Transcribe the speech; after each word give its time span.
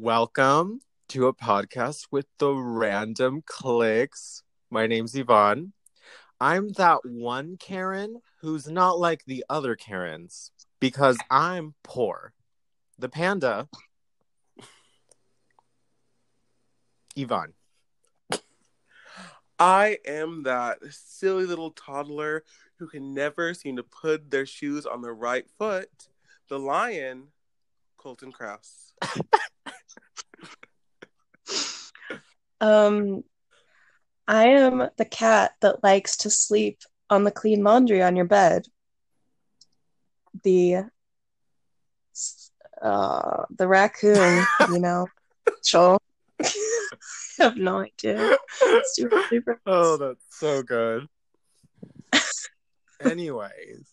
Welcome 0.00 0.78
to 1.08 1.26
a 1.26 1.34
podcast 1.34 2.06
with 2.12 2.26
the 2.38 2.54
random 2.54 3.42
clicks. 3.44 4.44
My 4.70 4.86
name's 4.86 5.14
Iván. 5.14 5.72
I'm 6.40 6.68
that 6.74 7.00
one 7.04 7.56
Karen 7.56 8.20
who's 8.40 8.68
not 8.68 9.00
like 9.00 9.24
the 9.24 9.44
other 9.50 9.74
Karens 9.74 10.52
because 10.78 11.18
I'm 11.32 11.74
poor. 11.82 12.32
The 12.96 13.08
panda, 13.08 13.68
Iván. 17.16 17.54
I 19.58 19.98
am 20.06 20.44
that 20.44 20.78
silly 20.90 21.44
little 21.44 21.72
toddler 21.72 22.44
who 22.78 22.86
can 22.86 23.14
never 23.14 23.52
seem 23.52 23.74
to 23.74 23.82
put 23.82 24.30
their 24.30 24.46
shoes 24.46 24.86
on 24.86 25.02
the 25.02 25.12
right 25.12 25.46
foot. 25.58 25.90
The 26.48 26.60
lion, 26.60 27.32
Colton 27.96 28.30
Kraus. 28.30 28.94
Um, 32.60 33.24
I 34.26 34.48
am 34.48 34.90
the 34.96 35.04
cat 35.04 35.52
that 35.60 35.82
likes 35.82 36.16
to 36.18 36.30
sleep 36.30 36.80
on 37.08 37.24
the 37.24 37.30
clean 37.30 37.62
laundry 37.62 38.02
on 38.02 38.16
your 38.16 38.26
bed. 38.26 38.66
The 40.44 40.84
uh, 42.82 43.44
the 43.50 43.66
raccoon, 43.66 44.44
you 44.72 44.78
know, 44.78 45.06
Joel. 45.64 46.00
I 46.40 47.44
have 47.44 47.56
no 47.56 47.78
idea. 47.78 48.36
Super, 48.92 49.22
super. 49.28 49.60
Oh, 49.66 49.96
that's 49.96 50.24
so 50.28 50.62
good. 50.62 51.08
Anyways, 53.00 53.86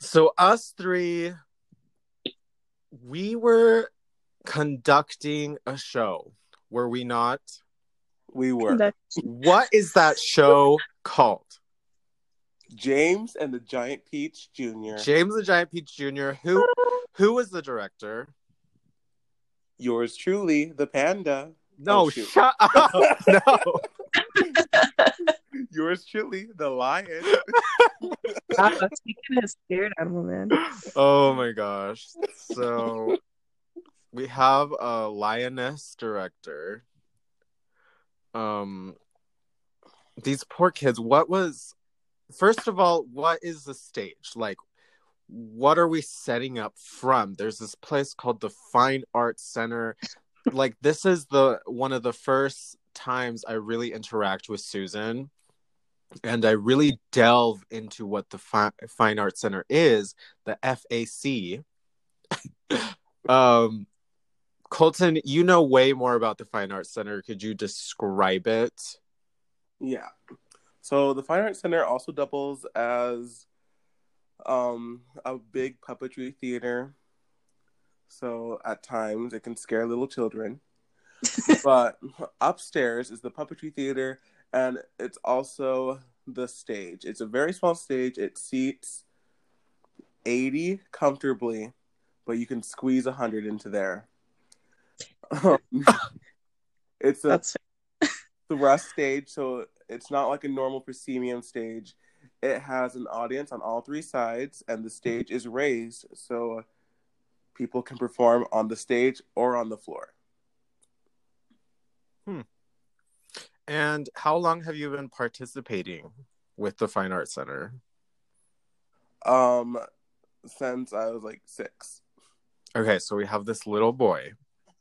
so 0.00 0.32
us 0.38 0.72
three, 0.76 1.32
we 3.04 3.36
were 3.36 3.90
conducting 4.46 5.58
a 5.66 5.76
show, 5.76 6.32
were 6.70 6.88
we 6.88 7.04
not? 7.04 7.40
We 8.32 8.52
were 8.52 8.76
That- 8.76 8.94
What 9.22 9.68
is 9.72 9.92
that 9.94 10.18
show 10.18 10.78
called? 11.02 11.46
James 12.74 13.36
and 13.36 13.54
the 13.54 13.60
Giant 13.60 14.04
Peach 14.10 14.50
Jr. 14.52 14.96
James 15.02 15.34
the 15.34 15.42
Giant 15.42 15.70
Peach 15.70 15.96
Jr. 15.96 16.32
Who 16.42 16.66
who 17.12 17.34
was 17.34 17.50
the 17.50 17.62
director? 17.62 18.28
Yours 19.78 20.16
truly, 20.16 20.72
the 20.72 20.86
panda. 20.86 21.52
No, 21.78 22.06
Oh, 22.06 22.10
shut 22.10 22.54
up. 22.58 23.18
no. 23.28 23.80
Yours 25.70 26.04
truly, 26.06 26.48
the 26.56 26.68
lion. 26.70 27.22
Wow, 28.58 28.70
speaking 28.94 29.42
of 29.42 29.50
spirit 29.50 29.92
animal, 29.98 30.22
man. 30.22 30.50
Oh 30.94 31.34
my 31.34 31.52
gosh. 31.52 32.08
So 32.36 33.16
we 34.16 34.26
have 34.28 34.72
a 34.78 35.08
lioness 35.08 35.94
director. 35.98 36.84
Um 38.34 38.96
these 40.22 40.44
poor 40.44 40.70
kids, 40.70 40.98
what 40.98 41.28
was 41.28 41.74
first 42.36 42.66
of 42.66 42.80
all, 42.80 43.04
what 43.12 43.38
is 43.42 43.64
the 43.64 43.74
stage? 43.74 44.32
Like 44.34 44.58
what 45.28 45.78
are 45.78 45.88
we 45.88 46.00
setting 46.00 46.58
up 46.58 46.74
from? 46.76 47.34
There's 47.34 47.58
this 47.58 47.74
place 47.74 48.14
called 48.14 48.40
the 48.40 48.50
Fine 48.72 49.04
Arts 49.12 49.42
Center. 49.42 49.96
Like 50.50 50.76
this 50.80 51.04
is 51.04 51.26
the 51.26 51.60
one 51.66 51.92
of 51.92 52.02
the 52.02 52.12
first 52.12 52.76
times 52.94 53.44
I 53.46 53.54
really 53.54 53.92
interact 53.92 54.48
with 54.48 54.60
Susan 54.60 55.30
and 56.22 56.44
I 56.44 56.52
really 56.52 56.98
delve 57.12 57.62
into 57.70 58.06
what 58.06 58.30
the 58.30 58.38
Fi- 58.38 58.72
Fine 58.88 59.18
Arts 59.18 59.40
Center 59.40 59.64
is, 59.68 60.14
the 60.44 60.56
FAC. 60.62 61.64
um, 63.28 63.86
Colton, 64.70 65.18
you 65.24 65.44
know 65.44 65.62
way 65.62 65.92
more 65.92 66.14
about 66.14 66.38
the 66.38 66.44
Fine 66.44 66.72
Arts 66.72 66.90
Center. 66.90 67.22
Could 67.22 67.42
you 67.42 67.54
describe 67.54 68.46
it? 68.46 68.98
Yeah. 69.80 70.08
So 70.80 71.14
the 71.14 71.22
Fine 71.22 71.42
Arts 71.42 71.60
Center 71.60 71.84
also 71.84 72.12
doubles 72.12 72.66
as 72.74 73.46
um 74.44 75.02
a 75.24 75.36
big 75.36 75.80
puppetry 75.80 76.34
theater. 76.34 76.94
So 78.08 78.60
at 78.64 78.82
times 78.82 79.32
it 79.32 79.42
can 79.42 79.56
scare 79.56 79.86
little 79.86 80.06
children. 80.06 80.60
but 81.64 81.98
upstairs 82.40 83.10
is 83.10 83.20
the 83.20 83.30
puppetry 83.30 83.74
theater 83.74 84.20
and 84.52 84.78
it's 84.98 85.18
also 85.24 86.00
the 86.26 86.46
stage. 86.46 87.04
It's 87.04 87.20
a 87.20 87.26
very 87.26 87.52
small 87.52 87.74
stage. 87.74 88.18
It 88.18 88.38
seats 88.38 89.04
80 90.24 90.80
comfortably, 90.92 91.72
but 92.26 92.38
you 92.38 92.46
can 92.46 92.62
squeeze 92.62 93.06
100 93.06 93.46
into 93.46 93.68
there. 93.68 94.08
Um, 95.30 95.58
it's 97.00 97.24
a 97.24 97.28
That's 97.28 97.56
the 98.48 98.76
stage, 98.78 99.28
so 99.28 99.66
it's 99.88 100.10
not 100.10 100.28
like 100.28 100.44
a 100.44 100.48
normal 100.48 100.80
proscenium 100.80 101.42
stage. 101.42 101.96
It 102.42 102.60
has 102.60 102.94
an 102.96 103.06
audience 103.06 103.52
on 103.52 103.60
all 103.60 103.80
three 103.80 104.02
sides, 104.02 104.62
and 104.68 104.84
the 104.84 104.90
stage 104.90 105.30
is 105.30 105.48
raised 105.48 106.06
so 106.14 106.62
people 107.54 107.82
can 107.82 107.96
perform 107.96 108.46
on 108.52 108.68
the 108.68 108.76
stage 108.76 109.22
or 109.34 109.56
on 109.56 109.68
the 109.68 109.76
floor. 109.76 110.12
Hmm. 112.26 112.42
And 113.66 114.08
how 114.14 114.36
long 114.36 114.62
have 114.62 114.76
you 114.76 114.90
been 114.90 115.08
participating 115.08 116.10
with 116.56 116.78
the 116.78 116.88
Fine 116.88 117.12
Arts 117.12 117.34
Center? 117.34 117.74
Um, 119.24 119.78
since 120.46 120.92
I 120.92 121.10
was 121.10 121.22
like 121.22 121.42
six. 121.46 122.02
Okay, 122.76 122.98
so 122.98 123.16
we 123.16 123.26
have 123.26 123.44
this 123.44 123.66
little 123.66 123.92
boy 123.92 124.32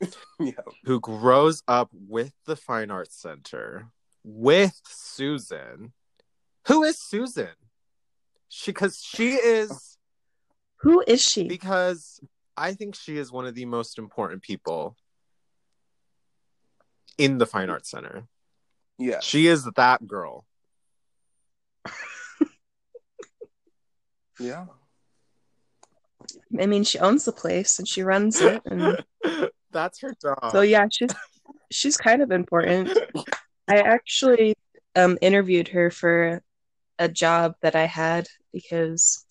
Yeah, 0.40 0.52
who 0.84 1.00
grows 1.00 1.64
up 1.68 1.90
with 1.94 2.34
the 2.46 2.56
Fine 2.56 2.92
Arts 2.92 3.16
Center 3.16 3.88
with 4.24 4.80
Susan. 4.86 5.94
Who 6.68 6.84
is 6.84 7.00
Susan? 7.00 7.56
She 8.50 8.72
because 8.72 9.02
she 9.02 9.34
is 9.34 9.98
who 10.82 11.04
is 11.08 11.22
she? 11.22 11.48
because 11.48 12.20
I 12.58 12.74
think 12.74 12.96
she 12.96 13.18
is 13.18 13.32
one 13.32 13.46
of 13.46 13.56
the 13.56 13.66
most 13.66 13.98
important 13.98 14.42
people 14.42 14.96
in 17.18 17.38
the 17.38 17.46
Fine 17.46 17.70
Arts 17.70 17.90
Center. 17.90 18.28
yeah. 18.98 19.20
She 19.22 19.48
is 19.48 19.64
that 19.76 20.06
girl. 20.06 20.46
Yeah. 24.40 24.66
I 26.60 26.66
mean, 26.66 26.84
she 26.84 27.00
owns 27.00 27.26
the 27.26 27.32
place 27.32 27.80
and 27.80 27.88
she 27.88 28.04
runs 28.04 28.42
it, 28.42 28.62
and 28.66 29.04
That's 29.76 30.00
her 30.00 30.16
job. 30.22 30.52
so 30.52 30.62
yeah, 30.62 30.88
she's 30.90 31.10
she's 31.70 31.98
kind 31.98 32.22
of 32.22 32.32
important. 32.32 32.98
I 33.68 33.80
actually 33.80 34.56
um 34.96 35.18
interviewed 35.22 35.68
her 35.70 35.92
for 35.92 36.42
a 36.98 37.10
job 37.10 37.56
that 37.62 37.76
I 37.76 37.86
had 37.86 38.28
because 38.54 39.26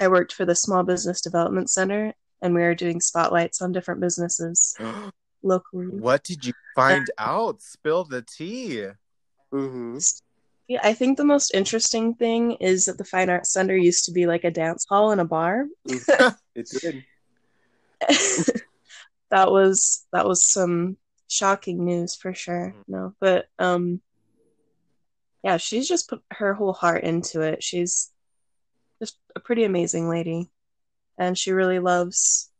I 0.00 0.08
worked 0.08 0.32
for 0.32 0.44
the 0.44 0.56
Small 0.56 0.82
Business 0.82 1.20
Development 1.20 1.70
Center 1.70 2.12
and 2.42 2.54
we 2.54 2.62
were 2.62 2.74
doing 2.74 3.00
spotlights 3.00 3.62
on 3.62 3.70
different 3.70 4.00
businesses 4.00 4.74
locally. 5.44 5.86
what 5.86 6.24
did 6.24 6.44
you 6.44 6.52
find 6.74 7.08
out? 7.18 7.62
Spill 7.62 8.02
the 8.02 8.22
tea. 8.22 8.88
Mm-hmm. 9.54 9.98
Yeah, 10.66 10.80
I 10.82 10.94
think 10.94 11.18
the 11.18 11.24
most 11.24 11.54
interesting 11.54 12.14
thing 12.14 12.52
is 12.52 12.86
that 12.86 12.98
the 12.98 13.04
Fine 13.04 13.30
Arts 13.30 13.52
Center 13.52 13.76
used 13.76 14.06
to 14.06 14.12
be 14.12 14.26
like 14.26 14.42
a 14.42 14.50
dance 14.50 14.84
hall 14.88 15.12
and 15.12 15.20
a 15.20 15.24
bar. 15.24 15.66
It 16.54 16.68
did. 16.68 17.04
that 19.32 19.50
was 19.50 20.06
that 20.12 20.26
was 20.26 20.44
some 20.44 20.96
shocking 21.26 21.84
news 21.84 22.14
for 22.14 22.34
sure. 22.34 22.74
No, 22.86 23.14
but 23.18 23.46
um 23.58 24.00
yeah, 25.42 25.56
she's 25.56 25.88
just 25.88 26.08
put 26.08 26.22
her 26.30 26.54
whole 26.54 26.74
heart 26.74 27.02
into 27.02 27.40
it. 27.40 27.64
She's 27.64 28.12
just 29.00 29.18
a 29.34 29.40
pretty 29.40 29.64
amazing 29.64 30.08
lady. 30.08 30.50
And 31.18 31.36
she 31.36 31.50
really 31.50 31.80
loves 31.80 32.50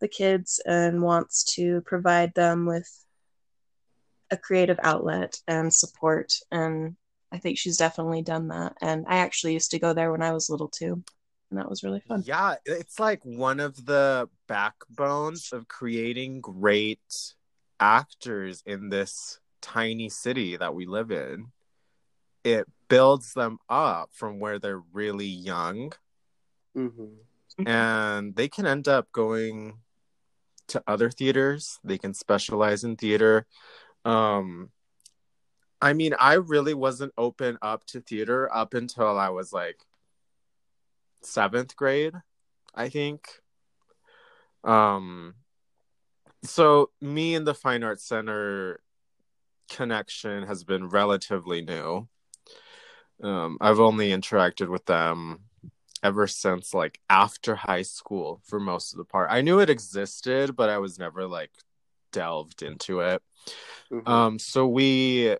the 0.00 0.08
kids 0.08 0.60
and 0.64 1.02
wants 1.02 1.44
to 1.56 1.82
provide 1.82 2.32
them 2.34 2.64
with 2.64 2.88
a 4.30 4.36
creative 4.36 4.78
outlet 4.82 5.38
and 5.46 5.72
support 5.72 6.32
and 6.50 6.96
I 7.32 7.38
think 7.38 7.58
she's 7.58 7.76
definitely 7.76 8.22
done 8.22 8.48
that. 8.48 8.74
And 8.80 9.06
I 9.08 9.16
actually 9.16 9.54
used 9.54 9.72
to 9.72 9.80
go 9.80 9.92
there 9.92 10.12
when 10.12 10.22
I 10.22 10.30
was 10.30 10.48
little 10.48 10.68
too. 10.68 11.02
And 11.50 11.58
that 11.58 11.68
was 11.68 11.82
really 11.84 12.00
fun. 12.00 12.22
Yeah, 12.26 12.56
it's 12.64 12.98
like 12.98 13.24
one 13.24 13.60
of 13.60 13.86
the 13.86 14.28
backbones 14.48 15.52
of 15.52 15.68
creating 15.68 16.40
great 16.40 17.34
actors 17.78 18.62
in 18.66 18.88
this 18.88 19.38
tiny 19.60 20.08
city 20.08 20.56
that 20.56 20.74
we 20.74 20.86
live 20.86 21.10
in. 21.10 21.52
It 22.42 22.66
builds 22.88 23.34
them 23.34 23.58
up 23.68 24.10
from 24.12 24.40
where 24.40 24.58
they're 24.58 24.82
really 24.92 25.26
young 25.26 25.92
Mm-hmm. 26.76 27.68
and 27.68 28.34
they 28.34 28.48
can 28.48 28.66
end 28.66 28.88
up 28.88 29.12
going 29.12 29.78
to 30.66 30.82
other 30.88 31.08
theaters. 31.08 31.78
They 31.84 31.98
can 31.98 32.14
specialize 32.14 32.82
in 32.82 32.96
theater. 32.96 33.46
Um 34.04 34.70
I 35.80 35.92
mean, 35.92 36.14
I 36.18 36.34
really 36.34 36.74
wasn't 36.74 37.12
open 37.16 37.58
up 37.62 37.84
to 37.86 38.00
theater 38.00 38.52
up 38.52 38.74
until 38.74 39.18
I 39.18 39.28
was 39.28 39.52
like 39.52 39.78
seventh 41.24 41.76
grade, 41.76 42.14
I 42.74 42.88
think. 42.88 43.28
Um, 44.62 45.34
so 46.42 46.90
me 47.00 47.34
and 47.34 47.46
the 47.46 47.54
Fine 47.54 47.82
Arts 47.84 48.04
Center 48.04 48.80
connection 49.70 50.44
has 50.44 50.64
been 50.64 50.88
relatively 50.88 51.62
new. 51.62 52.08
Um, 53.22 53.58
I've 53.60 53.80
only 53.80 54.10
interacted 54.10 54.68
with 54.68 54.86
them 54.86 55.40
ever 56.02 56.26
since 56.26 56.74
like 56.74 57.00
after 57.08 57.54
high 57.54 57.82
school 57.82 58.40
for 58.44 58.60
most 58.60 58.92
of 58.92 58.98
the 58.98 59.04
part. 59.04 59.28
I 59.30 59.40
knew 59.40 59.60
it 59.60 59.70
existed, 59.70 60.54
but 60.54 60.68
I 60.68 60.78
was 60.78 60.98
never 60.98 61.26
like 61.26 61.50
delved 62.12 62.62
into 62.62 63.00
it. 63.00 63.22
Mhm. 63.90 64.08
Um, 64.08 64.38
so 64.38 64.66
we 64.66 65.36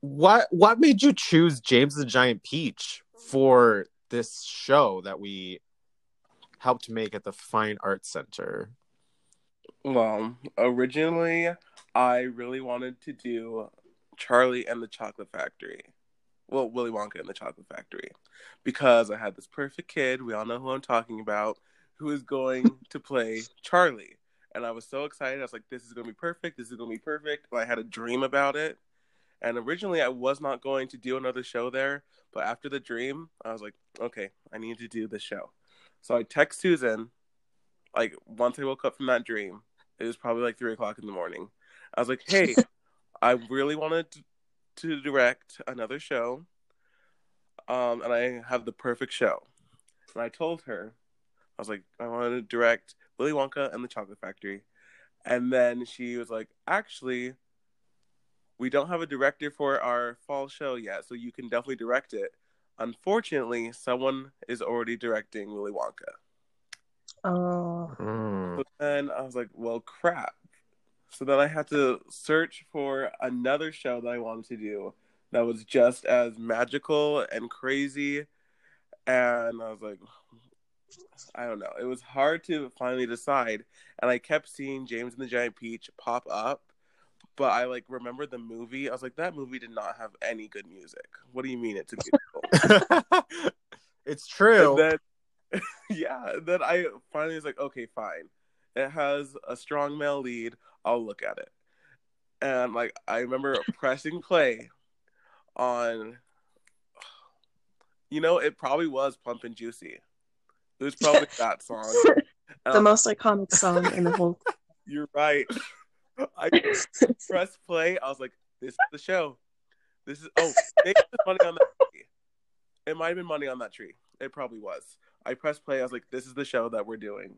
what 0.00 0.48
what 0.50 0.80
made 0.80 1.02
you 1.02 1.12
choose 1.12 1.60
James 1.60 1.94
the 1.94 2.04
Giant 2.04 2.42
Peach 2.42 3.02
for 3.30 3.86
this 4.12 4.42
show 4.42 5.00
that 5.00 5.18
we 5.18 5.58
helped 6.58 6.88
make 6.90 7.14
at 7.14 7.24
the 7.24 7.32
Fine 7.32 7.78
Arts 7.80 8.08
Center? 8.08 8.70
Well, 9.84 10.36
originally, 10.56 11.48
I 11.94 12.18
really 12.18 12.60
wanted 12.60 13.00
to 13.00 13.12
do 13.12 13.70
Charlie 14.16 14.68
and 14.68 14.82
the 14.82 14.86
Chocolate 14.86 15.30
Factory. 15.32 15.80
Well, 16.48 16.70
Willy 16.70 16.90
Wonka 16.90 17.18
and 17.18 17.28
the 17.28 17.32
Chocolate 17.32 17.66
Factory. 17.66 18.10
Because 18.62 19.10
I 19.10 19.16
had 19.16 19.34
this 19.34 19.46
perfect 19.46 19.88
kid, 19.88 20.22
we 20.22 20.34
all 20.34 20.44
know 20.44 20.60
who 20.60 20.70
I'm 20.70 20.82
talking 20.82 21.18
about, 21.18 21.58
who 21.94 22.10
is 22.10 22.22
going 22.22 22.70
to 22.90 23.00
play 23.00 23.42
Charlie. 23.62 24.16
And 24.54 24.66
I 24.66 24.72
was 24.72 24.84
so 24.84 25.06
excited. 25.06 25.38
I 25.38 25.42
was 25.42 25.54
like, 25.54 25.62
this 25.70 25.84
is 25.84 25.94
going 25.94 26.06
to 26.06 26.12
be 26.12 26.16
perfect. 26.16 26.58
This 26.58 26.70
is 26.70 26.76
going 26.76 26.90
to 26.90 26.96
be 26.96 27.02
perfect. 27.02 27.46
And 27.50 27.60
I 27.60 27.64
had 27.64 27.78
a 27.78 27.84
dream 27.84 28.22
about 28.22 28.56
it. 28.56 28.76
And 29.42 29.58
originally, 29.58 30.00
I 30.00 30.08
was 30.08 30.40
not 30.40 30.62
going 30.62 30.88
to 30.88 30.96
do 30.96 31.16
another 31.16 31.42
show 31.42 31.68
there. 31.68 32.04
But 32.32 32.44
after 32.44 32.68
the 32.68 32.80
dream, 32.80 33.28
I 33.44 33.52
was 33.52 33.60
like, 33.60 33.74
okay, 34.00 34.30
I 34.52 34.58
need 34.58 34.78
to 34.78 34.88
do 34.88 35.06
this 35.08 35.22
show. 35.22 35.50
So 36.00 36.16
I 36.16 36.22
text 36.22 36.60
Susan, 36.60 37.10
like, 37.94 38.14
once 38.24 38.58
I 38.58 38.64
woke 38.64 38.84
up 38.84 38.96
from 38.96 39.06
that 39.06 39.24
dream. 39.24 39.62
It 39.98 40.06
was 40.06 40.16
probably 40.16 40.42
like 40.42 40.58
three 40.58 40.72
o'clock 40.72 40.98
in 40.98 41.06
the 41.06 41.12
morning. 41.12 41.48
I 41.94 42.00
was 42.00 42.08
like, 42.08 42.22
hey, 42.26 42.54
I 43.22 43.32
really 43.50 43.76
wanted 43.76 44.10
to, 44.12 44.22
to 44.76 45.00
direct 45.00 45.60
another 45.66 45.98
show. 45.98 46.46
Um, 47.68 48.02
and 48.02 48.12
I 48.12 48.42
have 48.48 48.64
the 48.64 48.72
perfect 48.72 49.12
show. 49.12 49.42
And 50.14 50.22
I 50.22 50.28
told 50.28 50.62
her, 50.62 50.94
I 51.58 51.62
was 51.62 51.68
like, 51.68 51.82
I 52.00 52.06
want 52.06 52.32
to 52.32 52.42
direct 52.42 52.94
Willy 53.18 53.32
Wonka 53.32 53.72
and 53.72 53.84
the 53.84 53.88
Chocolate 53.88 54.18
Factory. 54.20 54.62
And 55.24 55.52
then 55.52 55.84
she 55.84 56.16
was 56.16 56.30
like, 56.30 56.48
actually, 56.66 57.34
we 58.62 58.70
don't 58.70 58.88
have 58.88 59.02
a 59.02 59.06
director 59.06 59.50
for 59.50 59.80
our 59.80 60.16
fall 60.24 60.46
show 60.46 60.76
yet, 60.76 61.04
so 61.04 61.16
you 61.16 61.32
can 61.32 61.48
definitely 61.48 61.74
direct 61.74 62.14
it. 62.14 62.30
Unfortunately, 62.78 63.72
someone 63.72 64.30
is 64.46 64.62
already 64.62 64.96
directing 64.96 65.52
Willy 65.52 65.72
Wonka. 65.72 66.12
Oh, 67.24 67.86
hmm. 67.98 68.58
So 68.58 68.64
then 68.78 69.10
I 69.10 69.22
was 69.22 69.34
like, 69.34 69.48
well, 69.52 69.80
crap. 69.80 70.34
So 71.10 71.24
then 71.24 71.40
I 71.40 71.48
had 71.48 71.66
to 71.70 72.02
search 72.08 72.64
for 72.70 73.10
another 73.20 73.72
show 73.72 74.00
that 74.00 74.08
I 74.08 74.18
wanted 74.18 74.44
to 74.50 74.56
do 74.56 74.94
that 75.32 75.44
was 75.44 75.64
just 75.64 76.04
as 76.04 76.38
magical 76.38 77.26
and 77.32 77.50
crazy. 77.50 78.26
And 79.08 79.60
I 79.60 79.70
was 79.72 79.82
like, 79.82 79.98
I 81.34 81.46
don't 81.46 81.58
know. 81.58 81.72
It 81.80 81.84
was 81.84 82.00
hard 82.00 82.44
to 82.44 82.70
finally 82.78 83.06
decide. 83.06 83.64
And 84.00 84.08
I 84.08 84.18
kept 84.18 84.48
seeing 84.48 84.86
James 84.86 85.14
and 85.14 85.22
the 85.22 85.26
Giant 85.26 85.56
Peach 85.56 85.90
pop 85.98 86.28
up. 86.30 86.71
But 87.36 87.52
I 87.52 87.64
like 87.64 87.84
remember 87.88 88.26
the 88.26 88.38
movie. 88.38 88.88
I 88.88 88.92
was 88.92 89.02
like, 89.02 89.16
that 89.16 89.34
movie 89.34 89.58
did 89.58 89.70
not 89.70 89.96
have 89.98 90.10
any 90.20 90.48
good 90.48 90.66
music. 90.66 91.08
What 91.32 91.44
do 91.44 91.50
you 91.50 91.58
mean 91.58 91.76
it's 91.76 91.92
a 91.92 91.96
musical? 91.96 93.24
it's 94.06 94.26
true. 94.26 94.78
And 94.78 94.98
then, 95.52 95.62
yeah, 95.90 96.32
then 96.42 96.62
I 96.62 96.86
finally 97.12 97.34
was 97.34 97.44
like, 97.44 97.58
okay, 97.58 97.86
fine. 97.94 98.28
It 98.76 98.90
has 98.90 99.34
a 99.46 99.56
strong 99.56 99.96
male 99.98 100.20
lead. 100.20 100.54
I'll 100.84 101.04
look 101.04 101.22
at 101.22 101.38
it. 101.38 101.50
And 102.42 102.74
like, 102.74 102.92
I 103.06 103.18
remember 103.18 103.56
pressing 103.78 104.20
play 104.20 104.70
on, 105.56 106.18
you 108.10 108.20
know, 108.20 108.38
it 108.38 108.58
probably 108.58 108.88
was 108.88 109.16
Plump 109.16 109.44
and 109.44 109.54
Juicy. 109.54 109.98
It 110.80 110.84
was 110.84 110.96
probably 110.96 111.28
that 111.38 111.62
song. 111.62 111.94
the 112.64 112.80
most 112.80 113.06
iconic 113.06 113.52
song 113.52 113.86
in 113.94 114.04
the 114.04 114.10
whole. 114.10 114.38
You're 114.84 115.08
right. 115.14 115.46
I 116.36 116.50
pressed 117.28 117.58
play. 117.66 117.98
I 117.98 118.08
was 118.08 118.20
like, 118.20 118.32
this 118.60 118.72
is 118.72 118.78
the 118.90 118.98
show. 118.98 119.38
This 120.06 120.20
is, 120.20 120.28
oh, 120.38 120.52
maybe 120.84 120.98
it 120.98 121.06
was 121.12 121.38
money 121.38 121.48
on 121.48 121.54
that 121.54 121.68
tree. 121.92 122.04
It 122.86 122.96
might 122.96 123.08
have 123.08 123.16
been 123.16 123.26
money 123.26 123.46
on 123.46 123.58
that 123.60 123.72
tree. 123.72 123.94
It 124.20 124.32
probably 124.32 124.58
was. 124.58 124.96
I 125.24 125.34
pressed 125.34 125.64
play. 125.64 125.80
I 125.80 125.82
was 125.82 125.92
like, 125.92 126.04
this 126.10 126.26
is 126.26 126.34
the 126.34 126.44
show 126.44 126.68
that 126.70 126.86
we're 126.86 126.96
doing. 126.96 127.34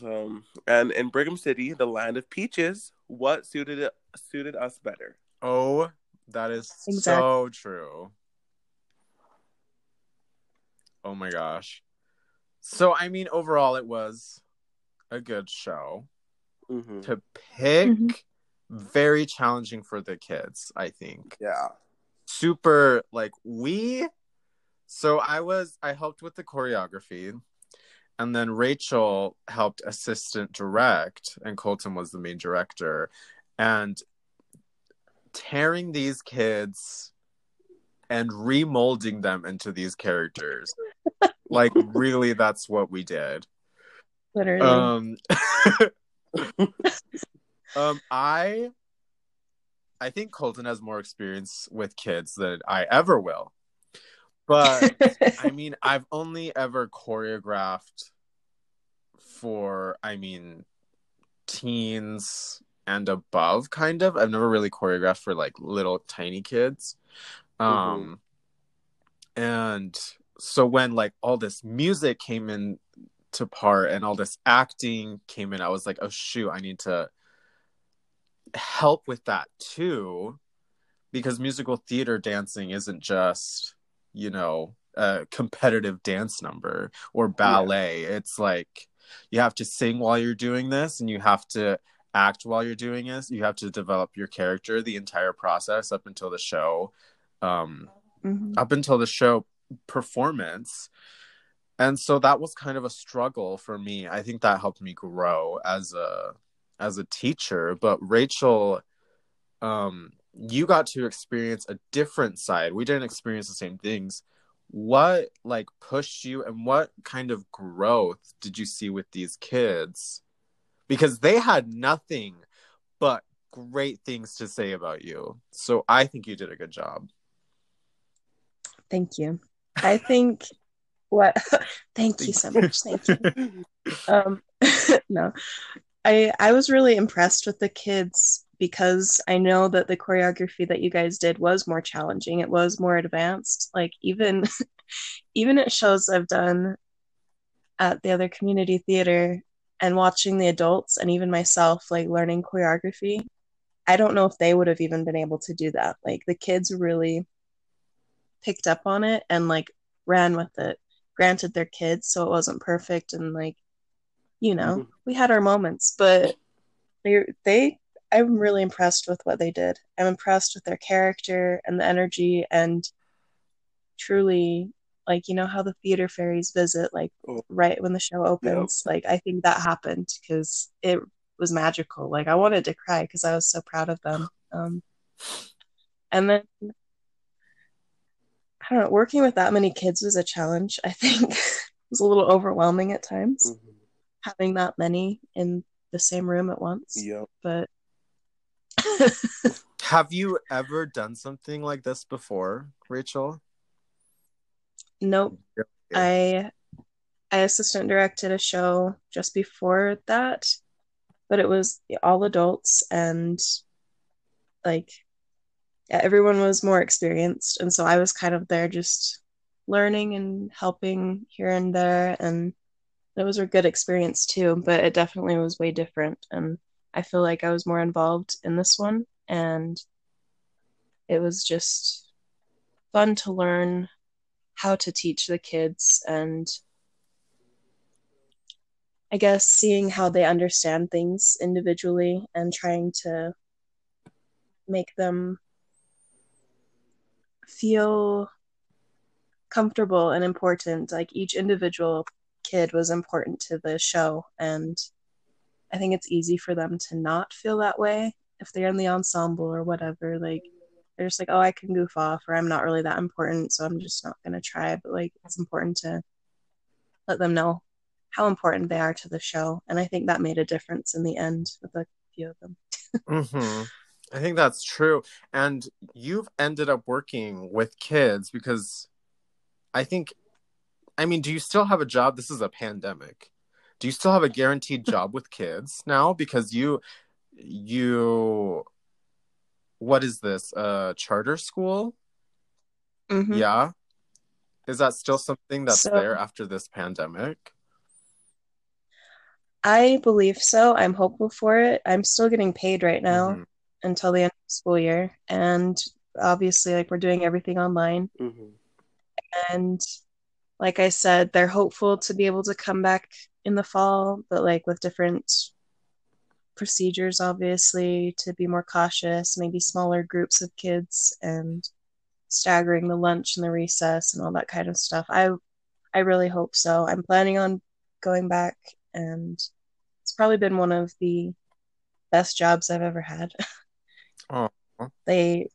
So, 0.00 0.40
and 0.66 0.92
in 0.92 1.08
Brigham 1.08 1.36
City, 1.36 1.72
the 1.72 1.86
land 1.86 2.16
of 2.16 2.28
peaches, 2.28 2.92
what 3.06 3.46
suited 3.46 3.78
it, 3.78 3.92
suited 4.30 4.54
us 4.54 4.78
better? 4.78 5.16
oh, 5.42 5.90
that 6.30 6.50
is 6.50 6.70
so 6.76 7.48
true. 7.48 8.10
Oh 11.04 11.14
my 11.14 11.30
gosh. 11.30 11.82
So 12.60 12.94
I 12.94 13.08
mean 13.08 13.28
overall 13.32 13.76
it 13.76 13.86
was 13.86 14.40
a 15.10 15.20
good 15.20 15.48
show. 15.48 16.06
Mm-hmm. 16.70 17.00
To 17.02 17.22
pick 17.56 17.88
Mhm. 17.88 18.14
very 18.70 19.24
challenging 19.26 19.82
for 19.82 20.00
the 20.00 20.16
kids, 20.16 20.70
I 20.76 20.90
think. 20.90 21.36
Yeah. 21.40 21.68
super 22.26 23.02
like 23.10 23.32
we 23.42 24.06
so 24.86 25.18
i 25.20 25.40
was 25.40 25.78
i 25.82 25.94
helped 25.94 26.20
with 26.22 26.34
the 26.34 26.44
choreography 26.44 27.32
and 28.18 28.36
then 28.36 28.50
rachel 28.50 29.34
helped 29.48 29.80
assistant 29.86 30.52
direct 30.52 31.38
and 31.42 31.56
colton 31.56 31.94
was 31.94 32.10
the 32.10 32.18
main 32.18 32.36
director 32.36 33.08
and 33.58 34.02
tearing 35.32 35.92
these 35.92 36.20
kids 36.20 37.12
and 38.10 38.30
remolding 38.30 39.22
them 39.22 39.46
into 39.46 39.72
these 39.72 39.94
characters 39.94 40.74
like 41.50 41.72
really 41.76 42.34
that's 42.34 42.68
what 42.68 42.90
we 42.90 43.02
did 43.02 43.46
Literally. 44.34 44.60
um 44.62 45.16
um 47.76 48.00
i 48.10 48.70
i 50.00 50.10
think 50.10 50.30
colton 50.32 50.64
has 50.64 50.80
more 50.80 50.98
experience 50.98 51.68
with 51.70 51.96
kids 51.96 52.34
than 52.34 52.60
i 52.66 52.86
ever 52.90 53.18
will. 53.18 53.52
But 54.46 54.92
i 55.38 55.50
mean 55.50 55.74
i've 55.82 56.04
only 56.12 56.54
ever 56.54 56.88
choreographed 56.88 58.10
for 59.18 59.96
i 60.02 60.16
mean 60.16 60.64
teens 61.46 62.62
and 62.88 63.08
above 63.08 63.70
kind 63.70 64.02
of. 64.02 64.16
I've 64.16 64.30
never 64.30 64.48
really 64.48 64.70
choreographed 64.70 65.18
for 65.18 65.34
like 65.34 65.52
little 65.58 66.00
tiny 66.08 66.40
kids. 66.40 66.96
Um 67.60 68.20
and 69.36 69.98
so 70.40 70.64
when 70.66 70.94
like 70.94 71.12
all 71.20 71.36
this 71.36 71.62
music 71.62 72.18
came 72.18 72.48
in 72.48 72.78
to 73.32 73.46
part 73.46 73.90
and 73.90 74.04
all 74.04 74.14
this 74.14 74.38
acting 74.46 75.20
came 75.26 75.52
in 75.52 75.60
i 75.60 75.68
was 75.68 75.86
like 75.86 75.98
oh 76.00 76.08
shoot 76.08 76.50
i 76.50 76.58
need 76.58 76.78
to 76.78 77.08
help 78.54 79.06
with 79.06 79.24
that 79.24 79.48
too 79.58 80.38
because 81.12 81.38
musical 81.38 81.76
theater 81.76 82.18
dancing 82.18 82.70
isn't 82.70 83.00
just 83.00 83.74
you 84.12 84.30
know 84.30 84.74
a 84.94 85.26
competitive 85.30 86.02
dance 86.02 86.42
number 86.42 86.90
or 87.12 87.28
ballet. 87.28 88.02
It's 88.02 88.38
like 88.38 88.88
you 89.30 89.38
have 89.38 89.54
to 89.56 89.64
sing 89.64 90.00
while 90.00 90.18
you're 90.18 90.34
doing 90.34 90.70
this 90.70 90.98
and 90.98 91.08
you 91.08 91.20
have 91.20 91.46
to 91.48 91.78
act 92.14 92.44
while 92.44 92.64
you're 92.64 92.74
doing 92.74 93.06
this. 93.06 93.30
You 93.30 93.44
have 93.44 93.54
to 93.56 93.70
develop 93.70 94.16
your 94.16 94.26
character 94.26 94.82
the 94.82 94.96
entire 94.96 95.32
process 95.32 95.92
up 95.92 96.06
until 96.06 96.30
the 96.30 96.38
show 96.38 96.92
um 97.42 97.90
Mhm. 98.24 98.54
up 98.58 98.72
until 98.72 98.98
the 98.98 99.06
show 99.06 99.46
performance 99.86 100.90
and 101.78 101.98
so 101.98 102.18
that 102.18 102.40
was 102.40 102.54
kind 102.54 102.76
of 102.76 102.84
a 102.84 102.90
struggle 102.90 103.56
for 103.56 103.78
me. 103.78 104.08
I 104.08 104.22
think 104.22 104.42
that 104.42 104.60
helped 104.60 104.82
me 104.82 104.92
grow 104.94 105.60
as 105.64 105.92
a 105.92 106.32
as 106.80 106.98
a 106.98 107.04
teacher. 107.04 107.76
But 107.80 107.98
rachel 108.00 108.80
um 109.62 110.12
you 110.34 110.66
got 110.66 110.86
to 110.86 111.06
experience 111.06 111.66
a 111.68 111.78
different 111.90 112.38
side. 112.38 112.72
We 112.72 112.84
didn't 112.84 113.02
experience 113.04 113.48
the 113.48 113.54
same 113.54 113.78
things. 113.78 114.22
What 114.70 115.30
like 115.44 115.66
pushed 115.80 116.24
you 116.24 116.44
and 116.44 116.66
what 116.66 116.90
kind 117.04 117.30
of 117.30 117.50
growth 117.50 118.34
did 118.40 118.58
you 118.58 118.66
see 118.66 118.90
with 118.90 119.10
these 119.12 119.36
kids? 119.36 120.22
Because 120.88 121.20
they 121.20 121.38
had 121.38 121.72
nothing 121.72 122.36
but 123.00 123.22
great 123.50 124.00
things 124.04 124.36
to 124.36 124.48
say 124.48 124.72
about 124.72 125.04
you. 125.04 125.40
So 125.52 125.84
i 125.88 126.06
think 126.06 126.26
you 126.26 126.36
did 126.36 126.52
a 126.52 126.56
good 126.56 126.70
job. 126.70 127.08
Thank 128.90 129.18
you. 129.18 129.40
I 129.76 129.98
think 129.98 130.44
what 131.10 131.36
thank 131.94 132.26
you 132.26 132.32
so 132.32 132.50
much. 132.50 132.80
Thank 132.80 133.08
you. 133.08 133.64
Um 134.06 134.42
no. 135.08 135.32
I 136.04 136.32
I 136.38 136.52
was 136.52 136.68
really 136.68 136.96
impressed 136.96 137.46
with 137.46 137.58
the 137.58 137.68
kids 137.68 138.44
because 138.58 139.20
I 139.26 139.38
know 139.38 139.68
that 139.68 139.88
the 139.88 139.96
choreography 139.96 140.68
that 140.68 140.80
you 140.80 140.90
guys 140.90 141.18
did 141.18 141.38
was 141.38 141.66
more 141.66 141.80
challenging. 141.80 142.40
It 142.40 142.50
was 142.50 142.80
more 142.80 142.96
advanced. 142.96 143.70
Like 143.74 143.92
even 144.02 144.44
even 145.34 145.58
at 145.58 145.72
shows 145.72 146.08
I've 146.08 146.28
done 146.28 146.76
at 147.78 148.02
the 148.02 148.10
other 148.10 148.28
community 148.28 148.78
theater, 148.78 149.42
and 149.80 149.96
watching 149.96 150.38
the 150.38 150.48
adults 150.48 150.96
and 150.96 151.10
even 151.10 151.30
myself 151.30 151.86
like 151.90 152.08
learning 152.08 152.42
choreography 152.42 153.24
i 153.86 153.96
don't 153.96 154.14
know 154.14 154.26
if 154.26 154.36
they 154.38 154.54
would 154.54 154.66
have 154.66 154.80
even 154.80 155.04
been 155.04 155.16
able 155.16 155.38
to 155.38 155.54
do 155.54 155.70
that 155.70 155.96
like 156.04 156.22
the 156.26 156.34
kids 156.34 156.72
really 156.74 157.26
picked 158.42 158.66
up 158.66 158.82
on 158.86 159.04
it 159.04 159.22
and 159.28 159.48
like 159.48 159.70
ran 160.06 160.36
with 160.36 160.56
it 160.58 160.78
granted 161.18 161.52
they're 161.52 161.64
kids 161.82 162.06
so 162.08 162.22
it 162.22 162.30
wasn't 162.30 162.60
perfect 162.62 163.12
and 163.12 163.32
like 163.34 163.56
you 164.40 164.54
know 164.54 164.72
Mhm. 164.78 164.86
we 165.04 165.14
had 165.14 165.30
our 165.32 165.40
moments 165.40 165.94
but 165.98 166.36
they 167.04 167.24
they 167.44 167.78
i'm 168.12 168.38
really 168.38 168.62
impressed 168.62 169.04
with 169.08 169.20
what 169.24 169.38
they 169.40 169.50
did. 169.50 169.74
I'm 169.98 170.06
impressed 170.06 170.52
with 170.54 170.64
their 170.64 170.78
character 170.78 171.60
and 171.66 171.78
the 171.78 171.84
energy 171.84 172.46
and 172.50 172.82
truly 173.98 174.70
like 175.06 175.26
you 175.28 175.34
know 175.34 175.46
how 175.46 175.62
the 175.62 175.74
theater 175.82 176.08
fairies 176.08 176.52
visit 176.54 176.88
like 176.94 177.10
Oh. 177.28 177.42
right 177.48 177.82
when 177.82 177.92
the 177.92 178.00
show 178.00 178.24
opens? 178.24 178.82
Like 178.86 179.04
i 179.06 179.18
think 179.18 179.42
that 179.42 179.60
happened 179.60 180.08
because 180.20 180.70
it 180.82 181.00
was 181.38 181.52
magical. 181.52 182.08
Like 182.10 182.28
i 182.28 182.34
wanted 182.36 182.64
to 182.66 182.74
cry 182.74 183.02
because 183.02 183.24
i 183.24 183.34
was 183.34 183.50
so 183.50 183.60
proud 183.66 183.88
of 183.88 184.00
them. 184.02 184.28
Um 184.52 184.82
and 186.12 186.30
then 186.30 186.42
i 188.70 188.74
don't 188.74 188.84
know 188.84 188.90
working 188.90 189.22
with 189.22 189.34
that 189.36 189.52
many 189.52 189.72
kids 189.72 190.02
was 190.02 190.16
a 190.16 190.22
challenge 190.24 190.78
i 190.84 190.90
think 190.90 191.22
it 191.30 191.36
was 191.90 192.00
a 192.00 192.04
little 192.04 192.30
overwhelming 192.30 192.92
at 192.92 193.02
times 193.02 193.44
Mhm. 193.54 193.74
having 194.22 194.54
that 194.54 194.74
many 194.78 195.20
in 195.34 195.64
the 195.92 195.98
same 195.98 196.28
room 196.28 196.50
at 196.50 196.60
once 196.60 196.96
Yep. 196.96 197.26
but 197.42 197.70
Have 199.82 200.12
you 200.12 200.38
ever 200.50 200.84
done 200.84 201.14
something 201.16 201.62
like 201.62 201.82
this 201.82 202.04
before, 202.04 202.68
Rachel? 202.90 203.40
nope 205.00 205.38
I 205.94 206.50
I 207.30 207.38
assistant 207.38 207.88
directed 207.88 208.30
a 208.32 208.38
show 208.38 208.96
just 209.12 209.32
before 209.34 209.98
that, 210.06 210.46
but 211.28 211.38
it 211.38 211.48
was 211.48 211.80
all 212.02 212.24
adults 212.24 212.82
and 212.90 213.38
like 214.64 214.90
yeah, 214.90 215.07
everyone 215.90 216.40
was 216.40 216.64
more 216.64 216.80
experienced, 216.80 217.60
and 217.60 217.72
so 217.72 217.84
I 217.84 217.98
was 217.98 218.12
kind 218.12 218.34
of 218.34 218.48
there 218.48 218.68
just 218.68 219.20
learning 219.66 220.14
and 220.14 220.50
helping 220.58 221.26
here 221.28 221.50
and 221.50 221.74
there, 221.74 222.16
and 222.20 222.52
it 223.16 223.24
was 223.24 223.38
a 223.38 223.46
good 223.46 223.66
experience 223.66 224.26
too. 224.26 224.62
But 224.64 224.84
it 224.84 224.94
definitely 224.94 225.36
was 225.38 225.58
way 225.58 225.70
different, 225.72 226.18
and 226.30 226.58
I 226.94 227.02
feel 227.02 227.22
like 227.22 227.44
I 227.44 227.50
was 227.50 227.66
more 227.66 227.80
involved 227.80 228.36
in 228.44 228.56
this 228.56 228.78
one, 228.78 229.06
and 229.28 229.80
it 231.08 231.20
was 231.20 231.42
just 231.44 232.10
fun 232.92 233.14
to 233.14 233.32
learn 233.32 233.88
how 234.54 234.76
to 234.76 234.92
teach 234.92 235.26
the 235.26 235.38
kids 235.38 236.02
and 236.08 236.46
I 239.10 239.16
guess 239.16 239.46
seeing 239.46 239.88
how 239.88 240.10
they 240.10 240.24
understand 240.24 240.90
things 240.90 241.38
individually 241.40 242.26
and 242.34 242.52
trying 242.52 242.92
to 243.04 243.32
make 244.66 244.94
them 244.96 245.38
feel 247.48 248.28
comfortable 249.50 250.10
and 250.10 250.24
important. 250.24 250.92
Like 250.92 251.10
each 251.12 251.34
individual 251.34 252.06
kid 252.44 252.72
was 252.72 252.90
important 252.90 253.40
to 253.40 253.58
the 253.62 253.78
show, 253.78 254.24
and 254.38 254.76
I 255.72 255.78
think 255.78 255.94
it's 255.94 256.10
easy 256.10 256.36
for 256.36 256.54
them 256.54 256.78
to 256.88 256.96
not 256.96 257.32
feel 257.32 257.58
that 257.58 257.78
way 257.78 258.14
if 258.40 258.52
they're 258.52 258.68
in 258.68 258.76
the 258.76 258.88
ensemble 258.88 259.46
or 259.46 259.62
whatever. 259.62 260.18
Like 260.18 260.42
they're 260.96 261.06
just 261.08 261.20
like, 261.20 261.30
oh, 261.30 261.40
I 261.40 261.52
can 261.52 261.74
goof 261.74 261.96
off, 261.96 262.22
or 262.28 262.34
I'm 262.34 262.48
not 262.48 262.64
really 262.64 262.82
that 262.82 262.98
important, 262.98 263.52
so 263.52 263.64
I'm 263.64 263.80
just 263.80 264.04
not 264.04 264.16
gonna 264.24 264.40
try. 264.40 264.76
But 264.76 264.92
like 264.92 265.12
it's 265.24 265.38
important 265.38 265.76
to 265.78 266.02
let 267.06 267.18
them 267.18 267.34
know 267.34 267.62
how 268.10 268.26
important 268.26 268.68
they 268.68 268.80
are 268.80 268.94
to 268.94 269.08
the 269.08 269.20
show, 269.20 269.62
and 269.68 269.78
I 269.78 269.86
think 269.86 270.06
that 270.06 270.20
made 270.20 270.38
a 270.38 270.44
difference 270.44 270.94
in 270.94 271.02
the 271.02 271.16
end 271.16 271.50
with 271.62 271.74
a 271.74 271.86
few 272.14 272.30
of 272.30 272.36
them. 272.40 272.56
hmm 273.26 273.62
I 274.12 274.20
think 274.20 274.36
that's 274.36 274.62
true. 274.62 275.02
And 275.32 275.66
you've 275.94 276.28
ended 276.38 276.68
up 276.68 276.82
working 276.86 277.52
with 277.52 277.78
kids 277.78 278.30
because 278.30 278.88
I 279.74 279.84
think, 279.84 280.12
I 280.96 281.04
mean, 281.06 281.20
do 281.20 281.32
you 281.32 281.38
still 281.38 281.64
have 281.66 281.80
a 281.80 281.86
job? 281.86 282.16
This 282.16 282.30
is 282.30 282.40
a 282.40 282.48
pandemic. 282.48 283.30
Do 283.80 283.86
you 283.86 283.92
still 283.92 284.12
have 284.12 284.22
a 284.22 284.28
guaranteed 284.28 284.84
job 284.94 285.12
with 285.14 285.30
kids 285.30 285.82
now? 285.86 286.12
Because 286.14 286.54
you, 286.54 286.80
you, 287.32 288.64
what 289.78 290.02
is 290.02 290.20
this? 290.20 290.52
A 290.54 290.94
charter 290.96 291.36
school? 291.36 291.94
Mhm. 293.10 293.36
Yeah. 293.36 293.70
Is 294.66 294.78
that 294.78 294.94
still 294.94 295.18
something 295.18 295.64
that's 295.64 295.82
So- 295.82 295.90
there 295.90 296.16
after 296.16 296.46
this 296.46 296.66
pandemic? 296.68 297.52
I 299.64 299.98
believe 300.02 300.38
so. 300.38 300.74
I'm 300.76 300.94
hopeful 300.94 301.28
for 301.30 301.58
it. 301.60 301.82
I'm 301.84 302.04
still 302.04 302.28
getting 302.28 302.52
paid 302.52 302.82
right 302.82 303.02
now 303.02 303.30
Mhm. 303.30 303.44
Until 303.82 304.12
the 304.12 304.22
end 304.22 304.32
of 304.32 304.46
the 304.46 304.52
school 304.52 304.78
year, 304.78 305.16
and 305.28 305.82
obviously, 306.20 306.74
like 306.74 306.90
we're 306.90 306.98
doing 306.98 307.24
everything 307.24 307.58
online. 307.58 308.10
Mhm. 308.20 308.52
And 309.50 309.80
like 310.58 310.78
I 310.78 310.88
said, 310.88 311.32
they're 311.32 311.46
hopeful 311.48 311.98
to 311.98 312.14
be 312.14 312.26
able 312.26 312.42
to 312.44 312.54
come 312.54 312.82
back 312.82 313.10
in 313.44 313.54
the 313.54 313.62
fall, 313.62 314.22
but 314.28 314.42
like 314.42 314.66
with 314.66 314.80
different 314.80 315.32
procedures, 316.56 317.20
obviously, 317.20 318.14
to 318.18 318.34
be 318.34 318.46
more 318.46 318.64
cautious, 318.64 319.38
maybe 319.38 319.60
smaller 319.60 320.02
groups 320.02 320.42
of 320.42 320.54
kids 320.56 321.16
and 321.22 321.68
staggering 322.28 322.88
the 322.88 322.96
lunch 322.96 323.36
and 323.36 323.44
the 323.44 323.50
recess 323.50 324.14
and 324.14 324.24
all 324.24 324.32
that 324.32 324.48
kind 324.48 324.68
of 324.68 324.76
stuff. 324.76 325.06
I 325.08 325.30
I 325.94 326.00
really 326.00 326.28
hope 326.28 326.54
so. 326.54 326.86
I'm 326.86 327.02
planning 327.02 327.38
on 327.38 327.62
going 328.02 328.28
back 328.28 328.56
and 328.94 329.38
it's 330.02 330.12
probably 330.12 330.36
been 330.36 330.58
one 330.58 330.72
of 330.72 330.92
the 331.00 331.32
best 332.12 332.36
jobs 332.36 332.70
I've 332.70 332.82
ever 332.82 333.00
had. 333.00 333.32
Oh. 334.30 334.48
They 335.06 335.48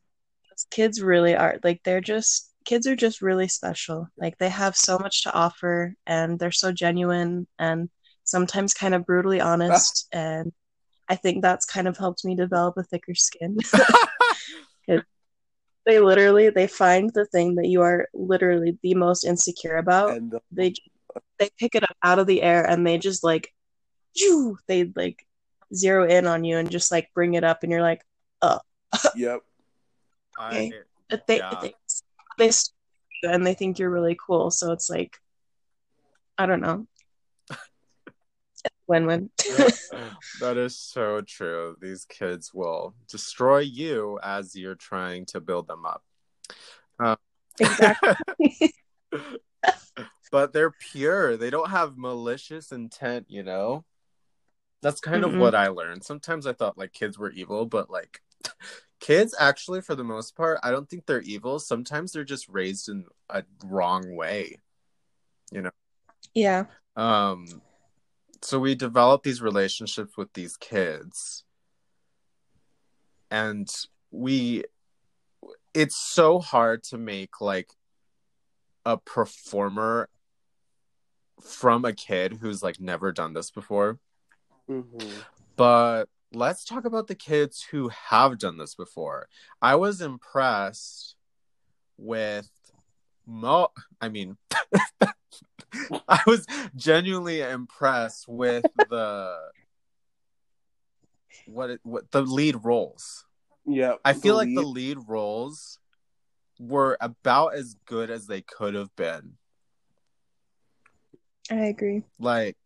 kids 0.69 1.01
really 1.01 1.35
are 1.35 1.59
like 1.63 1.81
they're 1.83 2.01
just 2.01 2.51
kids 2.65 2.87
are 2.87 2.95
just 2.95 3.21
really 3.21 3.47
special. 3.47 4.07
Like 4.17 4.37
they 4.37 4.49
have 4.49 4.75
so 4.75 4.97
much 4.97 5.23
to 5.23 5.33
offer 5.33 5.95
and 6.05 6.39
they're 6.39 6.51
so 6.51 6.71
genuine 6.71 7.47
and 7.59 7.89
sometimes 8.23 8.73
kind 8.73 8.93
of 8.93 9.05
brutally 9.05 9.41
honest 9.41 10.07
and 10.13 10.51
I 11.09 11.15
think 11.15 11.41
that's 11.41 11.65
kind 11.65 11.87
of 11.87 11.97
helped 11.97 12.23
me 12.23 12.35
develop 12.35 12.77
a 12.77 12.83
thicker 12.83 13.13
skin. 13.13 13.57
they 15.85 15.99
literally 15.99 16.49
they 16.49 16.67
find 16.67 17.11
the 17.13 17.25
thing 17.25 17.55
that 17.55 17.67
you 17.67 17.81
are 17.81 18.07
literally 18.13 18.77
the 18.81 18.95
most 18.95 19.25
insecure 19.25 19.75
about. 19.77 20.11
And 20.11 20.31
the, 20.31 20.41
They 20.51 20.73
they 21.39 21.49
pick 21.59 21.75
it 21.75 21.83
up 21.83 21.95
out 22.01 22.19
of 22.19 22.27
the 22.27 22.41
air 22.41 22.63
and 22.63 22.85
they 22.87 22.97
just 22.97 23.23
like 23.23 23.53
they 24.67 24.91
like 24.95 25.25
zero 25.73 26.07
in 26.07 26.25
on 26.27 26.43
you 26.43 26.57
and 26.57 26.69
just 26.69 26.91
like 26.91 27.09
bring 27.13 27.33
it 27.33 27.43
up 27.43 27.63
and 27.63 27.71
you're 27.71 27.81
like 27.81 28.01
yep. 29.15 29.41
I, 30.37 30.71
but 31.09 31.27
they 31.27 31.37
Yeah. 31.37 31.59
they, 31.61 31.73
they 32.37 32.47
s- 32.47 32.73
and 33.23 33.45
they 33.45 33.53
think 33.53 33.79
you're 33.79 33.89
really 33.89 34.17
cool 34.25 34.51
so 34.51 34.71
it's 34.71 34.89
like 34.89 35.17
i 36.37 36.45
don't 36.45 36.61
know 36.61 36.87
win-win 38.87 39.29
that 40.39 40.57
is 40.57 40.77
so 40.77 41.21
true. 41.21 41.75
These 41.79 42.05
kids 42.05 42.53
will 42.53 42.95
destroy 43.09 43.59
you 43.59 44.19
as 44.23 44.55
you're 44.55 44.75
trying 44.75 45.25
to 45.27 45.39
build 45.39 45.67
them 45.67 45.85
up. 45.85 46.03
Um, 46.99 47.17
exactly 47.59 48.73
but 50.31 50.53
they're 50.53 50.71
pure. 50.71 51.37
They 51.37 51.49
don't 51.49 51.69
have 51.69 51.97
malicious 51.97 52.71
intent, 52.71 53.27
you 53.29 53.43
know? 53.43 53.85
That's 54.81 54.99
kind 54.99 55.23
of 55.23 55.31
Mm-mm. 55.31 55.39
what 55.39 55.55
I 55.55 55.67
learned. 55.67 56.03
Sometimes 56.03 56.45
I 56.47 56.53
thought 56.53 56.77
like 56.77 56.91
kids 56.93 57.17
were 57.17 57.31
evil, 57.31 57.65
but 57.65 57.89
like 57.89 58.21
kids 58.99 59.35
actually 59.39 59.81
for 59.81 59.95
the 59.95 60.03
most 60.03 60.35
part, 60.35 60.59
I 60.63 60.71
don't 60.71 60.89
think 60.89 61.05
they're 61.05 61.21
evil. 61.21 61.59
Sometimes 61.59 62.11
they're 62.11 62.23
just 62.23 62.47
raised 62.49 62.87
in 62.89 63.05
a 63.29 63.43
wrong 63.65 64.15
way. 64.15 64.59
You 65.51 65.63
know? 65.63 65.71
Yeah 66.33 66.65
Um 66.95 67.61
so 68.41 68.59
we 68.59 68.75
develop 68.75 69.23
these 69.23 69.41
relationships 69.41 70.17
with 70.17 70.33
these 70.33 70.57
kids 70.57 71.43
and 73.31 73.69
we 74.11 74.63
it's 75.73 75.95
so 75.95 76.39
hard 76.39 76.83
to 76.83 76.97
make 76.97 77.39
like 77.41 77.71
a 78.85 78.97
performer 78.97 80.09
from 81.41 81.85
a 81.85 81.93
kid 81.93 82.33
who's 82.41 82.61
like 82.61 82.79
never 82.79 83.11
done 83.11 83.33
this 83.33 83.49
before 83.49 83.99
Mhm. 84.69 85.23
but 85.55 86.05
let's 86.33 86.65
talk 86.65 86.85
about 86.85 87.07
the 87.07 87.15
kids 87.15 87.67
who 87.71 87.89
have 87.89 88.37
done 88.37 88.57
this 88.57 88.75
before. 88.75 89.27
I 89.61 89.75
was 89.75 90.01
impressed 90.01 91.15
with 91.97 92.49
mo 93.25 93.67
i 94.01 94.09
mean 94.09 94.35
i 96.09 96.19
was 96.27 96.45
genuinely 96.75 97.39
impressed 97.39 98.27
with 98.27 98.65
the 98.89 99.37
what 101.45 101.69
it, 101.69 101.79
what 101.83 102.09
the 102.11 102.21
lead 102.21 102.57
roles. 102.63 103.25
Yep. 103.65 103.99
i 104.05 104.13
feel 104.13 104.35
like 104.35 104.49
the 104.49 104.61
lead- 104.61 104.97
lead 104.97 105.07
roles 105.07 105.79
were 106.59 106.97
about 107.01 107.55
as 107.55 107.75
good 107.85 108.09
as 108.09 108.27
they 108.27 108.41
could 108.41 108.75
have 108.75 108.95
been. 108.95 109.33
I 111.49 111.65
agree. 111.65 112.03
Like 112.19 112.57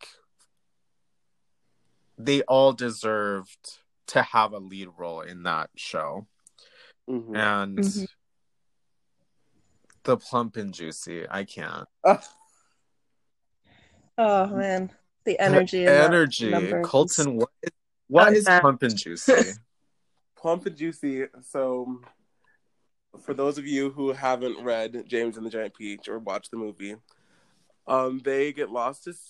they 2.18 2.42
all 2.44 2.74
deserved 2.74 3.80
to 4.08 4.22
have 4.22 4.54
a 4.54 4.60
lead 4.60 4.90
role 4.98 5.22
in 5.22 5.44
that 5.44 5.70
show. 5.76 6.28
Mhm. 7.10 7.36
And 7.38 7.78
Mhm. 7.80 8.08
the 10.04 10.18
plump 10.18 10.56
and 10.58 10.74
juicy, 10.74 11.26
I 11.30 11.44
can't. 11.44 11.88
Ah, 12.04 12.22
Oh 14.18 14.48
man, 14.48 14.90
the 15.26 15.34
The 15.34 15.42
energy. 15.42 15.80
in 15.80 15.86
that 15.86 16.06
energy. 16.06 16.50
number 16.50 16.80
was- 16.82 16.90
Colton, 16.90 17.36
what 17.38 17.50
is, 17.62 17.72
what 18.08 18.34
is 18.34 18.46
plump 18.46 18.82
and 18.84 18.98
juicy? 18.98 19.34
plump 20.36 20.66
and 20.66 20.76
juicy. 20.76 21.26
So, 21.44 22.02
for 23.24 23.34
those 23.34 23.58
of 23.58 23.68
you 23.68 23.92
who 23.92 24.12
haven't 24.14 24.64
read 24.64 25.04
James 25.08 25.38
and 25.38 25.46
the 25.46 25.50
Giant 25.52 25.76
Peach 25.76 26.08
or 26.08 26.18
watched 26.20 26.52
the 26.52 26.58
movie, 26.58 26.96
um, 27.86 28.20
they 28.20 28.54
get 28.54 28.72
lost 28.72 29.06
as, 29.08 29.22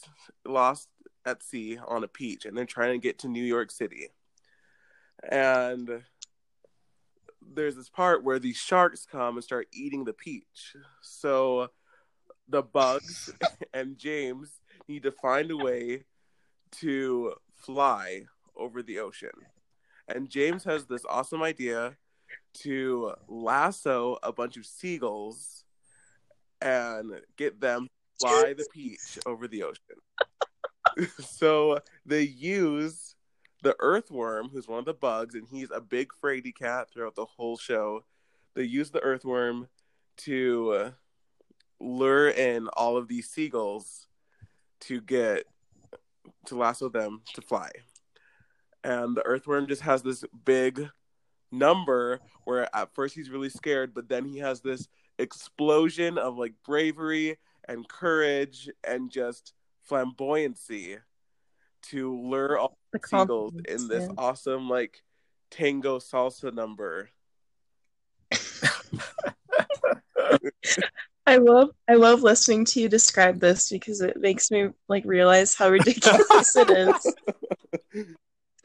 lost 0.46 0.88
at 1.28 1.44
sea 1.44 1.78
on 1.88 2.04
a 2.04 2.08
peach, 2.08 2.46
and 2.46 2.58
they're 2.58 2.66
trying 2.66 2.94
to 2.94 3.06
get 3.06 3.20
to 3.20 3.28
New 3.28 3.44
York 3.44 3.70
City. 3.70 4.08
And 5.30 6.04
there's 7.54 7.76
this 7.76 7.90
part 7.90 8.24
where 8.24 8.40
these 8.40 8.58
sharks 8.58 9.06
come 9.06 9.36
and 9.36 9.44
start 9.44 9.68
eating 9.72 10.06
the 10.06 10.14
peach. 10.14 10.76
So 11.02 11.70
the 12.48 12.64
bugs 12.64 13.34
and 13.74 13.98
James 13.98 14.62
need 14.88 15.04
to 15.04 15.12
find 15.12 15.52
a 15.52 15.58
way 15.58 16.04
to 16.80 17.34
fly 17.54 18.24
over 18.56 18.82
the 18.82 19.00
ocean. 19.00 19.30
And 20.08 20.30
James 20.30 20.64
has 20.64 20.86
this 20.86 21.04
awesome 21.10 21.44
idea 21.44 21.98
to 22.62 23.14
lasso 23.28 24.18
a 24.24 24.32
bunch 24.32 24.58
of 24.58 24.66
seagulls 24.66 25.66
and 26.62 27.12
get 27.38 27.60
them 27.60 27.88
fly 28.20 28.54
the 28.58 28.66
peach 28.74 29.20
over 29.26 29.48
the 29.48 29.64
ocean. 29.64 29.98
so 31.20 31.80
they 32.06 32.22
use 32.22 33.16
the 33.64 33.76
earthworm, 33.80 34.50
who's 34.50 34.68
one 34.68 34.80
of 34.80 34.86
the 34.86 34.94
bugs, 34.94 35.36
and 35.36 35.48
he's 35.50 35.72
a 35.72 35.82
big 35.82 36.10
fraidy 36.24 36.56
cat 36.56 36.90
throughout 36.92 37.16
the 37.16 37.26
whole 37.26 37.58
show. 37.58 38.04
They 38.54 38.64
use 38.64 38.92
the 38.92 39.02
earthworm 39.02 39.68
to 40.18 40.94
lure 41.80 42.30
in 42.30 42.68
all 42.70 42.98
of 42.98 43.08
these 43.08 43.30
seagulls 43.30 44.08
to 44.82 45.02
get 45.02 45.46
to 46.46 46.56
lasso 46.56 46.90
them 46.90 47.22
to 47.34 47.42
fly. 47.42 47.70
And 48.84 49.16
the 49.16 49.26
earthworm 49.26 49.68
just 49.68 49.82
has 49.82 50.02
this 50.02 50.24
big 50.46 50.90
number 51.52 52.20
where 52.46 52.74
at 52.76 52.94
first 52.94 53.16
he's 53.16 53.30
really 53.30 53.50
scared, 53.50 53.94
but 53.94 54.10
then 54.10 54.26
he 54.26 54.40
has 54.40 54.62
this 54.62 54.88
explosion 55.20 56.18
of 56.18 56.38
like 56.38 56.54
bravery 56.66 57.38
and 57.68 57.88
courage 57.88 58.70
and 58.84 59.12
just 59.12 59.54
flamboyancy 59.90 61.00
to 61.84 62.20
lure 62.22 62.58
all 62.58 62.78
the 62.92 63.00
seagulls 63.06 63.54
in 63.68 63.88
this 63.88 64.08
yeah. 64.08 64.14
awesome 64.18 64.70
like 64.70 65.02
tango 65.52 66.00
salsa 66.00 66.54
number. 66.54 67.10
I 71.26 71.38
love 71.38 71.72
I 71.90 71.96
love 71.96 72.24
listening 72.24 72.66
to 72.66 72.80
you 72.80 72.88
describe 72.90 73.40
this 73.40 73.70
because 73.70 74.02
it 74.02 74.18
makes 74.18 74.50
me 74.50 74.70
like 74.88 75.04
realize 75.06 75.56
how 75.56 75.70
ridiculous 75.70 76.56
it 76.56 76.70
is. 76.70 77.14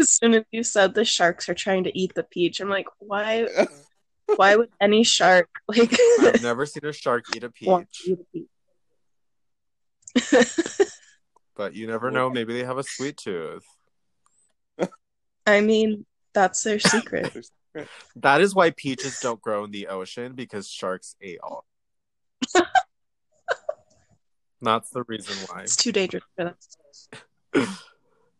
As 0.00 0.10
soon 0.10 0.34
as 0.34 0.44
you 0.50 0.62
said 0.62 0.94
the 0.94 1.04
sharks 1.04 1.48
are 1.48 1.54
trying 1.54 1.84
to 1.84 1.98
eat 1.98 2.14
the 2.14 2.22
peach, 2.22 2.60
I'm 2.60 2.70
like, 2.70 2.86
why 2.98 3.46
why 4.36 4.56
would 4.56 4.70
any 4.80 5.04
shark 5.04 5.48
like 5.68 5.94
I've 6.20 6.42
never 6.42 6.64
seen 6.66 6.84
a 6.84 6.92
shark 6.92 7.24
eat 7.34 7.44
a 7.44 7.52
want 7.62 7.88
peach, 7.90 8.04
to 8.04 8.10
eat 8.12 8.18
a 10.16 10.26
peach? 10.30 10.88
But 11.56 11.74
you 11.74 11.86
never 11.86 12.10
know. 12.10 12.30
Maybe 12.30 12.52
they 12.52 12.64
have 12.64 12.78
a 12.78 12.84
sweet 12.84 13.16
tooth. 13.16 13.66
I 15.46 15.60
mean, 15.60 16.06
that's 16.32 16.62
their 16.62 16.78
secret. 16.78 17.36
That 18.16 18.40
is 18.40 18.54
why 18.54 18.70
peaches 18.70 19.18
don't 19.20 19.40
grow 19.40 19.64
in 19.64 19.70
the 19.70 19.88
ocean 19.88 20.34
because 20.34 20.68
sharks 20.68 21.16
ate 21.20 21.38
all. 21.42 21.64
That's 24.60 24.90
the 24.90 25.02
reason 25.08 25.36
why. 25.48 25.62
It's 25.62 25.76
too 25.76 25.92
dangerous 25.92 26.24
for 26.36 26.44
them. 27.54 27.68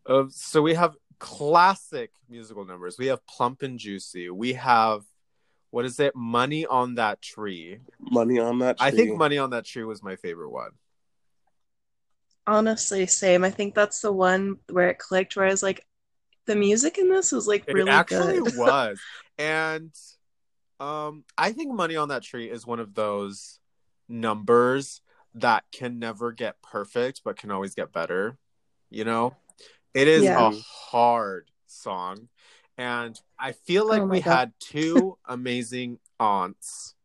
Um, 0.05 0.29
so 0.31 0.61
we 0.61 0.73
have 0.73 0.97
classic 1.17 2.11
musical 2.29 2.65
numbers. 2.65 2.97
We 2.97 3.05
have 3.05 3.25
Plump 3.25 3.61
and 3.61 3.79
Juicy. 3.79 4.29
We 4.29 4.51
have 4.51 5.03
what 5.71 5.85
is 5.85 5.99
it? 5.99 6.13
Money 6.13 6.65
on 6.65 6.95
that 6.95 7.21
tree. 7.21 7.79
Money 7.99 8.37
on 8.37 8.59
that 8.59 8.77
tree. 8.77 8.87
I 8.87 8.91
think 8.91 9.17
Money 9.17 9.37
on 9.37 9.51
that 9.51 9.65
tree 9.65 9.85
was 9.85 10.03
my 10.03 10.17
favorite 10.17 10.51
one. 10.51 10.71
Honestly, 12.45 13.05
same. 13.07 13.43
I 13.43 13.49
think 13.49 13.73
that's 13.73 14.01
the 14.01 14.11
one 14.11 14.57
where 14.69 14.89
it 14.89 14.99
clicked 14.99 15.35
where 15.35 15.45
I 15.45 15.49
was 15.51 15.63
like, 15.63 15.85
the 16.45 16.55
music 16.55 16.97
in 16.97 17.09
this 17.09 17.31
is 17.31 17.47
like 17.47 17.63
really 17.67 17.79
good. 17.85 17.87
it 17.87 17.93
actually 17.93 18.39
good. 18.39 18.53
was. 18.57 18.99
And 19.37 19.91
um 20.79 21.23
I 21.37 21.53
think 21.53 21.73
Money 21.73 21.95
on 21.95 22.09
that 22.09 22.23
tree 22.23 22.49
is 22.49 22.67
one 22.67 22.79
of 22.81 22.93
those 22.93 23.59
numbers 24.09 25.01
that 25.35 25.63
can 25.71 25.99
never 25.99 26.31
get 26.31 26.61
perfect 26.61 27.21
but 27.23 27.37
can 27.37 27.49
always 27.49 27.75
get 27.75 27.93
better. 27.93 28.37
You 28.89 29.05
know? 29.05 29.35
It 29.93 30.07
is 30.07 30.23
Yeah. 30.25 30.49
a 30.49 30.51
hard 30.51 31.49
song. 31.67 32.27
And 32.77 33.19
I 33.39 33.53
feel 33.53 33.87
like 33.87 34.01
Oh 34.01 34.07
we 34.07 34.19
God. 34.19 34.31
had 34.31 34.53
two 34.59 35.17
amazing 35.25 35.99
aunts 36.19 36.95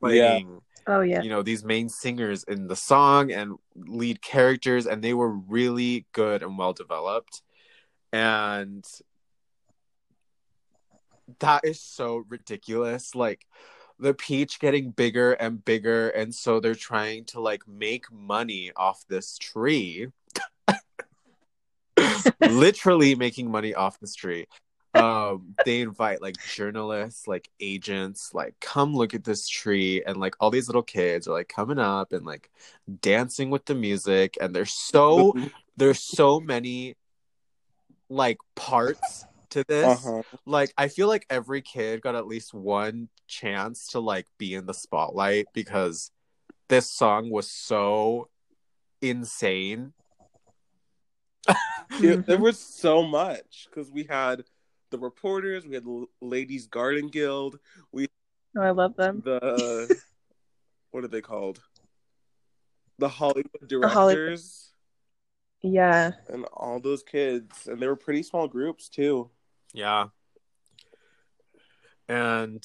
playing 0.00 0.60
Oh 0.90 1.02
yeah. 1.02 1.22
you 1.22 1.30
know 1.30 1.42
these 1.42 1.64
main 1.64 1.88
singers 1.88 2.42
in 2.44 2.66
the 2.66 2.74
song 2.74 3.30
and 3.30 3.56
lead 3.76 4.20
characters 4.20 4.86
and 4.86 5.02
they 5.02 5.14
were 5.14 5.30
really 5.30 6.04
good 6.12 6.42
and 6.42 6.58
well 6.58 6.72
developed. 6.72 7.42
And 8.12 8.84
that 11.38 11.64
is 11.64 11.80
so 11.80 12.24
ridiculous. 12.28 13.14
Like 13.14 13.46
the 14.00 14.14
peach 14.14 14.58
getting 14.58 14.90
bigger 14.90 15.34
and 15.34 15.64
bigger 15.64 16.08
and 16.08 16.34
so 16.34 16.58
they're 16.58 16.74
trying 16.74 17.24
to 17.26 17.40
like 17.40 17.68
make 17.68 18.10
money 18.10 18.72
off 18.76 19.04
this 19.08 19.38
tree. 19.38 20.08
Literally 22.40 23.14
making 23.14 23.48
money 23.48 23.74
off 23.74 24.00
this 24.00 24.16
tree 24.16 24.46
um 24.94 25.54
they 25.64 25.80
invite 25.80 26.20
like 26.20 26.34
journalists 26.48 27.28
like 27.28 27.48
agents 27.60 28.32
like 28.34 28.54
come 28.60 28.92
look 28.92 29.14
at 29.14 29.22
this 29.22 29.48
tree 29.48 30.02
and 30.04 30.16
like 30.16 30.34
all 30.40 30.50
these 30.50 30.66
little 30.68 30.82
kids 30.82 31.28
are 31.28 31.32
like 31.32 31.48
coming 31.48 31.78
up 31.78 32.12
and 32.12 32.26
like 32.26 32.50
dancing 33.00 33.50
with 33.50 33.64
the 33.66 33.74
music 33.74 34.36
and 34.40 34.54
there's 34.54 34.72
so 34.72 35.32
there's 35.76 36.02
so 36.02 36.40
many 36.40 36.96
like 38.08 38.38
parts 38.56 39.24
to 39.50 39.62
this 39.68 39.86
uh-huh. 39.86 40.22
like 40.44 40.72
i 40.76 40.88
feel 40.88 41.06
like 41.06 41.24
every 41.30 41.62
kid 41.62 42.00
got 42.02 42.16
at 42.16 42.26
least 42.26 42.52
one 42.52 43.08
chance 43.28 43.86
to 43.88 44.00
like 44.00 44.26
be 44.38 44.54
in 44.54 44.66
the 44.66 44.74
spotlight 44.74 45.46
because 45.54 46.10
this 46.68 46.90
song 46.90 47.30
was 47.30 47.48
so 47.48 48.28
insane 49.00 49.92
Yeah, 52.00 52.16
there 52.16 52.38
Mhm. 52.38 52.40
was 52.40 52.58
so 52.58 53.02
much 53.02 53.66
because 53.68 53.90
we 53.90 54.04
had 54.04 54.44
the 54.90 54.98
reporters, 54.98 55.66
we 55.66 55.74
had 55.74 55.84
the 55.84 56.06
Ladies 56.20 56.66
Garden 56.66 57.08
Guild, 57.08 57.58
we 57.92 58.06
Oh, 58.56 58.62
I 58.62 58.70
love 58.70 58.96
them. 58.96 59.22
the 59.24 59.96
what 60.90 61.04
are 61.04 61.08
they 61.08 61.20
called? 61.20 61.60
The 62.98 63.08
Hollywood 63.08 63.68
directors 63.68 63.92
Hollywood- 65.62 65.74
Yeah. 65.74 66.10
and 66.28 66.44
all 66.52 66.80
those 66.80 67.02
kids, 67.02 67.66
and 67.66 67.80
they 67.80 67.86
were 67.86 67.96
pretty 67.96 68.22
small 68.22 68.48
groups 68.48 68.88
too. 68.88 69.30
Yeah. 69.72 70.08
And 72.08 72.64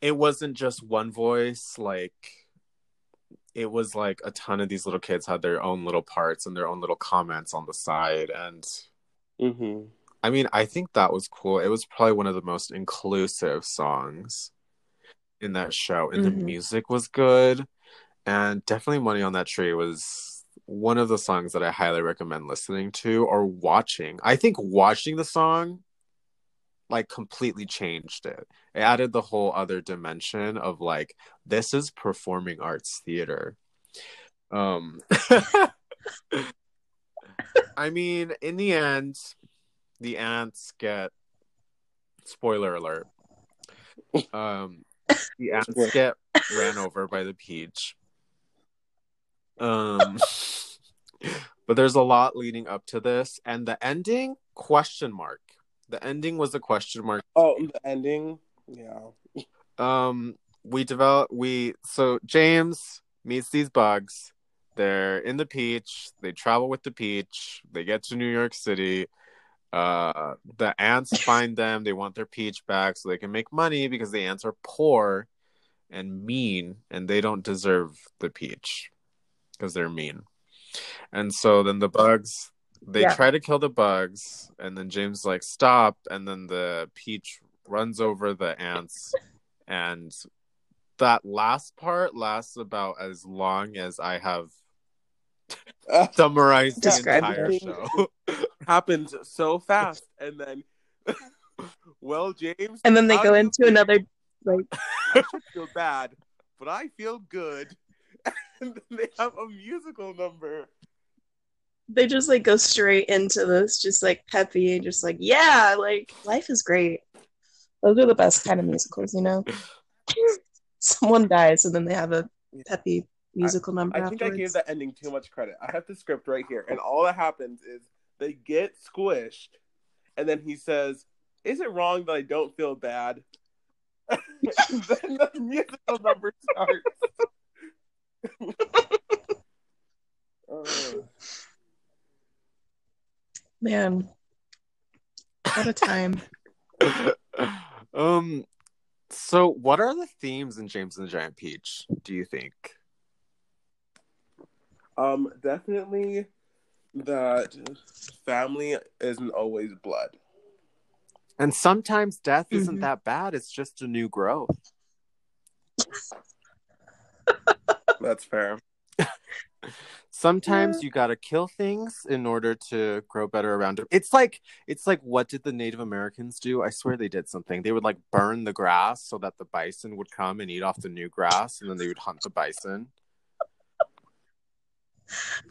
it 0.00 0.16
wasn't 0.16 0.54
just 0.56 0.82
one 0.82 1.12
voice, 1.12 1.76
like 1.78 2.46
it 3.54 3.70
was 3.70 3.94
like 3.94 4.20
a 4.24 4.30
ton 4.30 4.60
of 4.60 4.68
these 4.68 4.86
little 4.86 4.98
kids 5.00 5.26
had 5.26 5.42
their 5.42 5.62
own 5.62 5.84
little 5.84 6.02
parts 6.02 6.46
and 6.46 6.56
their 6.56 6.66
own 6.66 6.80
little 6.80 6.96
comments 6.96 7.54
on 7.54 7.66
the 7.66 7.74
side 7.74 8.30
and 8.30 8.66
Mm-hmm. 9.40 9.86
I 10.22 10.30
mean, 10.30 10.46
I 10.52 10.64
think 10.66 10.92
that 10.92 11.12
was 11.12 11.28
cool. 11.28 11.58
It 11.58 11.68
was 11.68 11.84
probably 11.84 12.12
one 12.12 12.26
of 12.26 12.34
the 12.34 12.42
most 12.42 12.70
inclusive 12.72 13.64
songs 13.64 14.52
in 15.40 15.54
that 15.54 15.74
show 15.74 16.10
and 16.10 16.22
the 16.22 16.30
Mhm. 16.30 16.44
music 16.44 16.88
was 16.88 17.08
good 17.08 17.66
and 18.24 18.64
definitely 18.64 19.00
Money 19.00 19.22
on 19.22 19.32
That 19.32 19.48
Tree 19.48 19.74
was 19.74 20.44
one 20.66 20.98
of 20.98 21.08
the 21.08 21.18
songs 21.18 21.52
that 21.52 21.62
I 21.62 21.72
highly 21.72 22.02
recommend 22.02 22.46
listening 22.46 22.92
to 22.92 23.24
or 23.26 23.44
watching. 23.44 24.20
I 24.22 24.36
think 24.36 24.56
watching 24.58 25.16
the 25.16 25.24
song 25.24 25.82
like 26.88 27.08
completely 27.08 27.64
changed 27.66 28.26
it. 28.26 28.46
It 28.74 28.80
added 28.80 29.12
the 29.12 29.22
whole 29.22 29.52
other 29.54 29.80
dimension 29.80 30.58
of 30.58 30.80
like 30.80 31.16
this 31.46 31.74
is 31.74 31.90
performing 31.90 32.60
arts 32.60 33.02
theater. 33.04 33.56
Um 34.50 35.00
I 37.76 37.90
mean, 37.90 38.32
in 38.42 38.56
the 38.56 38.74
end, 38.74 39.18
the 40.02 40.18
ants 40.18 40.72
get 40.78 41.10
spoiler 42.24 42.74
alert. 42.74 43.06
Um 44.32 44.84
the 45.38 45.52
ants 45.52 45.92
get 45.92 46.14
ran 46.56 46.78
over 46.78 47.06
by 47.06 47.22
the 47.22 47.34
peach. 47.34 47.96
Um 49.58 50.18
but 51.66 51.76
there's 51.76 51.94
a 51.94 52.02
lot 52.02 52.36
leading 52.36 52.66
up 52.66 52.84
to 52.86 53.00
this, 53.00 53.40
and 53.44 53.66
the 53.66 53.82
ending 53.84 54.36
question 54.54 55.12
mark. 55.12 55.40
The 55.88 56.02
ending 56.02 56.38
was 56.38 56.54
a 56.54 56.60
question 56.60 57.04
mark. 57.04 57.22
Oh, 57.36 57.56
the 57.58 57.86
ending. 57.86 58.38
Yeah. 58.66 59.10
Um, 59.78 60.36
we 60.64 60.84
develop 60.84 61.30
we 61.32 61.74
so 61.84 62.18
James 62.24 63.02
meets 63.24 63.50
these 63.50 63.68
bugs. 63.68 64.32
They're 64.76 65.18
in 65.18 65.36
the 65.36 65.46
peach. 65.46 66.10
They 66.20 66.32
travel 66.32 66.68
with 66.68 66.82
the 66.82 66.92
peach. 66.92 67.62
They 67.70 67.84
get 67.84 68.04
to 68.04 68.16
New 68.16 68.30
York 68.30 68.54
City. 68.54 69.06
Uh, 69.72 70.34
the 70.58 70.74
ants 70.80 71.16
find 71.18 71.56
them. 71.56 71.82
They 71.84 71.92
want 71.92 72.14
their 72.14 72.26
peach 72.26 72.66
back 72.66 72.96
so 72.96 73.08
they 73.08 73.18
can 73.18 73.30
make 73.32 73.52
money 73.52 73.88
because 73.88 74.10
the 74.10 74.24
ants 74.26 74.44
are 74.44 74.56
poor 74.62 75.26
and 75.90 76.24
mean, 76.24 76.76
and 76.90 77.08
they 77.08 77.20
don't 77.20 77.42
deserve 77.42 77.98
the 78.18 78.30
peach 78.30 78.90
because 79.52 79.72
they're 79.74 79.88
mean. 79.88 80.22
And 81.12 81.32
so 81.32 81.62
then 81.62 81.78
the 81.78 81.88
bugs 81.88 82.50
they 82.84 83.02
Yeah. 83.02 83.14
try 83.14 83.30
to 83.30 83.38
kill 83.38 83.60
the 83.60 83.70
bugs, 83.70 84.50
and 84.58 84.76
then 84.76 84.90
James 84.90 85.24
like 85.24 85.44
stop, 85.44 85.96
and 86.10 86.26
then 86.26 86.48
the 86.48 86.90
peach 86.94 87.40
runs 87.68 88.00
over 88.00 88.34
the 88.34 88.60
ants, 88.60 89.14
and 89.68 90.12
that 90.98 91.24
last 91.24 91.76
part 91.76 92.16
lasts 92.16 92.56
about 92.56 92.96
as 93.00 93.24
long 93.24 93.76
as 93.76 94.00
I 94.00 94.18
have 94.18 94.50
Uh, 95.88 96.08
summarized 96.14 96.82
the 96.82 96.96
entire 96.98 97.52
show. 97.52 97.86
happened 98.66 99.10
so 99.22 99.58
fast, 99.70 100.04
and 100.18 100.38
then, 100.38 100.64
well, 102.00 102.32
James. 102.32 102.80
And 102.84 102.96
then 102.96 103.06
they 103.06 103.16
go 103.18 103.34
into 103.34 103.66
another 103.66 103.98
like 104.44 104.66
I 105.14 105.22
should 105.30 105.42
feel 105.52 105.68
bad, 105.74 106.12
but 106.58 106.68
I 106.68 106.88
feel 106.96 107.18
good. 107.18 107.76
And 108.60 108.74
then 108.74 108.98
they 108.98 109.08
have 109.18 109.36
a 109.36 109.46
musical 109.48 110.14
number. 110.14 110.66
they 111.88 112.06
just 112.06 112.28
like 112.28 112.44
go 112.44 112.56
straight 112.56 113.06
into 113.08 113.44
this 113.44 113.82
just 113.82 114.02
like 114.02 114.24
peppy 114.30 114.74
and 114.74 114.84
just 114.84 115.02
like 115.02 115.16
yeah 115.18 115.74
like 115.78 116.12
life 116.24 116.48
is 116.48 116.62
great 116.62 117.00
those 117.82 117.98
are 117.98 118.06
the 118.06 118.14
best 118.14 118.44
kind 118.44 118.60
of 118.60 118.66
musicals 118.66 119.12
you 119.12 119.20
know 119.20 119.44
someone 120.78 121.26
dies 121.26 121.64
and 121.64 121.74
then 121.74 121.84
they 121.84 121.92
have 121.94 122.12
a 122.12 122.28
peppy 122.66 123.04
musical 123.34 123.72
number 123.72 123.96
I 123.96 124.08
think 124.08 124.22
I 124.22 124.30
gave 124.30 124.52
that 124.52 124.68
ending 124.68 124.92
too 124.92 125.10
much 125.10 125.30
credit. 125.30 125.56
I 125.60 125.72
have 125.72 125.86
the 125.86 125.94
script 125.96 126.28
right 126.28 126.44
here, 126.48 126.64
and 126.68 126.78
all 126.78 127.04
that 127.04 127.14
happens 127.16 127.62
is 127.62 127.82
they 128.22 128.32
get 128.32 128.74
squished, 128.76 129.48
and 130.16 130.28
then 130.28 130.40
he 130.40 130.56
says, 130.56 131.04
"Is 131.44 131.60
it 131.60 131.70
wrong 131.70 132.04
that 132.06 132.12
I 132.12 132.22
don't 132.22 132.56
feel 132.56 132.74
bad?" 132.74 133.22
then 134.08 134.18
the 134.70 135.30
musical 135.38 135.98
number 136.02 136.32
starts. 136.50 137.00
Oh. 140.50 141.04
man 143.62 144.08
what 145.54 145.66
a 145.68 145.72
time 145.72 146.20
um 147.94 148.44
so 149.08 149.48
what 149.48 149.78
are 149.78 149.94
the 149.94 150.08
themes 150.20 150.58
in 150.58 150.66
James 150.66 150.98
and 150.98 151.06
the 151.06 151.10
Giant 151.10 151.36
Peach, 151.36 151.86
do 152.02 152.14
you 152.14 152.24
think? 152.24 152.54
Um, 154.96 155.30
definitely 155.42 156.26
that 156.94 157.54
family 158.24 158.76
isn't 159.00 159.30
always 159.30 159.72
blood. 159.82 160.10
And 161.38 161.54
sometimes 161.54 162.18
death 162.18 162.48
isn't 162.50 162.78
Mhm. 162.78 162.82
that 162.82 163.04
bad, 163.04 163.34
it's 163.34 163.50
just 163.50 163.82
a 163.82 163.86
new 163.86 164.08
growth. 164.08 164.72
That's 168.00 168.24
fair. 168.24 168.58
Sometimes 170.10 170.82
you 170.82 170.90
gotta 170.90 171.16
kill 171.16 171.48
things 171.48 172.06
in 172.08 172.26
order 172.26 172.54
to 172.54 173.02
grow 173.08 173.26
better 173.26 173.54
around 173.54 173.80
it. 173.80 173.88
It's 173.90 174.12
like 174.12 174.40
it's 174.66 174.86
like 174.86 175.00
what 175.00 175.28
did 175.28 175.42
the 175.42 175.52
Native 175.52 175.80
Americans 175.80 176.38
do? 176.38 176.62
I 176.62 176.70
swear 176.70 176.96
they 176.96 177.08
did 177.08 177.28
something. 177.28 177.62
They 177.62 177.72
would 177.72 177.82
like 177.82 177.96
burn 178.10 178.44
the 178.44 178.52
grass 178.52 179.02
so 179.02 179.18
that 179.18 179.38
the 179.38 179.46
bison 179.46 179.96
would 179.96 180.10
come 180.10 180.40
and 180.40 180.50
eat 180.50 180.62
off 180.62 180.76
the 180.76 180.90
new 180.90 181.08
grass, 181.08 181.60
and 181.60 181.70
then 181.70 181.78
they 181.78 181.88
would 181.88 181.98
hunt 181.98 182.20
the 182.20 182.30
bison. 182.30 182.88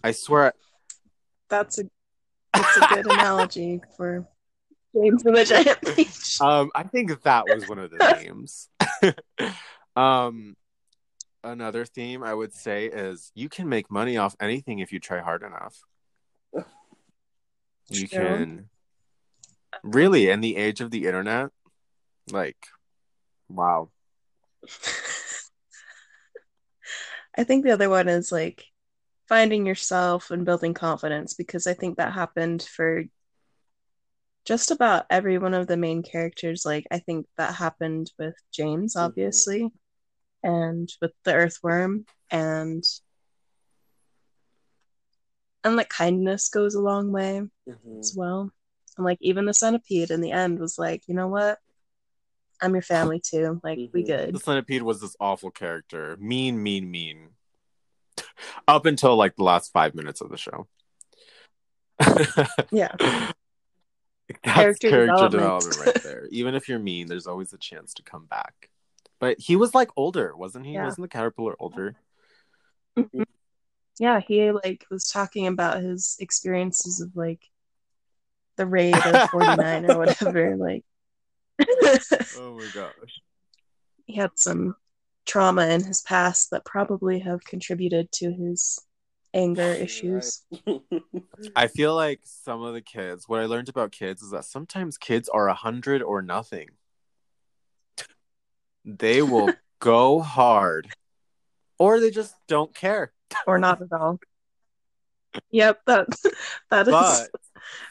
I 0.03 0.11
swear, 0.11 0.53
that's 1.51 1.77
a 1.77 1.83
that's 2.53 2.77
a 2.77 2.95
good 2.95 3.05
analogy 3.05 3.81
for 3.95 4.27
James 4.95 5.23
and 5.23 5.35
the 5.35 5.45
Giant 5.45 5.81
Peach 5.95 6.21
um, 6.41 6.71
I 6.73 6.83
think 6.83 7.21
that 7.23 7.47
was 7.47 7.67
one 7.67 7.79
of 7.79 7.91
the 7.91 7.97
themes. 8.17 8.69
um, 9.95 10.55
another 11.43 11.85
theme 11.85 12.23
I 12.23 12.33
would 12.33 12.53
say 12.53 12.85
is 12.85 13.31
you 13.35 13.49
can 13.49 13.69
make 13.69 13.91
money 13.91 14.17
off 14.17 14.35
anything 14.39 14.79
if 14.79 14.91
you 14.91 14.99
try 14.99 15.19
hard 15.19 15.43
enough. 15.43 15.77
You 17.89 18.07
True. 18.07 18.25
can 18.25 18.69
really 19.83 20.29
in 20.29 20.41
the 20.41 20.55
age 20.55 20.81
of 20.81 20.91
the 20.91 21.05
internet, 21.05 21.49
like, 22.31 22.57
wow. 23.49 23.89
I 27.37 27.43
think 27.43 27.63
the 27.63 27.71
other 27.71 27.89
one 27.89 28.07
is 28.07 28.31
like 28.31 28.65
finding 29.31 29.65
yourself 29.65 30.29
and 30.29 30.43
building 30.43 30.73
confidence 30.73 31.35
because 31.35 31.65
I 31.65 31.73
think 31.73 31.95
that 31.95 32.11
happened 32.11 32.63
for 32.63 33.05
just 34.43 34.71
about 34.71 35.05
every 35.09 35.37
one 35.37 35.53
of 35.53 35.67
the 35.67 35.77
main 35.77 36.03
characters. 36.03 36.65
Like, 36.65 36.85
I 36.91 36.99
think 36.99 37.27
that 37.37 37.55
happened 37.55 38.11
with 38.19 38.35
James, 38.51 38.93
Mhm. 38.97 39.05
obviously, 39.05 39.71
and 40.43 40.89
with 41.01 41.13
the 41.23 41.33
earthworm, 41.33 42.05
and 42.29 42.83
and 45.63 45.75
like 45.77 45.87
kindness 45.87 46.49
goes 46.49 46.75
a 46.75 46.81
long 46.81 47.13
way 47.13 47.41
Mhm. 47.69 47.99
as 47.99 48.13
well. 48.13 48.51
And 48.97 49.05
like 49.05 49.19
even 49.21 49.45
the 49.45 49.53
centipede 49.53 50.11
in 50.11 50.19
the 50.19 50.33
end 50.33 50.59
was 50.59 50.77
like, 50.77 51.07
you 51.07 51.15
know 51.15 51.29
what? 51.29 51.57
I'm 52.61 52.73
your 52.73 52.81
family 52.81 53.21
too. 53.21 53.61
Like 53.63 53.77
we 53.93 54.03
Mhm. 54.03 54.07
good. 54.07 54.35
The 54.35 54.39
centipede 54.39 54.81
was 54.81 54.99
this 54.99 55.15
awful 55.21 55.51
character. 55.51 56.17
Mean, 56.17 56.61
mean, 56.61 56.91
mean. 56.91 57.35
Up 58.67 58.85
until 58.85 59.15
like 59.15 59.35
the 59.35 59.43
last 59.43 59.71
five 59.71 59.95
minutes 59.95 60.21
of 60.21 60.29
the 60.29 60.37
show. 60.37 60.67
Yeah. 62.71 62.95
That's 62.97 64.55
Character 64.55 64.89
character, 64.89 65.27
development. 65.29 65.31
development. 65.31 65.77
right 65.85 66.03
there. 66.03 66.27
Even 66.31 66.55
if 66.55 66.69
you're 66.69 66.79
mean, 66.79 67.07
there's 67.07 67.27
always 67.27 67.51
a 67.51 67.57
chance 67.57 67.93
to 67.95 68.03
come 68.03 68.25
back. 68.25 68.69
But 69.19 69.39
he 69.39 69.55
was 69.57 69.75
like 69.75 69.89
older, 69.97 70.35
wasn't 70.35 70.65
he? 70.65 70.73
Yeah. 70.73 70.85
Wasn't 70.85 71.01
the 71.03 71.09
caterpillar 71.09 71.55
older? 71.59 71.95
Mm-hmm. 72.97 73.23
yeah, 73.99 74.19
he 74.21 74.51
like 74.51 74.85
was 74.89 75.03
talking 75.09 75.47
about 75.47 75.81
his 75.81 76.15
experiences 76.19 77.01
of 77.01 77.15
like 77.15 77.41
the 78.55 78.65
raid 78.65 78.95
of 78.95 79.29
49 79.31 79.91
or 79.91 79.97
whatever. 79.99 80.55
Like 80.55 80.83
Oh 82.37 82.57
my 82.57 82.67
gosh. 82.73 83.21
he 84.05 84.15
had 84.15 84.31
some 84.35 84.75
trauma 85.25 85.67
in 85.67 85.83
his 85.83 86.01
past 86.01 86.51
that 86.51 86.65
probably 86.65 87.19
have 87.19 87.43
contributed 87.43 88.11
to 88.13 88.31
his 88.31 88.79
anger 89.33 89.61
issues. 89.61 90.43
I 91.55 91.67
feel 91.67 91.95
like 91.95 92.21
some 92.23 92.61
of 92.63 92.73
the 92.73 92.81
kids, 92.81 93.27
what 93.27 93.39
I 93.39 93.45
learned 93.45 93.69
about 93.69 93.91
kids 93.91 94.21
is 94.21 94.31
that 94.31 94.45
sometimes 94.45 94.97
kids 94.97 95.29
are 95.29 95.47
a 95.47 95.53
hundred 95.53 96.01
or 96.01 96.21
nothing. 96.21 96.69
They 98.83 99.21
will 99.21 99.53
go 99.79 100.21
hard, 100.21 100.89
or 101.77 101.99
they 101.99 102.11
just 102.11 102.35
don't 102.47 102.73
care. 102.73 103.13
Or 103.47 103.57
not 103.57 103.81
at 103.81 103.91
all. 103.93 104.19
Yep, 105.51 105.81
that 105.87 106.07
that 106.69 106.87
is 106.87 106.91
But 106.91 107.29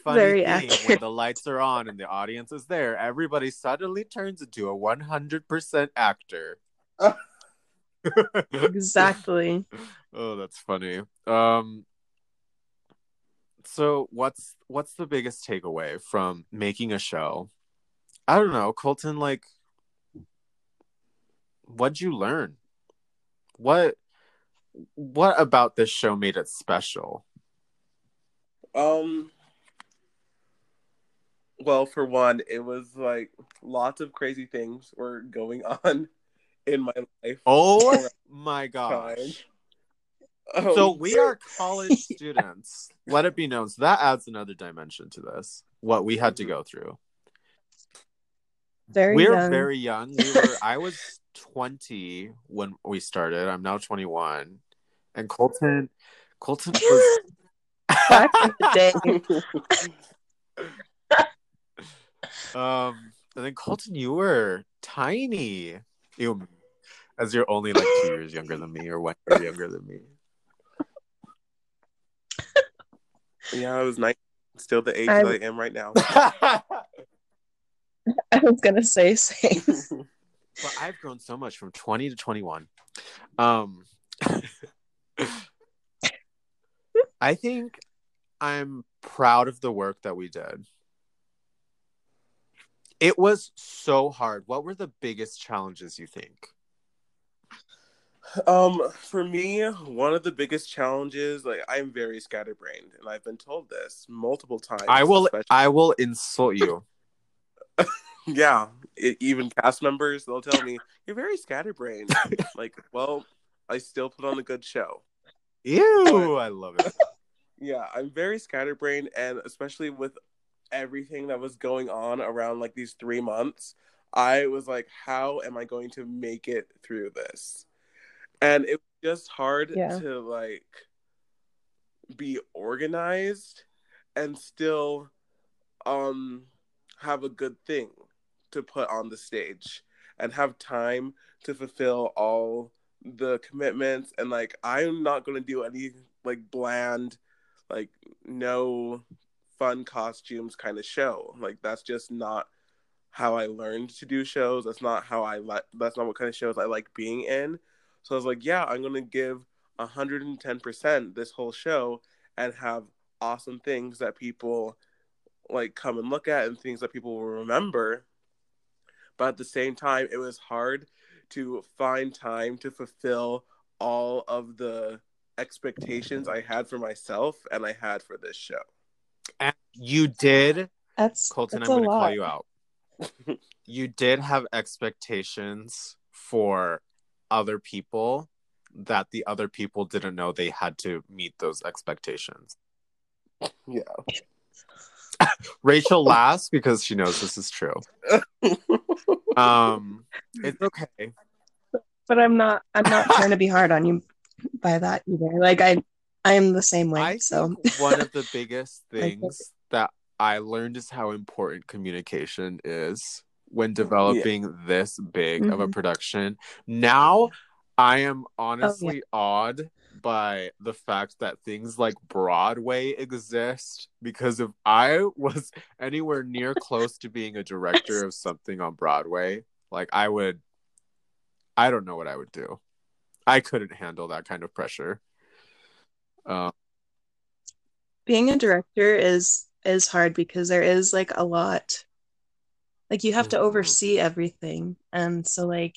funny 0.05 0.21
Very 0.21 0.45
thing, 0.45 0.71
when 0.87 0.99
the 0.99 1.11
lights 1.11 1.47
are 1.47 1.61
on 1.61 1.89
and 1.89 1.99
the 1.99 2.07
audience 2.07 2.53
is 2.53 2.67
there, 2.67 2.97
everybody 2.97 3.51
suddenly 3.51 4.05
turns 4.05 4.43
into 4.43 4.69
a 4.69 4.77
one 4.77 5.01
hundred 5.01 5.49
percent 5.49 5.91
actor. 5.97 6.59
exactly. 8.53 9.65
oh, 10.15 10.37
that's 10.37 10.59
funny. 10.59 11.03
Um, 11.27 11.85
so 13.65 14.09
what's 14.11 14.57
what's 14.67 14.95
the 14.95 15.07
biggest 15.07 15.47
takeaway 15.47 16.01
from 16.03 16.45
making 16.51 16.93
a 16.93 16.99
show? 16.99 17.51
I 18.27 18.37
don't 18.37 18.53
know, 18.53 18.73
Colton. 18.73 19.19
Like, 19.19 19.45
what'd 21.65 22.01
you 22.01 22.17
learn? 22.17 22.57
What 23.57 23.97
what 24.95 25.41
about 25.41 25.77
this 25.77 25.91
show 25.91 26.17
made 26.17 26.37
it 26.37 26.49
special? 26.49 27.25
Um. 28.75 29.31
Well, 31.63 31.85
for 31.85 32.07
one, 32.07 32.41
it 32.49 32.61
was 32.61 32.97
like 32.97 33.31
lots 33.63 34.01
of 34.01 34.13
crazy 34.13 34.47
things 34.47 34.95
were 34.97 35.21
going 35.21 35.63
on 35.85 36.09
in 36.73 36.83
my 36.83 36.93
life. 37.23 37.41
Oh 37.47 38.09
my 38.29 38.67
gosh! 38.67 39.45
Um, 40.55 40.65
So 40.75 40.93
we 40.93 41.17
are 41.19 41.39
college 41.59 41.99
students. 41.99 42.89
Let 43.07 43.25
it 43.25 43.37
be 43.37 43.47
known. 43.47 43.69
So 43.69 43.83
that 43.83 44.01
adds 44.01 44.27
another 44.27 44.55
dimension 44.55 45.09
to 45.11 45.21
this. 45.21 45.63
What 45.81 46.05
we 46.05 46.17
had 46.17 46.37
to 46.37 46.45
go 46.45 46.63
through. 46.63 46.99
Very 48.89 49.15
we 49.15 49.29
were 49.29 49.37
young. 49.37 49.51
very 49.51 49.79
young. 49.79 50.17
We 50.17 50.33
were. 50.35 50.57
I 50.61 50.79
was 50.85 51.21
twenty 51.35 52.31
when 52.49 52.75
we 52.85 52.99
started. 53.01 53.49
I'm 53.49 53.63
now 53.63 53.79
twenty 53.79 54.07
one, 54.07 54.59
and 55.15 55.29
Colton, 55.29 55.89
Colton 56.41 56.73
was. 56.73 57.21
Back 58.09 58.31
in 58.43 58.53
the 58.61 58.73
day. 58.75 59.81
Um, 62.55 63.13
and 63.37 63.45
then 63.45 63.55
Colton, 63.55 63.95
you 63.95 64.13
were 64.13 64.65
tiny. 64.83 65.79
You, 66.17 66.47
as 67.21 67.35
you're 67.35 67.49
only 67.51 67.73
like 67.73 67.85
two 68.03 68.09
years 68.09 68.33
younger 68.33 68.57
than 68.57 68.73
me, 68.73 68.89
or 68.89 68.99
one 68.99 69.15
year 69.31 69.45
younger 69.45 69.69
than 69.69 69.87
me. 69.87 70.01
yeah, 73.53 73.77
I 73.77 73.83
was 73.83 73.99
nine. 73.99 74.15
Still 74.57 74.83
the 74.83 74.99
age 74.99 75.09
I- 75.09 75.23
that 75.23 75.43
I 75.43 75.47
am 75.47 75.61
right 75.61 75.73
now. 75.73 75.93
I 78.33 78.39
was 78.43 78.61
gonna 78.61 78.83
say 78.83 79.15
same. 79.15 79.63
but 80.63 80.75
I've 80.81 80.99
grown 80.99 81.19
so 81.21 81.37
much 81.37 81.59
from 81.59 81.71
20 81.71 82.11
to 82.11 82.17
21. 82.17 82.67
Um, 83.39 83.85
I 87.21 87.35
think 87.35 87.79
I'm 88.41 88.85
proud 89.03 89.49
of 89.49 89.61
the 89.61 89.71
work 89.71 90.03
that 90.03 90.17
we 90.17 90.29
did. 90.29 90.65
It 92.99 93.19
was 93.19 93.53
so 93.55 94.11
hard. 94.11 94.45
What 94.47 94.65
were 94.65 94.75
the 94.75 94.91
biggest 95.01 95.41
challenges 95.41 95.99
you 95.99 96.07
think? 96.07 96.49
Um, 98.47 98.91
for 98.99 99.25
me, 99.25 99.63
one 99.63 100.15
of 100.15 100.23
the 100.23 100.33
biggest 100.33 100.71
challenges, 100.71 101.45
like 101.45 101.61
I'm 101.69 101.93
very 101.93 102.21
scatterbrained, 102.21 102.93
and 102.99 103.09
I've 103.09 103.25
been 103.25 103.37
told 103.37 103.69
this 103.69 104.07
multiple 104.09 104.59
times. 104.61 104.85
I 104.89 105.05
will 105.05 105.27
especially- 105.27 105.47
I 105.51 105.69
will 105.69 105.93
insult 105.93 106.57
you. 106.57 106.85
yeah, 108.27 108.69
it, 108.97 109.17
even 109.21 109.51
cast 109.51 109.83
members, 109.83 110.25
they'll 110.25 110.43
tell 110.43 110.63
me 110.63 110.79
you're 111.07 111.17
very 111.17 111.37
scatterbrained. 111.37 112.11
like, 112.57 112.75
well, 112.93 113.25
I 113.69 113.79
still 113.79 114.11
put 114.11 114.25
on 114.25 114.39
a 114.39 114.43
good 114.43 114.65
show. 114.65 115.03
Ew, 115.65 116.37
I 116.37 116.49
love 116.49 116.77
it. 116.79 116.95
Yeah, 117.63 117.85
I'm 117.95 118.09
very 118.11 118.39
scatterbrained, 118.39 119.11
and 119.15 119.39
especially 119.45 119.91
with 119.91 120.17
everything 120.73 121.27
that 121.27 121.41
was 121.41 121.57
going 121.57 121.91
on 121.91 122.23
around 122.23 122.59
like 122.59 122.75
these 122.75 122.95
three 122.95 123.21
months, 123.21 123.75
I 124.15 124.47
was 124.47 124.67
like, 124.67 124.89
how 125.05 125.41
am 125.45 125.59
I 125.59 125.65
going 125.67 125.91
to 125.91 126.07
make 126.07 126.49
it 126.49 126.69
through 126.83 127.11
this? 127.15 127.67
And 128.41 128.65
it 128.65 128.81
was 128.81 128.81
just 129.03 129.31
hard 129.31 129.73
Yeah. 129.77 129.99
to 129.99 130.21
like 130.21 130.65
be 132.17 132.41
organized 132.55 133.65
and 134.17 134.37
still 134.37 135.11
um 135.87 136.43
have 136.99 137.23
a 137.25 137.29
good 137.29 137.57
thing 137.67 137.89
to 138.51 138.63
put 138.63 138.89
on 138.91 139.09
the 139.09 139.17
stage 139.17 139.83
and 140.19 140.33
have 140.33 140.59
time 140.59 141.15
to 141.45 141.55
fulfill 141.55 142.13
all 142.17 142.73
the 143.03 143.39
commitments. 143.39 144.13
And 144.19 144.29
like 144.29 144.55
I'm 144.63 145.03
not 145.03 145.25
going 145.25 145.37
to 145.41 145.47
do 145.47 145.63
any 145.63 145.91
like 146.25 146.51
bland 146.51 147.17
like 147.71 147.91
no 148.25 149.05
fun 149.59 149.85
costumes 149.85 150.57
kind 150.57 150.79
of 150.79 150.85
show. 150.85 151.35
Like 151.39 151.59
that's 151.63 151.83
just 151.83 152.11
not 152.11 152.49
how 153.11 153.37
I 153.37 153.47
learned 153.47 153.91
to 153.91 154.07
do 154.07 154.25
shows. 154.25 154.65
That's 154.65 154.83
not 154.83 155.05
how 155.05 155.23
I 155.23 155.39
like 155.39 155.65
that's 155.75 155.97
not 155.97 156.07
what 156.07 156.19
kind 156.19 156.29
of 156.29 156.37
shows 156.37 156.59
I 156.59 156.65
like 156.65 156.93
being 156.95 157.23
in 157.23 157.59
so 158.03 158.15
I 158.15 158.17
was 158.17 158.25
like 158.25 158.45
yeah 158.45 158.65
I'm 158.65 158.83
going 158.83 158.95
to 158.95 159.01
give 159.01 159.45
110% 159.79 161.15
this 161.15 161.31
whole 161.31 161.53
show 161.53 162.03
and 162.37 162.53
have 162.55 162.85
awesome 163.21 163.61
things 163.61 163.99
that 163.99 164.17
people 164.17 164.77
like 165.49 165.75
come 165.75 165.99
and 165.99 166.11
look 166.11 166.29
at 166.29 166.47
and 166.47 166.59
things 166.59 166.81
that 166.81 166.93
people 166.93 167.15
will 167.15 167.25
remember 167.25 168.05
but 169.17 169.29
at 169.29 169.37
the 169.37 169.45
same 169.45 169.75
time 169.75 170.09
it 170.13 170.17
was 170.19 170.39
hard 170.39 170.87
to 171.31 171.65
find 171.79 172.15
time 172.15 172.59
to 172.59 172.71
fulfill 172.71 173.45
all 173.79 174.25
of 174.29 174.57
the 174.57 175.01
expectations 175.39 176.29
I 176.29 176.43
had 176.43 176.69
for 176.69 176.79
myself 176.79 177.37
and 177.51 177.65
I 177.65 177.75
had 177.81 178.03
for 178.03 178.17
this 178.17 178.37
show. 178.37 178.61
And 179.41 179.55
you 179.73 180.09
did, 180.09 180.69
That's 180.97 181.29
Colton, 181.31 181.61
that's 181.61 181.71
I'm 181.71 181.77
going 181.77 181.85
to 181.85 181.89
call 181.89 182.11
you 182.13 182.25
out. 182.25 182.47
you 183.67 183.89
did 183.89 184.21
have 184.21 184.47
expectations 184.53 185.97
for 186.11 186.83
other 187.31 187.59
people 187.59 188.29
that 188.75 189.09
the 189.11 189.27
other 189.27 189.49
people 189.49 189.85
didn't 189.85 190.15
know 190.15 190.33
they 190.33 190.51
had 190.51 190.79
to 190.79 191.03
meet 191.09 191.35
those 191.39 191.63
expectations. 191.63 192.57
Yeah. 193.67 193.83
Rachel 195.63 196.05
laughs 196.05 196.49
because 196.49 196.85
she 196.85 196.95
knows 196.95 197.21
this 197.21 197.37
is 197.37 197.51
true. 197.51 197.75
Um, 199.37 200.05
it's 200.35 200.61
okay. 200.61 201.13
But 202.09 202.19
I'm 202.19 202.37
not. 202.37 202.63
I'm 202.75 202.89
not 202.91 203.07
trying 203.07 203.31
to 203.31 203.37
be 203.37 203.47
hard 203.47 203.71
on 203.71 203.85
you 203.85 204.03
by 204.61 204.79
that 204.79 205.03
either. 205.07 205.39
Like 205.39 205.61
I, 205.61 205.83
I 206.25 206.35
am 206.35 206.53
the 206.53 206.63
same 206.63 206.91
way. 206.91 207.01
I 207.01 207.17
so 207.19 207.55
one 207.79 208.01
of 208.01 208.11
the 208.13 208.29
biggest 208.33 208.83
things 208.91 209.53
that 209.71 209.91
I 210.19 210.39
learned 210.39 210.77
is 210.77 210.91
how 210.91 211.13
important 211.13 211.67
communication 211.67 212.61
is 212.65 213.23
when 213.51 213.75
developing 213.75 214.55
this 214.67 214.99
big 214.99 215.47
of 215.47 215.61
a 215.61 215.69
Mhm. 215.69 215.73
production. 215.73 216.39
Now 216.67 217.31
I 217.77 217.99
am 218.01 218.21
Oh, 218.21 218.25
honestly 218.39 219.03
awed 219.13 219.71
by 220.03 220.53
the 220.61 220.73
fact 220.75 221.19
that 221.19 221.41
things 221.41 221.79
like 221.79 221.95
Broadway 222.09 222.91
exist 222.91 223.89
because 224.03 224.41
if 224.41 224.51
I 224.65 225.05
was 225.17 225.51
anywhere 225.81 226.23
near 226.23 226.55
close 226.55 226.97
to 226.99 227.11
being 227.11 227.37
a 227.37 227.43
director 227.45 228.03
of 228.05 228.15
something 228.15 228.61
on 228.61 228.75
Broadway, 228.75 229.45
like 229.71 229.89
I 229.93 230.09
would 230.09 230.41
I 231.57 231.71
don't 231.71 231.85
know 231.85 231.97
what 231.97 232.09
I 232.09 232.17
would 232.17 232.33
do. 232.33 232.61
I 233.27 233.41
couldn't 233.41 233.73
handle 233.73 234.09
that 234.09 234.27
kind 234.27 234.43
of 234.43 234.55
pressure. 234.55 235.01
Um 236.27 236.53
being 238.05 238.31
a 238.31 238.37
director 238.37 238.95
is 238.97 239.47
is 239.65 239.89
hard 239.89 240.15
because 240.15 240.49
there 240.49 240.63
is 240.63 240.93
like 240.93 241.13
a 241.17 241.25
lot. 241.25 241.85
Like 242.91 243.05
you 243.05 243.13
have 243.15 243.29
to 243.31 243.37
Mhm. 243.37 243.41
oversee 243.41 243.99
everything, 243.99 244.77
and 244.93 245.27
so 245.27 245.47
like, 245.47 245.77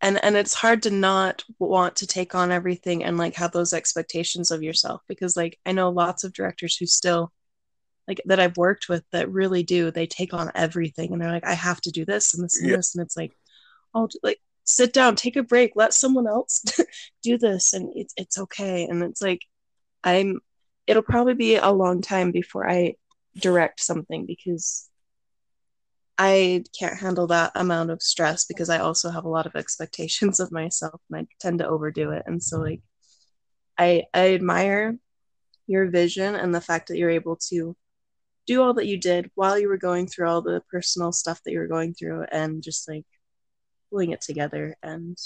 and 0.00 0.22
and 0.24 0.36
it's 0.36 0.54
hard 0.54 0.82
to 0.84 0.90
not 0.90 1.44
want 1.58 1.96
to 1.96 2.06
take 2.06 2.34
on 2.34 2.50
everything 2.52 3.04
and 3.04 3.18
like 3.18 3.34
have 3.34 3.52
those 3.52 3.72
expectations 3.72 4.50
of 4.50 4.62
yourself 4.62 5.02
because 5.08 5.36
like 5.36 5.58
I 5.66 5.72
know 5.72 5.90
lots 5.90 6.24
of 6.24 6.32
directors 6.32 6.76
who 6.76 6.86
still 6.86 7.32
like 8.08 8.20
that 8.26 8.40
I've 8.40 8.56
worked 8.58 8.88
with 8.88 9.04
that 9.12 9.30
really 9.30 9.62
do. 9.64 9.90
They 9.92 10.06
take 10.06 10.34
on 10.34 10.52
everything 10.54 11.12
and 11.12 11.22
they're 11.22 11.30
like 11.32 11.46
I 11.46 11.54
have 11.54 11.80
to 11.82 11.92
do 11.92 12.04
this 12.06 12.34
and 12.34 12.44
this 12.44 12.60
and 12.60 12.70
Yeah. 12.70 12.76
this. 12.78 12.94
And 12.96 13.04
it's 13.04 13.16
like 13.16 13.32
oh 13.94 14.08
like 14.24 14.40
sit 14.64 14.92
down 14.94 15.16
take 15.16 15.36
a 15.36 15.44
break 15.44 15.72
let 15.76 15.94
someone 15.94 16.28
else 16.28 16.64
do 17.24 17.38
this. 17.38 17.74
And 17.74 17.92
it's 17.96 18.14
it's 18.18 18.38
okay. 18.38 18.86
And 18.86 19.02
it's 19.04 19.22
like 19.22 19.42
I'm 20.04 20.40
it'll 20.88 21.02
probably 21.04 21.34
be 21.34 21.56
a 21.56 21.70
long 21.70 22.02
time 22.02 22.32
before 22.32 22.68
I 22.70 22.96
direct 23.36 23.80
something 23.80 24.26
because 24.26 24.89
I 26.22 26.64
can't 26.78 26.98
handle 26.98 27.26
that 27.28 27.52
amount 27.54 27.90
of 27.90 28.02
stress 28.02 28.44
because 28.44 28.68
I 28.68 28.76
also 28.80 29.08
have 29.08 29.24
a 29.24 29.28
lot 29.30 29.46
of 29.46 29.56
expectations 29.56 30.38
of 30.38 30.52
myself 30.52 31.00
and 31.10 31.20
I 31.22 31.26
tend 31.40 31.60
to 31.60 31.66
overdo 31.66 32.10
it. 32.10 32.24
And 32.26 32.42
so 32.42 32.58
like 32.60 32.82
I 33.78 34.04
I 34.12 34.34
admire 34.34 34.98
your 35.66 35.88
vision 35.88 36.34
and 36.34 36.54
the 36.54 36.60
fact 36.60 36.88
that 36.88 36.98
you're 36.98 37.08
able 37.08 37.36
to 37.48 37.74
do 38.46 38.62
all 38.62 38.74
that 38.74 38.86
you 38.86 38.98
did 38.98 39.30
while 39.34 39.58
you 39.58 39.66
were 39.68 39.78
going 39.78 40.06
through 40.06 40.28
all 40.28 40.42
the 40.42 40.62
personal 40.70 41.10
stuff 41.10 41.40
that 41.44 41.52
you 41.52 41.58
were 41.58 41.66
going 41.66 41.94
through 41.94 42.26
and 42.30 42.62
just 42.62 42.86
like 42.86 43.06
pulling 43.88 44.10
it 44.10 44.20
together 44.20 44.76
and 44.82 45.16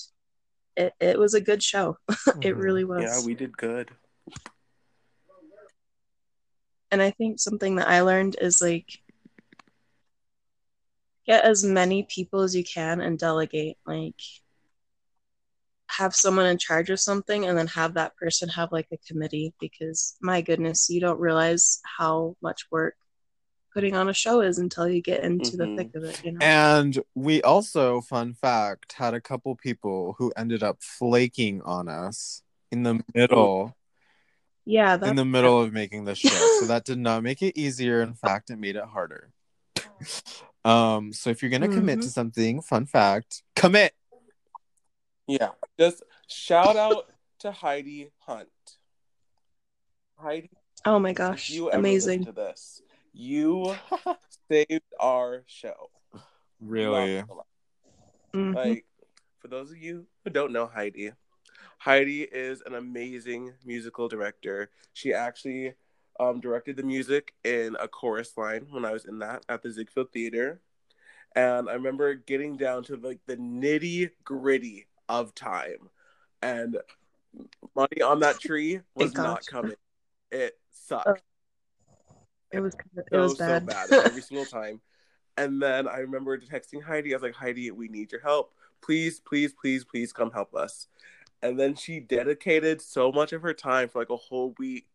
it, 0.76 0.92
it 1.00 1.18
was 1.18 1.34
a 1.34 1.40
good 1.40 1.62
show. 1.62 1.98
it 2.08 2.54
Mhm. 2.54 2.62
really 2.62 2.84
was. 2.84 3.02
Yeah, 3.02 3.26
we 3.26 3.34
did 3.34 3.56
good. 3.56 3.90
And 6.92 7.02
I 7.02 7.10
think 7.10 7.40
something 7.40 7.74
that 7.76 7.88
I 7.88 8.02
learned 8.02 8.36
is 8.40 8.62
like 8.62 8.86
get 11.26 11.44
as 11.44 11.64
many 11.64 12.06
people 12.08 12.40
as 12.40 12.54
you 12.54 12.64
can 12.64 13.00
and 13.00 13.18
delegate. 13.18 13.76
Like 13.86 14.20
have 15.88 16.14
someone 16.14 16.46
in 16.46 16.58
charge 16.58 16.90
of 16.90 16.98
something 16.98 17.46
and 17.46 17.56
then 17.56 17.68
have 17.68 17.94
that 17.94 18.16
person 18.16 18.48
have 18.48 18.72
like 18.72 18.88
a 18.92 18.96
committee 19.06 19.54
because 19.60 20.16
my 20.20 20.40
goodness, 20.40 20.88
you 20.90 21.00
don't 21.00 21.20
realize 21.20 21.80
how 21.98 22.36
much 22.42 22.66
work 22.70 22.96
putting 23.72 23.94
on 23.94 24.08
a 24.08 24.14
show 24.14 24.40
is 24.40 24.58
until 24.58 24.88
you 24.88 25.02
get 25.02 25.22
into 25.22 25.52
Mhm. 25.52 25.58
the 25.58 25.76
thick 25.76 25.94
of 25.94 26.04
it, 26.04 26.18
you 26.24 26.32
know. 26.32 26.40
And 26.40 27.02
we 27.14 27.42
also, 27.42 28.00
fun 28.00 28.34
fact, 28.34 28.94
had 28.94 29.14
a 29.14 29.20
couple 29.20 29.54
people 29.56 30.14
who 30.18 30.32
ended 30.36 30.62
up 30.62 30.82
flaking 30.82 31.60
on 31.62 31.88
us 31.88 32.42
in 32.70 32.82
the 32.82 33.04
middle 33.14 33.76
yeah, 34.66 34.94
in 35.04 35.16
the 35.16 35.24
middle 35.24 35.60
of 35.60 35.72
making 35.72 36.04
the 36.04 36.14
show. 36.14 36.30
So 36.58 36.66
that 36.66 36.84
did 36.84 36.98
not 36.98 37.22
make 37.22 37.42
it 37.42 37.56
easier. 37.58 38.00
In 38.00 38.14
fact, 38.14 38.48
it 38.48 38.56
made 38.56 38.76
it 38.76 38.84
harder. 38.84 39.30
Um, 40.64 41.12
so 41.12 41.30
if 41.30 41.42
you're 41.42 41.50
gonna 41.50 41.68
commit 41.68 42.00
to 42.02 42.08
Mhm. 42.08 42.12
something, 42.12 42.62
fun 42.62 42.86
fact, 42.86 43.42
commit. 43.54 43.94
Yeah. 45.26 45.52
Just 45.78 46.02
shout 46.26 46.76
out 46.76 47.12
to 47.40 47.52
Heidi 47.52 48.10
Hunt. 48.20 48.48
Heidi, 50.16 50.50
oh 50.84 50.98
my 50.98 51.12
gosh, 51.12 51.50
you 51.50 51.70
ever 51.70 51.78
amazing. 51.78 52.24
to 52.24 52.32
this, 52.32 52.80
you 53.12 53.74
saved 54.50 54.84
our 55.00 55.42
show. 55.46 55.90
Really? 56.60 57.16
Not 57.18 57.28
gonna 57.28 57.38
lie. 57.40 57.44
Mhm. 58.32 58.54
Like, 58.54 58.86
for 59.40 59.48
those 59.48 59.70
of 59.70 59.76
you 59.76 60.06
who 60.22 60.30
don't 60.30 60.52
know 60.52 60.66
Heidi, 60.66 61.12
Heidi 61.78 62.22
is 62.22 62.62
an 62.62 62.74
amazing 62.74 63.52
musical 63.64 64.08
director. 64.08 64.70
She 64.94 65.12
actually 65.12 65.74
um, 66.20 66.40
directed 66.40 66.76
the 66.76 66.82
music 66.82 67.34
in 67.44 67.76
a 67.80 67.88
chorus 67.88 68.36
line 68.36 68.66
when 68.70 68.84
I 68.84 68.92
was 68.92 69.04
in 69.04 69.18
that 69.20 69.44
at 69.48 69.62
the 69.62 69.70
Ziegfeld 69.70 70.12
Theater. 70.12 70.60
And 71.34 71.68
I 71.68 71.72
remember 71.74 72.14
getting 72.14 72.56
down 72.56 72.84
to 72.84 72.96
like 72.96 73.18
the 73.26 73.36
nitty 73.36 74.10
gritty 74.24 74.86
of 75.08 75.34
time. 75.34 75.90
And 76.42 76.78
money 77.74 78.02
on 78.02 78.20
that 78.20 78.38
tree 78.38 78.80
was 78.94 79.14
not 79.14 79.44
coming. 79.46 79.74
It 80.30 80.56
sucked. 80.70 81.08
Oh, 81.08 81.14
It 82.52 82.60
was 82.60 82.74
it 82.96 83.06
so, 83.12 83.22
was 83.22 83.34
bad. 83.34 83.62
so 83.62 83.66
bad 83.66 84.06
every 84.06 84.22
single 84.22 84.46
time. 84.46 84.80
And 85.36 85.60
then 85.60 85.88
I 85.88 85.98
remember 85.98 86.38
texting 86.38 86.82
Heidi. 86.82 87.12
I 87.12 87.16
was 87.16 87.22
like, 87.22 87.34
Heidi, 87.34 87.70
we 87.72 87.88
need 87.88 88.12
your 88.12 88.20
help. 88.20 88.52
Please, 88.80 89.18
please, 89.18 89.52
please, 89.52 89.84
please 89.84 90.12
come 90.12 90.30
help 90.30 90.54
us. 90.54 90.86
And 91.42 91.58
then 91.58 91.74
she 91.74 91.98
dedicated 91.98 92.80
so 92.80 93.10
much 93.10 93.32
of 93.32 93.42
her 93.42 93.52
time 93.54 93.88
for 93.88 93.98
like 93.98 94.10
a 94.10 94.16
whole 94.16 94.54
week, 94.58 94.86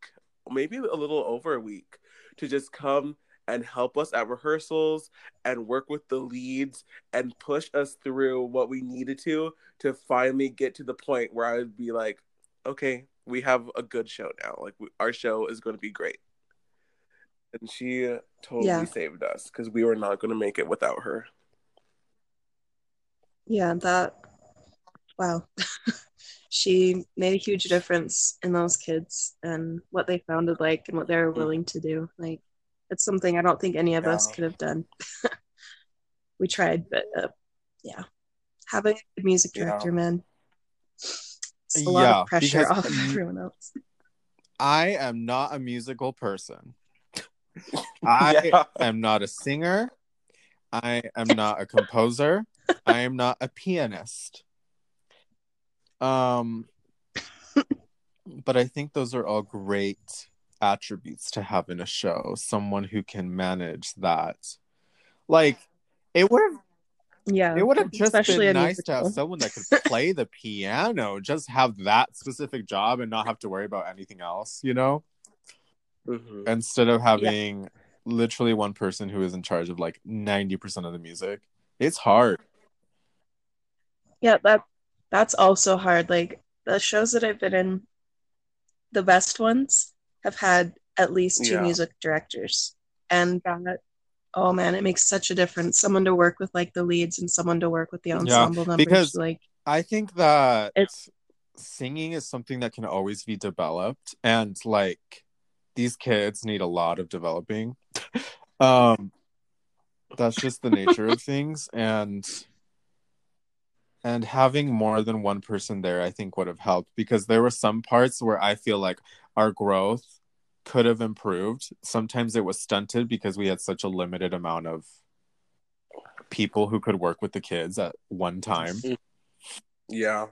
maybe 0.49 0.77
a 0.77 0.81
little 0.95 1.23
over 1.25 1.53
a 1.53 1.59
week, 1.59 1.97
to 2.37 2.47
just 2.47 2.71
come 2.71 3.15
and 3.47 3.65
help 3.65 3.97
us 3.97 4.13
at 4.13 4.27
rehearsals 4.27 5.09
and 5.43 5.67
work 5.67 5.89
with 5.89 6.07
the 6.07 6.17
leads 6.17 6.85
and 7.13 7.37
push 7.39 7.69
us 7.73 7.97
through 8.03 8.43
what 8.43 8.69
we 8.69 8.81
needed 8.81 9.17
to 9.17 9.51
to 9.79 9.93
finally 9.93 10.49
get 10.49 10.75
to 10.75 10.83
the 10.83 10.93
point 10.93 11.33
where 11.33 11.47
I 11.47 11.57
would 11.57 11.75
be 11.75 11.91
like, 11.91 12.21
okay, 12.65 13.05
we 13.25 13.41
have 13.41 13.69
a 13.75 13.81
good 13.81 14.07
show 14.07 14.29
now. 14.43 14.55
Like 14.59 14.75
we, 14.77 14.89
our 14.99 15.11
show 15.11 15.47
is 15.47 15.59
going 15.59 15.75
to 15.75 15.79
be 15.79 15.89
great. 15.89 16.19
And 17.59 17.69
she 17.69 18.17
totally 18.43 18.67
Yeah. 18.67 18.85
saved 18.85 19.23
us 19.23 19.45
because 19.45 19.69
we 19.69 19.83
were 19.83 19.95
not 19.95 20.19
going 20.19 20.29
to 20.29 20.35
make 20.37 20.59
it 20.59 20.67
without 20.67 21.01
her. 21.03 21.25
Yeah, 23.47 23.73
that 23.73 24.15
wow. 25.17 25.47
she 26.49 27.05
made 27.15 27.33
a 27.33 27.37
huge 27.37 27.65
difference 27.65 28.37
in 28.43 28.51
those 28.53 28.75
kids 28.75 29.35
and 29.43 29.81
what 29.91 30.07
they 30.07 30.23
sounded 30.27 30.59
like 30.59 30.85
and 30.87 30.97
what 30.97 31.07
they 31.07 31.15
were 31.15 31.31
willing 31.31 31.63
to 31.65 31.79
do. 31.79 32.09
Like 32.17 32.41
it's 32.89 33.05
something 33.05 33.37
I 33.37 33.41
don't 33.43 33.59
think 33.61 33.75
any 33.75 33.95
of 33.95 34.05
us 34.07 34.27
could 34.27 34.43
have 34.43 34.57
done. 34.57 34.85
we 36.39 36.47
tried, 36.47 36.89
but 36.89 37.05
uh, 37.17 37.27
yeah. 37.83 38.03
Having 38.67 38.95
a 38.97 38.99
good 39.17 39.25
music 39.25 39.51
Yeah. 39.55 39.65
director, 39.65 39.91
man. 39.91 40.23
It's 40.95 41.39
a 41.85 41.89
lot 41.89 42.01
Yeah, 42.01 42.21
of 42.21 42.27
pressure 42.27 42.59
because- 42.59 42.77
off 42.77 42.85
of 42.85 42.99
everyone 43.09 43.37
else. 43.37 43.71
I 44.59 44.89
am 44.89 45.25
not 45.25 45.53
a 45.55 45.59
musical 45.59 46.11
person. 46.13 46.73
I 48.03 48.41
Yeah. 48.43 48.63
am 48.79 48.99
not 49.01 49.21
a 49.21 49.27
singer. 49.27 49.91
I 50.73 51.03
am 51.15 51.27
not 51.27 51.61
a 51.61 51.65
composer. 51.65 52.45
I 52.85 52.99
am 52.99 53.15
not 53.15 53.37
a 53.39 53.47
pianist. 53.47 54.43
Um 56.01 56.67
but 58.45 58.55
I 58.55 58.65
think 58.65 58.93
those 58.93 59.15
are 59.15 59.25
all 59.25 59.41
great 59.41 60.29
attributes 60.61 61.31
to 61.31 61.41
have 61.41 61.69
in 61.69 61.79
a 61.79 61.85
show. 61.85 62.33
Someone 62.37 62.83
who 62.85 63.01
can 63.01 63.35
manage 63.35 63.93
that. 63.95 64.57
Like 65.27 65.57
it 66.13 66.29
would 66.29 66.41
have 66.51 66.61
Yeah. 67.25 67.55
it 67.57 67.65
would 67.65 67.77
have 67.77 67.91
just 67.91 68.13
especially 68.13 68.47
been 68.47 68.57
a 68.57 68.61
nice 68.61 68.83
to 68.83 68.93
have 68.93 69.07
someone 69.07 69.39
that 69.39 69.53
could 69.53 69.65
play 69.85 70.11
the 70.11 70.25
piano, 70.25 71.19
just 71.19 71.49
have 71.49 71.77
that 71.77 72.15
specific 72.15 72.65
job 72.65 72.99
and 72.99 73.09
not 73.09 73.27
have 73.27 73.39
to 73.39 73.49
worry 73.49 73.65
about 73.65 73.87
anything 73.87 74.21
else, 74.21 74.61
you 74.63 74.73
know? 74.73 75.03
Mhm. 76.07 76.47
Instead 76.47 76.87
of 76.87 77.01
having 77.01 77.69
literally 78.05 78.53
one 78.53 78.73
person 78.73 79.09
who 79.09 79.21
is 79.21 79.33
in 79.33 79.43
charge 79.43 79.69
of 79.69 79.79
like 79.79 79.99
90% 80.05 80.85
of 80.85 80.93
the 80.93 80.99
music. 80.99 81.41
It's 81.79 81.97
hard. 81.97 82.39
Yeah, 84.21 84.37
that 84.43 84.63
that's 85.11 85.33
also 85.33 85.77
hard. 85.77 86.09
Like 86.09 86.41
the 86.65 86.79
shows 86.79 87.11
that 87.13 87.23
I've 87.23 87.39
been 87.39 87.53
in, 87.53 87.81
the 88.91 89.03
best 89.03 89.39
ones 89.39 89.93
have 90.23 90.35
had 90.37 90.73
at 90.97 91.13
least 91.13 91.45
two 91.45 91.53
Yeah. 91.53 91.61
music 91.61 91.91
directors. 92.01 92.75
And 93.09 93.41
that 93.45 93.77
oh 94.35 94.53
man, 94.53 94.75
it 94.75 94.83
makes 94.83 95.07
such 95.07 95.31
a 95.31 95.35
difference. 95.35 95.79
Someone 95.79 96.05
to 96.05 96.13
work 96.13 96.35
with 96.39 96.51
like 96.53 96.73
the 96.73 96.83
leads 96.83 97.17
and 97.19 97.29
someone 97.31 97.59
to 97.61 97.69
work 97.69 97.91
with 97.91 98.03
the 98.03 98.13
ensemble 98.13 98.65
members. 98.65 98.85
because- 98.85 99.15
like 99.15 99.39
I 99.65 99.81
think 99.81 100.13
that 100.15 100.71
It's- 100.75 101.09
singing 101.55 102.13
is 102.13 102.27
something 102.27 102.61
that 102.61 102.73
can 102.73 102.85
always 102.85 103.23
be 103.23 103.35
developed 103.35 104.15
and 104.23 104.55
like 104.63 105.25
these 105.75 105.95
kids 105.97 106.45
need 106.45 106.61
a 106.61 106.65
lot 106.67 106.99
of 106.99 107.09
developing. 107.09 107.75
um 108.59 109.11
that's 110.17 110.35
just 110.37 110.61
the 110.61 110.69
nature 110.69 111.07
of 111.07 111.21
things 111.31 111.69
and 111.73 112.25
and 114.03 114.23
having 114.23 114.71
more 114.71 115.01
than 115.01 115.21
one 115.21 115.41
person 115.41 115.81
there 115.81 116.01
I 116.01 116.09
think 116.09 116.37
would 116.37 116.47
have 116.47 116.59
helped 116.59 116.91
because 116.95 117.25
there 117.25 117.41
were 117.41 117.49
some 117.49 117.81
parts 117.81 118.21
where 118.21 118.41
I 118.41 118.55
feel 118.55 118.79
like 118.79 118.99
our 119.35 119.51
growth 119.51 120.19
could 120.65 120.85
have 120.85 121.01
improved. 121.01 121.69
Sometimes 121.83 122.35
it 122.35 122.45
was 122.45 122.59
stunted 122.59 123.07
because 123.07 123.37
we 123.37 123.47
had 123.47 123.61
such 123.61 123.83
a 123.83 123.89
limited 123.89 124.33
amount 124.33 124.67
of 124.67 124.85
people 126.29 126.67
who 126.67 126.79
could 126.79 126.99
work 126.99 127.21
with 127.21 127.31
the 127.31 127.41
kids 127.41 127.79
at 127.79 127.95
one 128.07 128.41
time. 128.41 128.75
Mm-hmm. 128.75 128.93
Yeah. 129.89 130.27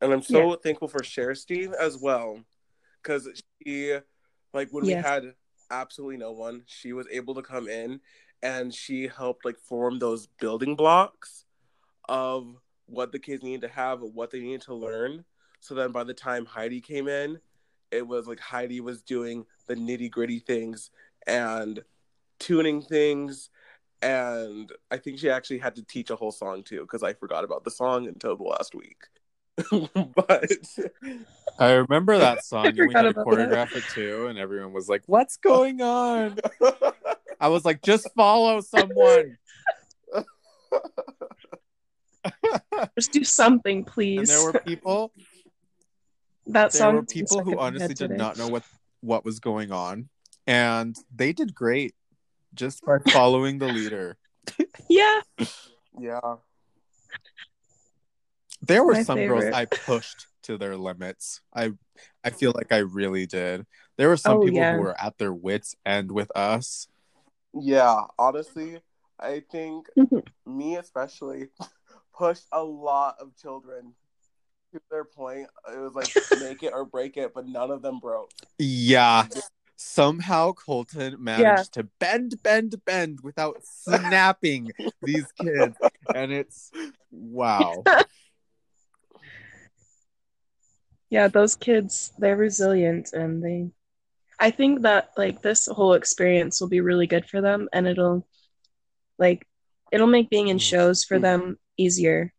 And 0.00 0.12
I'm 0.12 0.22
so 0.22 0.54
thankful 0.56 0.88
for 0.88 1.00
Cherstein 1.00 1.74
as 1.74 1.98
well. 1.98 2.42
Because 3.02 3.28
she, 3.62 3.98
like, 4.52 4.68
when 4.70 4.84
Yes. 4.84 4.96
we 4.96 5.08
had 5.08 5.34
absolutely 5.70 6.16
no 6.16 6.32
one, 6.32 6.62
she 6.66 6.92
was 6.92 7.06
able 7.10 7.34
to 7.34 7.42
come 7.42 7.68
in 7.68 8.00
and 8.42 8.74
she 8.74 9.08
helped, 9.08 9.44
like, 9.44 9.58
form 9.58 9.98
those 9.98 10.26
building 10.26 10.74
blocks 10.74 11.44
of 12.08 12.56
what 12.86 13.12
the 13.12 13.18
kids 13.18 13.42
needed 13.42 13.62
to 13.62 13.68
have, 13.68 14.00
what 14.00 14.30
they 14.30 14.40
needed 14.40 14.62
to 14.62 14.74
learn. 14.74 15.24
So 15.60 15.74
then 15.74 15.92
by 15.92 16.04
the 16.04 16.14
time 16.14 16.44
Heidi 16.44 16.80
came 16.80 17.08
in, 17.08 17.38
it 17.90 18.06
was 18.06 18.26
like 18.26 18.40
Heidi 18.40 18.80
was 18.80 19.02
doing 19.02 19.46
the 19.66 19.74
nitty 19.74 20.10
gritty 20.10 20.38
things 20.40 20.90
and 21.26 21.82
tuning 22.38 22.82
things. 22.82 23.50
And 24.00 24.72
I 24.90 24.96
think 24.96 25.18
she 25.18 25.30
actually 25.30 25.58
had 25.58 25.76
to 25.76 25.84
teach 25.84 26.10
a 26.10 26.16
whole 26.16 26.32
song 26.32 26.64
too, 26.64 26.80
because 26.80 27.02
I 27.02 27.12
forgot 27.12 27.44
about 27.44 27.64
the 27.64 27.70
song 27.70 28.08
until 28.08 28.36
the 28.36 28.42
last 28.42 28.74
week. 28.74 29.02
but 30.14 30.50
I 31.58 31.72
remember 31.72 32.18
that 32.18 32.44
song 32.44 32.66
and 32.66 32.88
we 32.88 32.94
had 32.94 33.02
to 33.02 33.12
choreograph 33.12 33.76
it 33.76 33.84
too, 33.92 34.26
and 34.26 34.38
everyone 34.38 34.72
was 34.72 34.88
like, 34.88 35.02
What's 35.06 35.36
going 35.42 35.82
on? 35.82 36.38
I 37.38 37.48
was 37.48 37.64
like, 37.64 37.82
just 37.82 38.08
follow 38.14 38.60
someone. 38.60 39.36
just 42.98 43.12
do 43.12 43.24
something, 43.24 43.78
and 43.78 43.86
please. 43.86 44.28
there 44.30 44.44
were 44.44 44.58
people 44.60 45.12
that 46.46 46.72
there 46.72 46.78
song 46.80 46.96
were 46.96 47.02
people 47.04 47.42
who 47.44 47.58
honestly 47.58 47.94
did 47.94 48.10
not 48.10 48.36
know 48.38 48.48
what 48.48 48.64
what 49.00 49.24
was 49.24 49.40
going 49.40 49.72
on. 49.72 50.08
And 50.46 50.96
they 51.14 51.32
did 51.32 51.54
great 51.54 51.94
just 52.54 52.84
by 52.84 52.98
following 53.10 53.58
the 53.58 53.68
leader. 53.68 54.16
Yeah. 54.88 55.20
yeah. 55.98 56.20
There 58.60 58.84
were 58.84 58.92
My 58.94 59.02
some 59.02 59.16
favorite. 59.18 59.40
girls 59.42 59.54
I 59.54 59.64
pushed 59.64 60.26
to 60.42 60.58
their 60.58 60.76
limits. 60.76 61.40
I 61.54 61.72
I 62.24 62.30
feel 62.30 62.52
like 62.54 62.72
I 62.72 62.78
really 62.78 63.26
did. 63.26 63.66
There 63.96 64.08
were 64.08 64.16
some 64.16 64.38
Oh, 64.38 64.40
people 64.42 64.58
yeah. 64.58 64.74
who 64.76 64.82
were 64.82 65.00
at 65.00 65.18
their 65.18 65.32
wits 65.32 65.76
end 65.86 66.10
with 66.10 66.30
us. 66.36 66.88
Yeah, 67.54 68.02
honestly, 68.18 68.80
I 69.18 69.42
think 69.50 69.86
me 70.44 70.76
especially 70.76 71.48
pushed 72.12 72.46
a 72.52 72.62
lot 72.62 73.16
of 73.20 73.36
children 73.36 73.94
to 74.72 74.80
their 74.90 75.04
point. 75.04 75.48
It 75.72 75.78
was 75.78 75.94
like 75.94 76.12
make 76.40 76.62
it 76.62 76.72
or 76.72 76.84
break 76.84 77.16
it, 77.16 77.32
but 77.34 77.46
none 77.46 77.70
of 77.70 77.82
them 77.82 77.98
broke. 78.00 78.30
Yeah. 78.58 79.24
Somehow 79.76 80.52
Colton 80.52 81.16
managed 81.22 81.76
Yeah. 81.76 81.82
to 81.82 81.88
bend, 81.98 82.42
bend, 82.42 82.84
bend 82.84 83.20
without 83.22 83.56
snapping 83.64 84.72
these 85.02 85.30
kids. 85.40 85.76
And 86.14 86.32
it's 86.32 86.70
wow. 87.10 87.84
yeah 91.10 91.28
those 91.28 91.54
kids 91.56 92.12
they're 92.18 92.36
resilient 92.38 93.12
and 93.12 93.42
they 93.44 93.68
i 94.40 94.50
think 94.50 94.80
that 94.80 95.10
like 95.18 95.42
this 95.42 95.66
whole 95.66 95.92
experience 95.92 96.58
will 96.58 96.68
be 96.68 96.80
really 96.80 97.06
good 97.06 97.28
for 97.28 97.42
them 97.42 97.68
and 97.74 97.86
it'll 97.86 98.26
like 99.18 99.46
it'll 99.90 100.06
make 100.06 100.30
being 100.30 100.48
in 100.48 100.56
Mm. 100.56 100.60
shows 100.62 101.04
for 101.04 101.18
Mm. 101.18 101.22
them 101.22 101.58
easier 101.76 102.32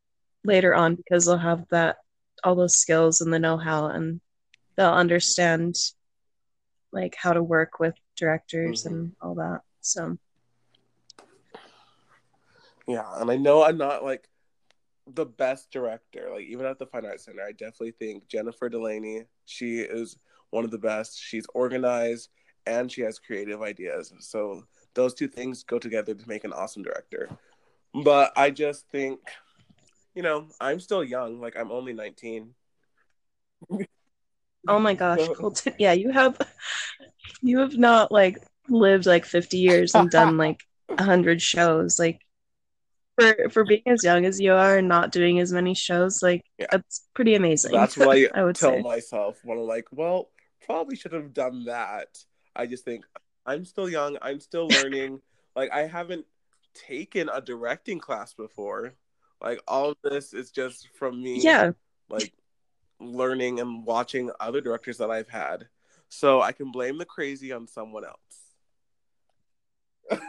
later 0.43 0.73
on 0.75 0.95
because 0.95 1.25
they'll 1.25 1.37
have 1.37 1.65
that 1.69 1.97
all 2.43 2.55
those 2.55 2.77
skills 2.77 3.21
and 3.21 3.31
the 3.31 3.39
know-how 3.39 3.87
and 3.87 4.19
they'll 4.75 4.91
understand 4.93 5.75
like 6.91 7.15
how 7.15 7.33
to 7.33 7.41
work 7.41 7.79
with 7.79 7.95
directors 8.15 8.83
Mhm. 8.83 8.87
and 8.91 9.15
all 9.21 9.35
that 9.35 9.61
so 9.81 10.17
Yeah, 12.87 13.05
and 13.21 13.31
I 13.31 13.37
know 13.37 13.63
I'm 13.63 13.77
not 13.77 14.03
like 14.03 14.27
the 15.07 15.25
best 15.25 15.71
director. 15.71 16.29
Like 16.33 16.43
even 16.45 16.65
at 16.65 16.79
the 16.79 16.85
Fine 16.85 17.05
Arts 17.05 17.25
Center, 17.25 17.41
I 17.41 17.51
definitely 17.53 17.91
think 17.91 18.27
Jennifer 18.27 18.67
Delaney. 18.69 19.23
She 19.45 19.79
is 19.79 20.17
one 20.49 20.65
of 20.65 20.71
the 20.71 20.77
best. 20.77 21.17
She's 21.19 21.45
organized 21.53 22.29
and 22.65 22.91
she 22.91 23.01
has 23.01 23.19
creative 23.19 23.61
ideas. 23.61 24.13
So 24.19 24.65
those 24.95 25.13
two 25.13 25.27
things 25.29 25.63
go 25.63 25.79
together 25.79 26.13
to 26.13 26.27
make 26.27 26.43
an 26.43 26.53
awesome 26.53 26.83
director. 26.83 27.29
But 27.93 28.33
I 28.35 28.49
just 28.49 28.87
think, 28.89 29.19
you 30.15 30.23
know, 30.23 30.47
I'm 30.59 30.79
still 30.79 31.03
young. 31.03 31.39
Like 31.39 31.55
I'm 31.57 31.71
only 31.71 31.93
19. 31.93 32.53
oh 34.67 34.79
my 34.79 34.93
gosh 34.93 35.27
colton 35.35 35.73
yeah 35.77 35.91
you 35.91 36.09
have 36.11 36.37
you 37.41 37.59
have 37.59 37.77
not 37.77 38.11
like 38.11 38.37
lived 38.69 39.05
like 39.05 39.25
50 39.25 39.57
years 39.57 39.93
and 39.93 40.09
done 40.09 40.37
like 40.45 40.61
100 40.87 41.41
shows 41.41 41.99
like 41.99 42.21
for 43.19 43.35
for 43.49 43.63
being 43.65 43.83
as 43.85 44.03
young 44.03 44.25
as 44.25 44.39
you 44.39 44.53
are 44.53 44.77
and 44.77 44.87
not 44.87 45.11
doing 45.11 45.39
as 45.39 45.51
many 45.51 45.73
shows 45.73 46.21
like 46.23 46.43
Yeah. 46.57 46.67
that's 46.71 47.03
pretty 47.13 47.35
amazing 47.35 47.71
That's 47.73 47.97
why 47.97 48.27
I, 48.35 48.39
I 48.39 48.43
would 48.43 48.55
tell 48.55 48.71
say. 48.71 48.81
myself 48.81 49.39
when 49.43 49.57
I'm 49.59 49.65
like, 49.65 49.85
well, 49.91 50.29
probably 50.65 50.95
should 50.95 51.13
have 51.13 51.33
done 51.33 51.65
that. 51.65 52.07
I 52.55 52.65
just 52.65 52.85
think 52.85 53.05
I'm 53.45 53.65
still 53.65 53.89
young. 53.89 54.17
I'm 54.21 54.39
still 54.39 54.67
learning. 54.67 55.21
like 55.55 55.71
I 55.71 55.81
haven't 55.81 56.25
taken 56.73 57.29
a 57.29 57.41
directing 57.41 57.99
class 57.99 58.33
before. 58.33 58.93
Like 59.41 59.61
all 59.67 59.91
of 59.91 59.97
this 60.03 60.33
is 60.33 60.51
just 60.51 60.89
from 60.95 61.21
me. 61.21 61.41
yeah 61.43 61.71
Like 62.09 62.33
learning 62.99 63.59
and 63.59 63.85
watching 63.85 64.31
other 64.39 64.61
directors 64.61 64.97
that 64.97 65.11
I've 65.11 65.29
had. 65.29 65.67
So 66.09 66.41
I 66.41 66.51
can 66.51 66.71
blame 66.71 66.97
the 66.97 67.05
crazy 67.05 67.51
on 67.51 67.67
someone 67.67 68.05
else. 68.05 68.17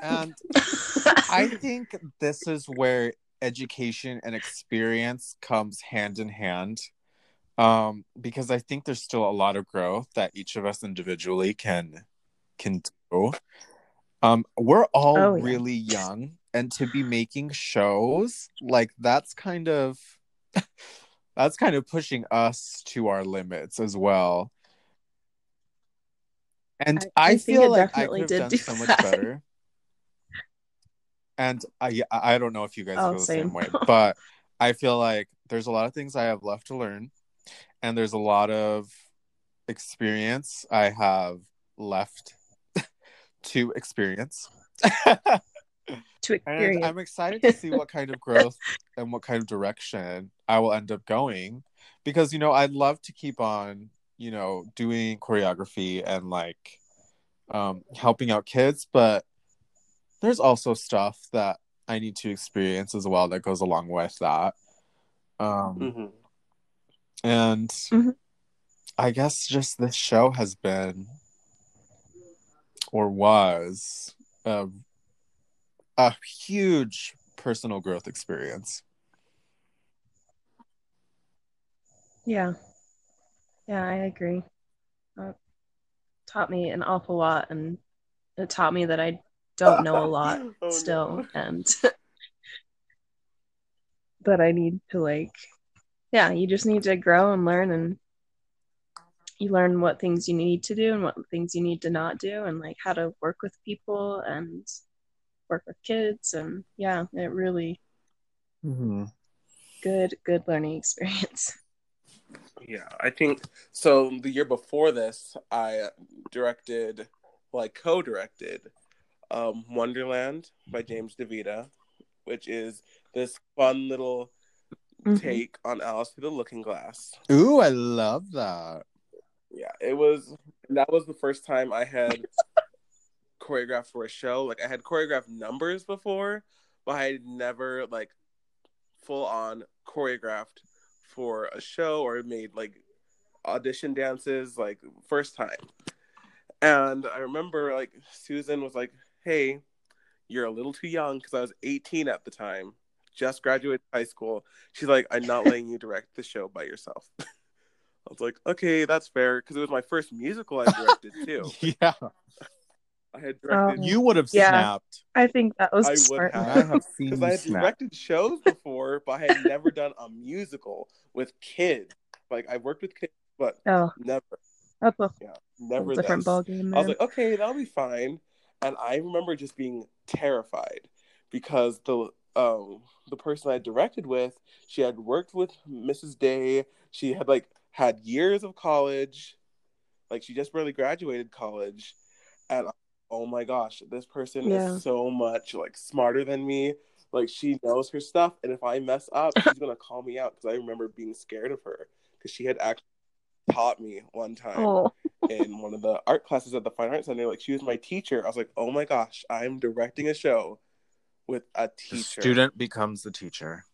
And 0.03 0.35
I 1.31 1.49
think 1.49 1.97
this 2.21 2.47
is 2.47 2.67
where 2.67 3.13
education 3.43 4.21
and 4.25 4.35
experience 4.35 5.37
comes 5.43 5.81
hand 5.83 6.19
in 6.19 6.29
hand. 6.29 6.81
Um, 7.57 8.05
because 8.21 8.51
I 8.51 8.59
think 8.59 8.85
there's 8.85 9.03
still 9.03 9.29
a 9.29 9.31
lot 9.31 9.57
of 9.57 9.67
growth 9.67 10.09
that 10.15 10.33
each 10.35 10.57
of 10.57 10.67
us 10.67 10.83
individually 10.83 11.55
can 11.55 12.05
can 12.59 12.83
do. 13.11 13.33
Um, 14.25 14.47
we're 14.57 14.87
all 14.87 15.19
Oh, 15.19 15.35
yeah. 15.35 15.43
really 15.45 15.75
young, 15.75 16.39
and 16.55 16.73
to 16.73 16.87
be 16.87 17.03
making 17.03 17.51
shows 17.51 18.49
like 18.63 18.91
that's 18.99 19.35
kind 19.35 19.69
of 19.69 19.99
that's 21.37 21.59
kind 21.59 21.75
of 21.75 21.87
pushing 21.87 22.25
us 22.31 22.83
to 22.87 23.09
our 23.09 23.23
limits 23.23 23.79
as 23.79 23.99
well. 23.99 24.51
And 26.81 27.01
I- 27.17 27.33
I, 27.33 27.33
I 27.33 27.37
feel 27.37 27.69
like 27.69 27.95
I 27.95 28.07
could 28.07 28.21
did 28.21 28.31
have 28.31 28.39
done 28.39 28.51
do 28.51 28.57
so 28.57 28.75
much 28.77 28.89
that. 28.89 29.03
better. 29.03 29.43
And 31.37 31.61
I 31.81 32.03
I 32.11 32.39
don't 32.39 32.55
know 32.55 32.65
if 32.65 32.79
you 32.79 32.85
guys 32.85 32.97
Oh, 33.01 33.11
feel 33.11 33.21
the 33.21 33.27
same 33.27 33.53
same. 33.53 33.53
way, 33.53 33.69
but 33.87 34.17
I 34.59 34.73
feel 34.73 34.97
like 34.99 35.29
there's 35.51 35.67
a 35.67 35.71
lot 35.73 35.85
of 35.85 35.93
things 35.93 36.17
I 36.17 36.25
have 36.25 36.43
left 36.43 36.69
to 36.69 36.77
learn, 36.77 37.11
and 37.83 37.99
there's 37.99 38.15
a 38.15 38.19
lot 38.19 38.51
of 38.51 38.91
experience 39.69 40.65
I 40.71 40.91
have 40.91 41.41
left 41.77 42.33
to 43.45 43.73
experience. 43.77 44.49
to 46.23 46.33
And 46.33 46.35
experience 46.35 46.85
I'm 46.85 46.99
excited 46.99 47.43
to 47.43 47.53
see 47.53 47.71
what 47.71 47.89
kind 47.89 48.11
of 48.11 48.21
growth 48.29 48.59
and 48.97 49.13
what 49.13 49.23
kind 49.23 49.41
of 49.41 49.47
direction 49.47 50.31
I 50.49 50.59
will 50.59 50.73
end 50.73 50.91
up 50.91 51.05
going 51.07 51.63
because 52.05 52.33
you 52.33 52.39
know 52.39 52.53
I'd 52.53 52.73
love 52.73 53.01
to 53.03 53.13
keep 53.13 53.41
on 53.41 53.91
you 54.17 54.31
know 54.31 54.65
doing 54.75 55.19
choreography 55.19 56.03
and 56.05 56.31
like 56.31 56.81
um 57.51 57.83
helping 57.95 58.31
out 58.31 58.47
kids 58.47 58.87
but 58.93 59.25
there's 60.23 60.41
also 60.41 60.73
stuff 60.73 61.19
that 61.33 61.59
I 61.87 61.99
need 61.99 62.17
to 62.17 62.31
experience 62.31 62.95
as 62.95 63.07
well 63.07 63.29
that 63.29 63.41
goes 63.41 63.61
along 63.61 63.89
with 63.89 64.17
that 64.21 64.55
um 65.39 65.75
hmm 65.75 66.07
and 67.23 67.69
Mhm. 67.69 68.15
I 68.97 69.11
guess 69.11 69.47
just 69.47 69.79
this 69.79 69.95
show 69.95 70.31
has 70.33 70.55
been 70.55 71.09
or 72.95 73.11
was 73.11 74.15
a, 74.45 74.69
a 75.99 76.15
huge 76.47 77.15
personal 77.37 77.81
growth 77.81 78.07
experience. 78.07 78.83
yeah 82.27 82.55
yeah 83.69 83.87
i 83.87 83.97
agree 83.97 84.43
uh, 85.21 85.33
taught 86.27 86.49
me 86.49 86.71
an 86.71 86.83
awful 86.83 87.17
lot 87.19 87.49
and 87.51 87.77
it 88.39 88.49
taught 88.49 88.73
me 88.73 88.87
that 88.87 88.99
i 88.99 89.21
don't 89.59 89.85
know 89.85 90.03
a 90.03 90.07
lot 90.07 90.41
Oh, 90.63 90.71
still 90.71 91.17
no. 91.19 91.27
and 91.35 91.67
that 94.25 94.41
I 94.41 94.53
need 94.53 94.81
to 94.91 95.01
like 95.01 95.31
yeah, 96.13 96.31
you 96.31 96.47
just 96.47 96.65
need 96.65 96.85
to 96.85 96.97
grow 96.97 97.33
and 97.35 97.45
learn 97.45 97.71
and 97.73 97.99
you 99.39 99.51
learn 99.51 99.81
what 99.81 100.01
things 100.01 100.29
you 100.29 100.35
need 100.35 100.63
to 100.65 100.75
do 100.75 100.95
and 100.95 101.03
what 101.03 101.17
things 101.31 101.55
you 101.55 101.63
need 101.63 101.83
to 101.83 101.91
not 101.91 102.19
do 102.19 102.45
and 102.45 102.61
like 102.61 102.77
how 102.83 102.93
to 102.93 103.15
work 103.21 103.39
with 103.43 103.57
people 103.65 104.21
and 104.21 104.67
work 105.49 105.63
with 105.67 105.77
kids 105.83 106.35
and 106.35 106.65
yeah, 106.77 107.05
it 107.13 107.31
really 107.31 107.81
Mm-hmm. 108.65 109.05
good 109.83 110.15
good 110.25 110.43
learning 110.47 110.77
experience. 110.79 111.53
Yeah, 112.67 112.89
I 113.01 113.11
think 113.11 113.43
so. 113.73 114.11
The 114.23 114.31
year 114.31 114.45
before 114.47 114.91
this, 114.93 115.37
I 115.51 115.89
directed, 116.31 117.09
like 117.53 117.75
co-directed, 117.75 118.71
um, 119.31 119.65
Wonderland 119.71 120.51
by 120.71 120.83
James 120.83 121.15
DeVita, 121.17 121.69
which 122.25 122.49
is 122.49 122.83
this 123.15 123.39
fun 123.57 123.89
little 123.89 124.31
Mhm. 125.05 125.21
take 125.21 125.59
on 125.65 125.83
Alice 125.83 126.11
Through 126.11 126.31
the 126.31 126.35
Looking 126.35 126.63
Glass. 126.63 127.13
Ooh, 127.31 127.59
I 127.61 127.69
love 127.69 128.33
that. 128.33 128.85
It 129.85 129.97
was. 129.97 130.35
That 130.71 130.91
was 130.91 131.07
the 131.07 131.15
first 131.15 131.45
time 131.45 131.73
I 131.73 131.85
had 131.85 132.25
choreographed 133.41 133.91
for 133.91 134.05
a 134.05 134.09
show. 134.09 134.45
Like 134.45 134.63
I 134.65 134.69
had 134.69 134.83
choreographed 134.83 135.29
numbers 135.29 135.85
before, 135.85 136.45
but 136.87 136.97
I 136.97 137.05
had 137.13 137.27
never 137.27 137.87
like 137.87 138.11
full 139.05 139.27
on 139.27 139.65
choreographed 139.87 140.63
for 141.15 141.51
a 141.55 141.61
show 141.61 142.03
or 142.03 142.23
made 142.23 142.51
like 142.55 142.81
audition 143.45 143.95
dances 143.95 144.57
like 144.57 144.79
first 145.09 145.37
time. 145.37 145.51
And 146.63 147.07
I 147.07 147.19
remember 147.19 147.75
like 147.75 147.93
Susan 148.11 148.63
was 148.63 148.75
like, 148.75 148.93
"Hey, 149.25 149.61
you're 150.29 150.47
a 150.47 150.51
little 150.51 150.73
too 150.73 150.89
young 150.89 151.19
because 151.19 151.35
I 151.35 151.41
was 151.41 151.53
18 151.63 152.09
at 152.09 152.25
the 152.25 152.31
time, 152.31 152.73
just 153.15 153.43
graduated 153.43 153.83
high 153.93 154.05
school." 154.05 154.47
She's 154.73 154.89
like, 154.89 155.07
"I'm 155.11 155.27
not 155.27 155.45
letting 155.45 155.69
you 155.69 155.79
direct 155.79 156.15
the 156.15 156.23
show 156.23 156.49
by 156.49 156.65
yourself." 156.65 157.11
I 158.07 158.11
was 158.11 158.21
like, 158.21 158.37
"Okay, 158.47 158.85
that's 158.85 159.09
fair," 159.09 159.41
because 159.41 159.57
it 159.57 159.61
was 159.61 159.71
my 159.71 159.81
first 159.83 160.13
musical 160.13 160.61
I 160.61 160.69
directed 160.69 161.15
too. 161.25 161.55
Yeah, 161.81 161.95
I 163.15 163.21
had 163.21 163.41
directed 163.41 163.81
Um, 163.81 163.85
you 163.85 164.01
would 164.01 164.17
have 164.17 164.31
Yeah. 164.33 164.49
snapped. 164.49 165.05
I 165.15 165.29
think 165.29 165.57
that 165.59 165.73
was 165.73 165.87
I 165.87 165.97
a 165.97 166.01
would 166.09 166.25
have. 166.33 166.49
I 166.49 166.65
have 166.65 166.83
seen 166.83 167.07
because 167.11 167.23
I 167.23 167.31
had 167.31 167.41
snap. 167.41 167.63
directed 167.63 167.95
shows 167.95 168.41
before, 168.41 169.03
but 169.07 169.13
I 169.13 169.19
had 169.19 169.37
never 169.37 169.71
done 169.71 169.93
a 169.99 170.09
musical 170.09 170.89
with 171.13 171.33
kids. 171.41 171.95
Like 172.31 172.49
I 172.49 172.57
worked 172.57 172.83
with 172.83 172.95
kids, 172.99 173.13
but 173.39 173.59
Oh, 173.67 173.93
never, 173.97 174.25
that's 174.81 174.99
a 175.01 175.11
yeah, 175.21 175.35
whole 175.77 175.87
never 175.87 175.93
different 175.93 176.25
this. 176.25 176.27
ballgame. 176.27 176.75
I 176.75 176.79
was 176.79 176.89
like, 176.89 177.01
okay, 177.01 177.37
that'll 177.37 177.55
be 177.55 177.65
fine. 177.65 178.21
And 178.63 178.77
I 178.81 178.97
remember 178.97 179.37
just 179.37 179.57
being 179.57 179.87
terrified 180.07 180.89
because 181.31 181.81
the 181.85 182.11
um 182.37 182.83
the 183.09 183.17
person 183.17 183.51
I 183.51 183.59
directed 183.59 184.07
with, 184.07 184.39
she 184.67 184.83
had 184.83 184.99
worked 185.01 185.35
with 185.35 185.53
Mrs. 185.69 186.15
Day. 186.15 186.67
She 186.91 187.15
had 187.15 187.29
like 187.29 187.49
had 187.75 187.99
years 188.05 188.45
of 188.45 188.55
college, 188.55 189.37
like 190.09 190.23
she 190.23 190.33
just 190.33 190.53
barely 190.53 190.73
graduated 190.73 191.33
college, 191.33 191.97
and 192.49 192.69
oh 193.11 193.27
my 193.27 193.43
gosh, 193.43 193.83
this 193.91 194.07
person 194.07 194.45
Yeah. 194.49 194.77
is 194.77 194.83
so 194.83 195.11
much 195.11 195.55
like 195.55 195.77
smarter 195.77 196.25
than 196.25 196.47
me. 196.47 196.75
Like 197.11 197.29
she 197.29 197.59
knows 197.65 197.91
her 197.91 197.99
stuff, 197.99 198.35
and 198.45 198.53
if 198.53 198.63
I 198.63 198.79
mess 198.79 199.09
up, 199.13 199.35
she's 199.43 199.59
gonna 199.59 199.75
call 199.75 200.03
me 200.05 200.21
out 200.21 200.37
because 200.37 200.55
I 200.55 200.57
remember 200.57 200.87
being 200.89 201.15
scared 201.15 201.51
of 201.51 201.63
her 201.65 201.89
because 202.13 202.31
she 202.31 202.45
had 202.45 202.59
actually 202.61 202.87
taught 203.51 203.81
me 203.81 204.03
one 204.13 204.37
time 204.37 204.61
oh, 204.61 204.93
in 205.29 205.61
one 205.61 205.75
of 205.75 205.83
the 205.83 206.01
art 206.07 206.25
classes 206.25 206.55
at 206.55 206.63
the 206.63 206.71
Fine 206.71 206.91
Arts 206.91 207.07
Center. 207.07 207.27
Like 207.27 207.41
she 207.41 207.53
was 207.53 207.63
my 207.63 207.75
teacher. 207.75 208.23
I 208.25 208.29
was 208.29 208.37
like, 208.37 208.51
oh 208.57 208.71
my 208.71 208.85
gosh, 208.85 209.25
I'm 209.29 209.59
directing 209.59 210.09
a 210.09 210.15
show 210.15 210.61
with 211.27 211.43
a 211.57 211.67
The 211.67 211.73
teacher. 211.77 212.21
student 212.23 212.57
becomes 212.57 213.03
the 213.03 213.11
teacher. 213.11 213.65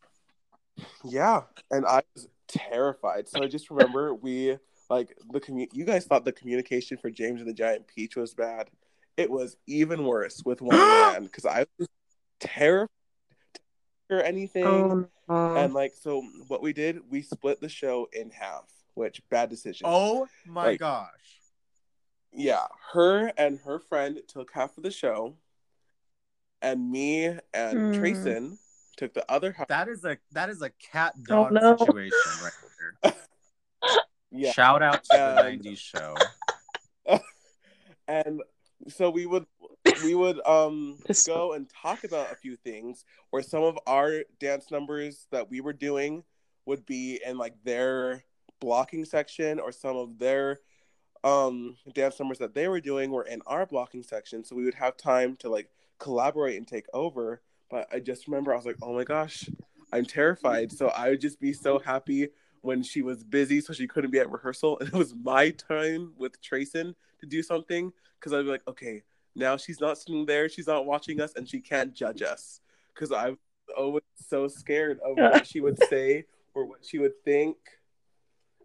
Yeah, 1.05 1.43
and 1.71 1.85
I 1.85 2.01
was 2.15 2.29
terrified. 2.51 3.29
So 3.29 3.43
I 3.43 3.47
just 3.49 3.71
remember 3.71 4.15
we 4.15 4.57
like 4.89 5.17
the 5.33 5.41
commu- 5.41 5.69
You 5.73 5.85
guys 5.85 6.05
thought 6.07 6.25
the 6.25 6.33
communication 6.33 6.97
for 6.99 7.11
James 7.11 7.41
and 7.41 7.49
the 7.49 7.55
Giant 7.55 7.87
Peach 7.87 8.17
was 8.17 8.35
bad. 8.35 8.71
It 9.17 9.31
was 9.31 9.57
even 9.67 10.05
worse 10.05 10.43
with 10.45 10.61
Wonderland 10.63 11.25
because 11.31 11.47
I 11.47 11.67
was 11.79 11.89
terrified 12.41 12.89
to 13.55 13.61
hear 14.09 14.21
anything. 14.21 14.65
oh, 14.67 15.07
no. 15.29 15.57
And 15.57 15.73
like, 15.75 15.93
so 16.01 16.23
what 16.49 16.63
we 16.63 16.73
did, 16.73 17.01
we 17.11 17.23
split 17.23 17.61
the 17.61 17.69
show 17.69 18.09
in 18.13 18.31
half. 18.31 18.65
Which 18.95 19.23
bad 19.31 19.49
decision. 19.51 19.87
Oh 19.89 20.27
my 20.47 20.67
Like- 20.67 20.81
gosh. 20.81 21.39
yeah, 22.33 22.67
her 22.93 23.33
and 23.39 23.59
her 23.61 23.79
friend 23.79 24.21
took 24.27 24.51
half 24.53 24.77
of 24.77 24.83
the 24.83 24.91
show, 24.91 25.37
and 26.61 26.91
me 26.91 27.27
and 27.55 27.79
Hmm. 27.79 27.93
Trayson 28.01 28.59
took 29.01 29.15
the 29.15 29.25
other 29.33 29.53
half. 29.53 29.69
That 29.69 29.89
is 29.89 30.05
a 30.05 30.19
that 30.33 30.51
is 30.51 30.61
a 30.61 30.71
cat 30.93 31.15
dog 31.25 31.53
no. 31.53 31.77
situation 31.77 32.13
right 32.43 32.53
there. 33.03 33.15
Yeah, 34.33 34.53
Shout 34.53 34.81
out 34.81 35.03
to 35.03 35.09
the 35.11 35.43
'90s 35.43 35.79
show. 35.79 36.15
and 38.09 38.41
so 38.87 39.11
we 39.11 39.27
would 39.27 39.45
we 40.05 40.15
would 40.15 40.41
um 40.47 40.99
This- 41.05 41.27
go 41.27 41.55
and 41.55 41.69
talk 41.69 42.05
about 42.05 42.31
a 42.31 42.37
few 42.37 42.55
things, 42.55 43.05
or 43.33 43.43
some 43.43 43.65
of 43.65 43.77
our 43.89 44.23
dance 44.39 44.71
numbers 44.71 45.27
that 45.33 45.51
we 45.51 45.61
were 45.61 45.73
doing 45.73 46.23
would 46.65 46.87
be 46.87 47.21
in 47.27 47.39
like 47.39 47.55
their 47.65 48.23
blocking 48.61 49.05
section, 49.05 49.59
or 49.59 49.73
some 49.73 49.97
of 49.97 50.21
their 50.21 50.61
um 51.25 51.77
dance 51.93 52.21
numbers 52.21 52.39
that 52.39 52.55
they 52.55 52.69
were 52.69 52.81
doing 52.81 53.11
were 53.11 53.25
in 53.25 53.43
our 53.49 53.67
blocking 53.67 54.05
section, 54.05 54.45
so 54.45 54.55
we 54.55 54.65
would 54.65 54.75
have 54.75 54.97
time 54.97 55.35
to 55.39 55.49
like 55.49 55.71
collaborate 55.99 56.57
and 56.57 56.69
take 56.69 56.87
over. 56.95 57.43
But 57.71 57.89
I 57.93 58.01
just 58.01 58.27
remember 58.27 58.53
I 58.53 58.57
was 58.57 58.67
like, 58.67 58.77
oh 58.83 58.95
my 58.95 59.05
gosh, 59.05 59.49
I'm 59.93 60.05
terrified. 60.05 60.73
So 60.73 60.89
I 60.89 61.11
would 61.11 61.21
just 61.21 61.41
be 61.41 61.53
so 61.53 61.79
happy 61.79 62.29
when 62.63 62.83
she 62.83 63.03
was 63.03 63.25
busy, 63.25 63.61
so 63.61 63.73
she 63.73 63.87
couldn't 63.87 64.11
be 64.11 64.19
at 64.19 64.31
rehearsal, 64.31 64.79
and 64.81 64.89
it 64.89 64.95
was 64.95 65.15
my 65.15 65.51
time 65.51 66.13
with 66.19 66.41
Trayson 66.43 66.95
to 67.21 67.27
do 67.27 67.43
something 67.43 67.93
because 68.19 68.33
I'd 68.33 68.43
be 68.43 68.51
like, 68.51 68.67
okay, 68.69 69.03
now 69.35 69.57
she's 69.57 69.81
not 69.81 69.99
sitting 69.99 70.27
there, 70.27 70.49
she's 70.49 70.67
not 70.67 70.87
watching 70.87 71.21
us, 71.21 71.33
and 71.37 71.49
she 71.49 71.61
can't 71.61 71.95
judge 71.95 72.23
us 72.23 72.61
because 72.95 73.13
I 73.13 73.31
was 73.31 73.39
always 73.77 74.03
so 74.29 74.49
scared 74.49 75.01
of 75.01 75.17
what 75.17 75.47
she 75.47 75.61
would 75.61 75.83
say 75.85 76.27
or 76.55 76.67
what 76.67 76.85
she 76.85 76.99
would 76.99 77.23
think. 77.25 77.57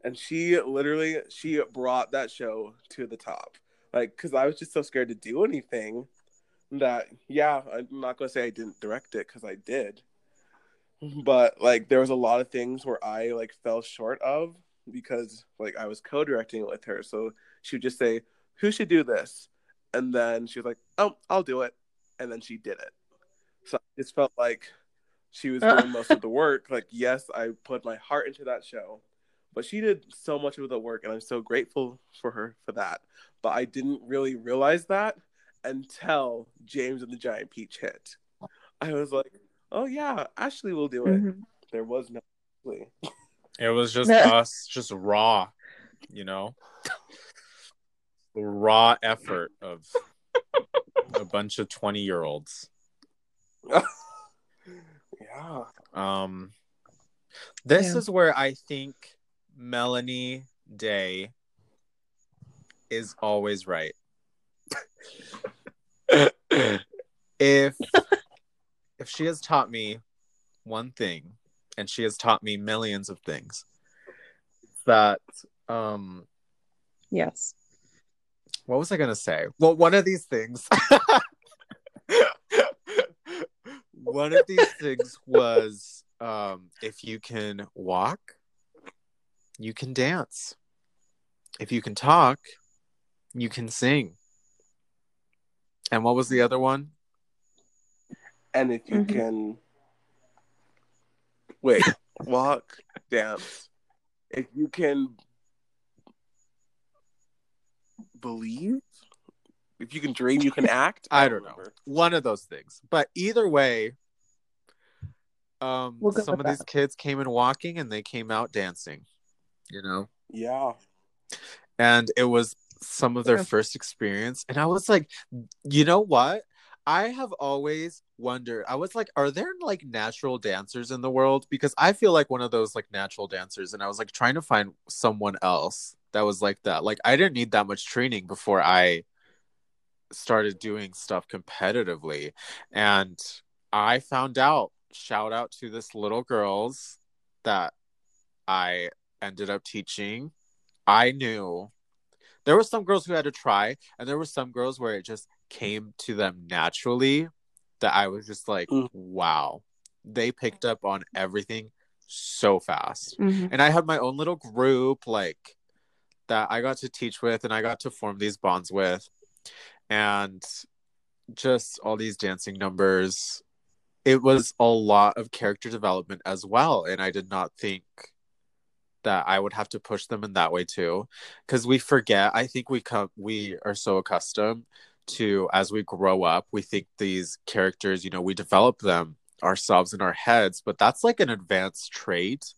And 0.04 0.18
she 0.18 0.60
literally 0.60 1.18
she 1.30 1.62
brought 1.74 2.12
that 2.12 2.30
show 2.30 2.74
to 2.90 3.08
the 3.08 3.18
top, 3.18 3.58
like 3.94 4.16
because 4.16 4.34
I 4.34 4.46
was 4.46 4.60
just 4.60 4.74
so 4.74 4.82
scared 4.82 5.08
to 5.10 5.16
do 5.16 5.44
anything 5.44 6.08
that 6.80 7.08
yeah, 7.28 7.62
I'm 7.72 7.88
not 7.92 8.18
gonna 8.18 8.30
say 8.30 8.44
I 8.44 8.50
didn't 8.50 8.80
direct 8.80 9.16
it 9.16 9.28
because 9.28 9.44
I 9.44 9.56
did, 9.56 10.02
but 11.24 11.62
like 11.62 11.90
there 11.90 12.00
was 12.00 12.10
a 12.10 12.16
lot 12.16 12.42
of 12.42 12.50
things 12.50 12.86
where 12.86 13.04
I 13.04 13.30
like 13.30 13.54
fell 13.64 13.82
short 13.82 14.22
of 14.22 14.56
because 14.92 15.46
like 15.60 15.76
I 15.78 15.88
was 15.88 16.02
co-directing 16.02 16.62
it 16.62 16.68
with 16.68 16.86
her, 16.86 17.04
so 17.04 17.32
she 17.62 17.76
would 17.76 17.84
just 17.84 17.98
say, 18.00 18.22
"Who 18.60 18.72
should 18.72 18.90
do 18.90 19.04
this?" 19.04 19.50
and 19.96 20.14
then 20.14 20.46
she 20.46 20.60
was 20.60 20.66
like, 20.66 20.78
"Oh, 20.98 21.18
I'll 21.30 21.44
do 21.44 21.62
it," 21.62 21.74
and 22.20 22.32
then 22.32 22.42
she 22.42 22.58
did 22.58 22.78
it. 22.80 22.92
So 23.66 23.78
I 23.78 24.02
just 24.02 24.14
felt 24.14 24.34
like 24.38 24.68
she 25.32 25.50
was 25.50 25.62
doing 25.62 25.90
most 25.90 26.12
of 26.12 26.22
the 26.22 26.30
work. 26.44 26.68
Like, 26.70 26.88
yes, 26.92 27.30
I 27.34 27.50
put 27.64 27.86
my 27.86 27.96
heart 27.96 28.28
into 28.28 28.44
that 28.44 28.64
show, 28.64 29.02
but 29.54 29.66
she 29.66 29.80
did 29.82 30.06
so 30.14 30.38
much 30.38 30.58
of 30.58 30.70
the 30.70 30.78
work, 30.78 31.04
and 31.04 31.14
I'm 31.14 31.22
so 31.22 31.42
grateful 31.42 32.00
for 32.22 32.32
her 32.32 32.56
for 32.66 32.74
that. 32.74 33.02
But 33.42 33.54
I 33.54 33.66
didn't 33.66 34.02
really 34.06 34.36
realize 34.36 34.86
that 34.88 35.16
until 35.66 36.48
James 36.64 37.02
and 37.04 37.12
the 37.12 37.18
Giant 37.18 37.50
Peach 37.52 37.78
hit. 37.80 38.16
I 38.82 38.94
was 38.94 39.12
like, 39.12 39.32
"Oh 39.72 39.86
yeah, 39.86 40.28
Ashley 40.38 40.74
will 40.74 40.88
do 40.88 41.06
it." 41.08 41.24
Mhm. 41.24 41.42
There 41.72 41.84
was 41.84 42.10
no 42.10 42.20
Ashley. 42.66 42.88
It 43.60 43.70
was 43.70 43.94
just 43.94 44.10
us, 44.12 44.68
just 44.68 44.92
raw, 44.92 45.50
you 46.10 46.26
know, 46.26 46.56
the 48.34 48.42
raw 48.44 48.98
effort 49.02 49.52
of 49.62 49.86
a 51.14 51.24
bunch 51.26 51.58
of 51.60 51.70
twenty-year-olds. 51.70 52.70
yeah. 55.22 55.64
Um, 55.94 56.52
this 57.64 57.88
Yeah. 57.94 57.98
is 57.98 58.10
where 58.10 58.38
I 58.38 58.54
think 58.54 59.16
Melanie 59.56 60.46
Day 60.76 61.32
is 62.90 63.16
always 63.20 63.66
right. 63.68 63.96
If 67.40 67.76
if 69.00 69.10
she 69.10 69.26
has 69.26 69.42
taught 69.42 69.70
me 69.70 70.00
one 70.64 70.92
thing, 70.92 71.34
and 71.78 71.90
she 71.90 72.04
has 72.04 72.18
taught 72.18 72.44
me 72.44 72.58
millions 72.58 73.10
of 73.10 73.20
things, 73.20 73.66
that 74.86 75.22
um 75.68 76.28
Yes. 77.12 77.54
what 78.66 78.80
was 78.80 78.92
I 78.92 78.98
gonna 78.98 79.16
say? 79.16 79.48
Well, 79.60 79.76
one 79.76 79.94
of 79.94 80.06
these 80.06 80.26
things. 80.26 80.68
one 83.94 84.34
of 84.34 84.46
these 84.48 84.72
things 84.80 85.18
was 85.26 86.04
um, 86.20 86.70
if 86.82 87.04
you 87.04 87.20
can 87.20 87.68
walk, 87.76 88.20
you 89.58 89.74
can 89.74 89.94
dance. 89.94 90.56
If 91.60 91.72
you 91.72 91.82
can 91.82 91.96
talk, 91.96 92.40
you 93.34 93.50
can 93.50 93.70
sing. 93.70 94.16
And 95.92 96.04
what 96.04 96.16
was 96.16 96.30
the 96.30 96.42
other 96.42 96.60
one? 96.60 96.92
And 98.54 98.72
if 98.72 98.90
you 98.90 99.04
Mhm. 99.04 99.08
can 99.10 99.58
wait, 101.62 101.84
walk, 102.22 102.78
dance. 103.10 103.70
If 104.30 104.48
you 104.54 104.68
can 104.68 105.18
believe, 108.20 108.82
if 109.80 109.94
you 109.94 110.02
can 110.02 110.14
dream, 110.14 110.42
you 110.42 110.52
can 110.52 110.68
act. 110.68 111.08
I 111.12 111.28
don't 111.28 111.44
know. 111.44 111.58
One 111.84 112.14
of 112.14 112.24
those 112.24 112.44
things. 112.44 112.82
But 112.90 113.10
either 113.14 113.48
way, 113.48 113.98
um, 115.62 115.98
We'll 116.00 116.12
some 116.12 116.40
of 116.40 116.46
with 116.46 116.48
these 116.48 116.64
kids 116.64 116.96
came 116.96 117.20
in 117.20 117.30
walking 117.30 117.78
and 117.78 117.92
they 117.92 118.02
came 118.02 118.32
out 118.32 118.52
dancing. 118.52 119.06
You 119.70 119.82
know? 119.82 120.10
Yeah. 120.30 120.74
and 121.78 122.10
it 122.16 122.24
was 122.24 122.56
some 122.82 123.18
of 123.18 123.26
their 123.26 123.38
first 123.38 123.76
experience 123.76 124.46
and 124.50 124.58
i 124.58 124.66
was 124.66 124.90
like 124.90 125.10
you 125.64 125.86
know 125.86 126.00
what? 126.00 126.44
I 126.88 127.08
have 127.08 127.32
always 127.34 128.04
wondered 128.18 128.66
i 128.68 128.76
was 128.76 128.94
like 128.94 129.10
are 129.16 129.32
there 129.32 129.54
like 129.62 129.84
natural 129.84 130.38
dancers 130.38 130.92
in 130.92 131.02
the 131.02 131.10
world? 131.10 131.48
Because 131.50 131.74
i 131.78 131.94
feel 131.94 132.12
like 132.12 132.30
one 132.30 132.42
of 132.42 132.52
those 132.52 132.76
like 132.76 132.86
natural 132.92 133.28
dancers 133.28 133.74
and 133.74 133.82
i 133.82 133.88
was 133.88 133.98
like 133.98 134.12
trying 134.12 134.36
to 134.36 134.42
find 134.42 134.74
someone 134.88 135.36
else 135.42 135.96
that 136.12 136.22
was 136.22 136.42
like 136.42 136.62
that. 136.64 136.84
Like 136.84 137.00
i 137.04 137.16
didn't 137.16 137.34
need 137.34 137.52
that 137.52 137.68
much 137.68 137.86
training 137.86 138.28
before 138.28 138.62
i 138.62 139.04
started 140.12 140.60
doing 140.60 140.94
stuff 140.94 141.28
competitively 141.28 142.32
and 142.72 143.20
i 143.74 144.00
found 144.00 144.38
out 144.38 144.72
shout 144.94 145.34
out 145.34 145.52
to 145.52 145.70
this 145.70 145.96
little 145.96 146.22
girls 146.22 147.00
that 147.44 147.74
i 148.48 148.90
ended 149.22 149.50
up 149.50 149.64
teaching. 149.64 150.32
I 150.88 151.12
knew 151.12 151.72
there 152.46 152.56
were 152.56 152.64
some 152.64 152.84
girls 152.84 153.06
who 153.06 153.14
had 153.14 153.26
to 153.26 153.32
try, 153.32 153.76
and 154.00 154.08
there 154.08 154.18
were 154.18 154.26
some 154.26 154.52
girls 154.52 154.80
where 154.80 154.96
it 154.96 155.06
just 155.06 155.28
came 155.50 155.94
to 156.00 156.16
them 156.16 156.44
naturally 156.48 157.28
that 157.82 157.94
I 157.94 158.08
was 158.08 158.26
just 158.26 158.48
like, 158.48 158.70
Mm. 158.70 158.90
wow, 158.94 159.62
they 160.04 160.32
picked 160.32 160.64
up 160.66 160.86
on 160.86 161.04
everything 161.14 161.72
so 162.08 162.60
fast. 162.60 163.20
Mhm. 163.20 163.50
And 163.52 163.62
I 163.62 163.70
had 163.70 163.86
my 163.86 163.98
own 163.98 164.16
little 164.18 164.36
group, 164.36 165.08
like 165.08 165.58
that 166.28 166.52
I 166.52 166.62
got 166.62 166.78
to 166.78 166.90
teach 166.90 167.22
with 167.22 167.44
and 167.44 167.54
I 167.54 167.62
got 167.62 167.80
to 167.82 167.92
form 167.92 168.18
these 168.18 168.38
bonds 168.38 168.72
with. 168.72 169.10
And 169.90 170.44
just 171.34 171.80
all 171.80 171.98
these 171.98 172.18
dancing 172.18 172.56
numbers. 172.56 173.42
It 174.04 174.22
was 174.22 174.54
a 174.60 174.66
lot 174.66 175.18
of 175.18 175.32
character 175.32 175.70
development 175.70 176.22
as 176.26 176.46
well. 176.46 176.86
And 176.86 177.02
I 177.02 177.10
did 177.10 177.30
not 177.30 177.52
think 177.58 177.84
that 179.06 179.26
I 179.28 179.40
would 179.40 179.54
have 179.54 179.70
to 179.72 179.80
push 179.80 180.08
them 180.08 180.24
in 180.26 180.34
that 180.34 180.52
way 180.54 180.66
too. 180.66 181.08
Because 181.48 181.68
we 181.68 181.80
forget, 181.80 182.32
I 182.36 182.48
think 182.48 182.70
we 182.70 182.82
come 182.82 183.12
we 183.18 183.58
are 183.66 183.76
so 183.76 183.98
accustomed 183.98 184.66
to 185.08 185.50
as 185.54 185.72
we 185.72 185.84
grow 185.84 186.24
up, 186.24 186.48
we 186.52 186.62
think 186.64 186.88
these 187.00 187.38
characters, 187.48 188.04
you 188.06 188.12
know, 188.12 188.22
we 188.22 188.36
develop 188.36 188.80
them 188.80 189.18
ourselves 189.44 189.94
in 189.94 190.02
our 190.02 190.14
heads, 190.14 190.62
but 190.66 190.78
that's 190.80 191.04
like 191.04 191.20
an 191.22 191.30
advanced 191.30 191.92
trait 191.94 192.54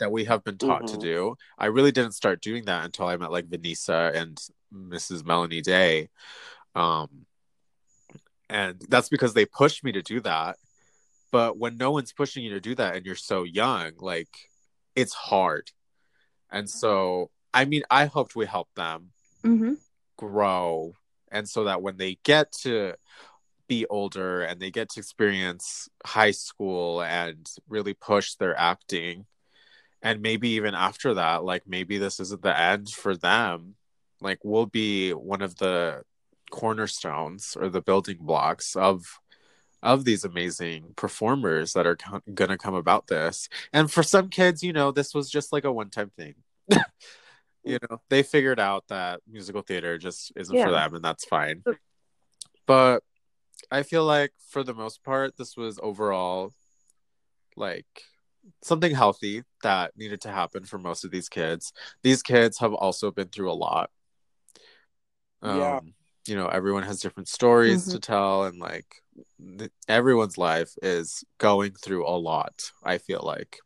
that 0.00 0.12
we 0.12 0.24
have 0.24 0.44
been 0.44 0.58
taught 0.58 0.86
to 0.88 0.98
Mhm. 0.98 1.00
do. 1.00 1.36
I 1.58 1.66
really 1.66 1.92
didn't 1.92 2.12
start 2.14 2.42
doing 2.42 2.64
that 2.66 2.84
until 2.86 3.06
I 3.06 3.16
met 3.18 3.30
like 3.32 3.46
Vanessa 3.48 4.12
and 4.14 4.40
Mrs. 4.72 5.24
Melanie 5.24 5.60
Day. 5.62 6.08
Um 6.74 7.26
and 8.48 8.80
that's 8.88 9.08
because 9.08 9.34
they 9.34 9.46
pushed 9.46 9.84
me 9.84 9.92
to 9.92 10.02
do 10.02 10.20
that. 10.20 10.58
But 11.32 11.58
when 11.58 11.76
no 11.76 11.92
one's 11.92 12.12
pushing 12.12 12.44
you 12.44 12.50
to 12.50 12.60
do 12.60 12.74
that 12.76 12.96
and 12.96 13.06
you're 13.06 13.14
so 13.16 13.44
young, 13.44 13.92
like 13.98 14.28
it's 14.96 15.14
hard. 15.14 15.70
And 16.50 16.68
so, 16.68 17.30
I 17.54 17.64
mean, 17.64 17.82
I 17.90 18.06
hoped 18.06 18.36
we 18.36 18.46
helped 18.46 18.74
them 18.76 19.12
Mhm. 19.44 19.78
grow. 20.16 20.96
And 21.30 21.48
so 21.48 21.64
that 21.64 21.82
when 21.82 21.96
they 21.96 22.16
get 22.24 22.52
to 22.62 22.96
be 23.68 23.86
older 23.86 24.42
and 24.42 24.60
they 24.60 24.70
get 24.70 24.88
to 24.90 25.00
experience 25.00 25.88
high 26.04 26.32
school 26.32 27.02
and 27.02 27.48
really 27.68 27.94
push 27.94 28.34
their 28.34 28.58
acting, 28.58 29.26
and 30.02 30.20
maybe 30.22 30.48
even 30.50 30.74
after 30.74 31.14
that, 31.14 31.44
like 31.44 31.66
maybe 31.66 31.98
this 31.98 32.18
isn't 32.18 32.42
the 32.42 32.58
end 32.58 32.90
for 32.90 33.16
them, 33.16 33.76
like 34.20 34.40
we'll 34.42 34.66
be 34.66 35.12
one 35.12 35.42
of 35.42 35.56
the 35.56 36.02
cornerstones 36.50 37.56
or 37.56 37.68
the 37.68 37.80
building 37.80 38.18
blocks 38.20 38.74
of 38.74 39.19
of 39.82 40.04
these 40.04 40.24
amazing 40.24 40.92
performers 40.96 41.72
that 41.72 41.86
are 41.86 41.96
co- 41.96 42.22
gonna 42.34 42.58
come 42.58 42.74
about 42.74 43.06
this. 43.06 43.48
And 43.72 43.90
for 43.90 44.02
some 44.02 44.28
kids 44.28 44.62
you 44.62 44.72
know 44.72 44.90
this 44.92 45.14
was 45.14 45.30
just 45.30 45.52
like 45.52 45.64
a 45.64 45.72
one-time 45.72 46.10
thing. 46.16 46.34
You 47.62 47.78
know 47.90 48.00
they 48.08 48.22
figured 48.22 48.58
out 48.58 48.88
that 48.88 49.20
musical 49.30 49.60
theater 49.60 49.98
just 49.98 50.32
isn't 50.34 50.56
for 50.58 50.70
them 50.70 50.94
and 50.94 51.04
that's 51.04 51.26
fine. 51.26 51.62
But 52.66 53.02
i 53.70 53.82
feel 53.82 54.06
like 54.06 54.32
for 54.48 54.62
the 54.64 54.72
most 54.72 55.04
part 55.04 55.36
this 55.36 55.56
was 55.58 55.78
overall 55.82 56.54
like 57.56 57.84
something 58.62 58.94
healthy 58.94 59.42
that 59.62 59.92
needed 59.96 60.20
to 60.22 60.30
happen 60.30 60.64
for 60.64 60.78
most 60.78 61.04
of 61.04 61.10
these 61.10 61.28
kids. 61.28 61.72
These 62.02 62.22
kids 62.22 62.58
have 62.58 62.72
also 62.72 63.10
been 63.10 63.28
through 63.28 63.50
a 63.50 63.54
lot. 63.54 63.90
Um 65.42 65.58
Yeah. 65.58 65.80
You 66.30 66.36
know 66.36 66.46
everyone 66.46 66.84
has 66.84 67.00
different 67.00 67.28
stories 67.28 67.86
Mhm. 67.88 67.92
to 67.92 67.98
tell 67.98 68.44
and 68.44 68.60
like 68.60 68.86
th- 69.58 69.72
everyone's 69.88 70.38
life 70.38 70.72
is 70.80 71.24
going 71.38 71.72
through 71.72 72.06
a 72.06 72.16
lot 72.30 72.70
i 72.84 72.98
feel 72.98 73.22
like 73.34 73.58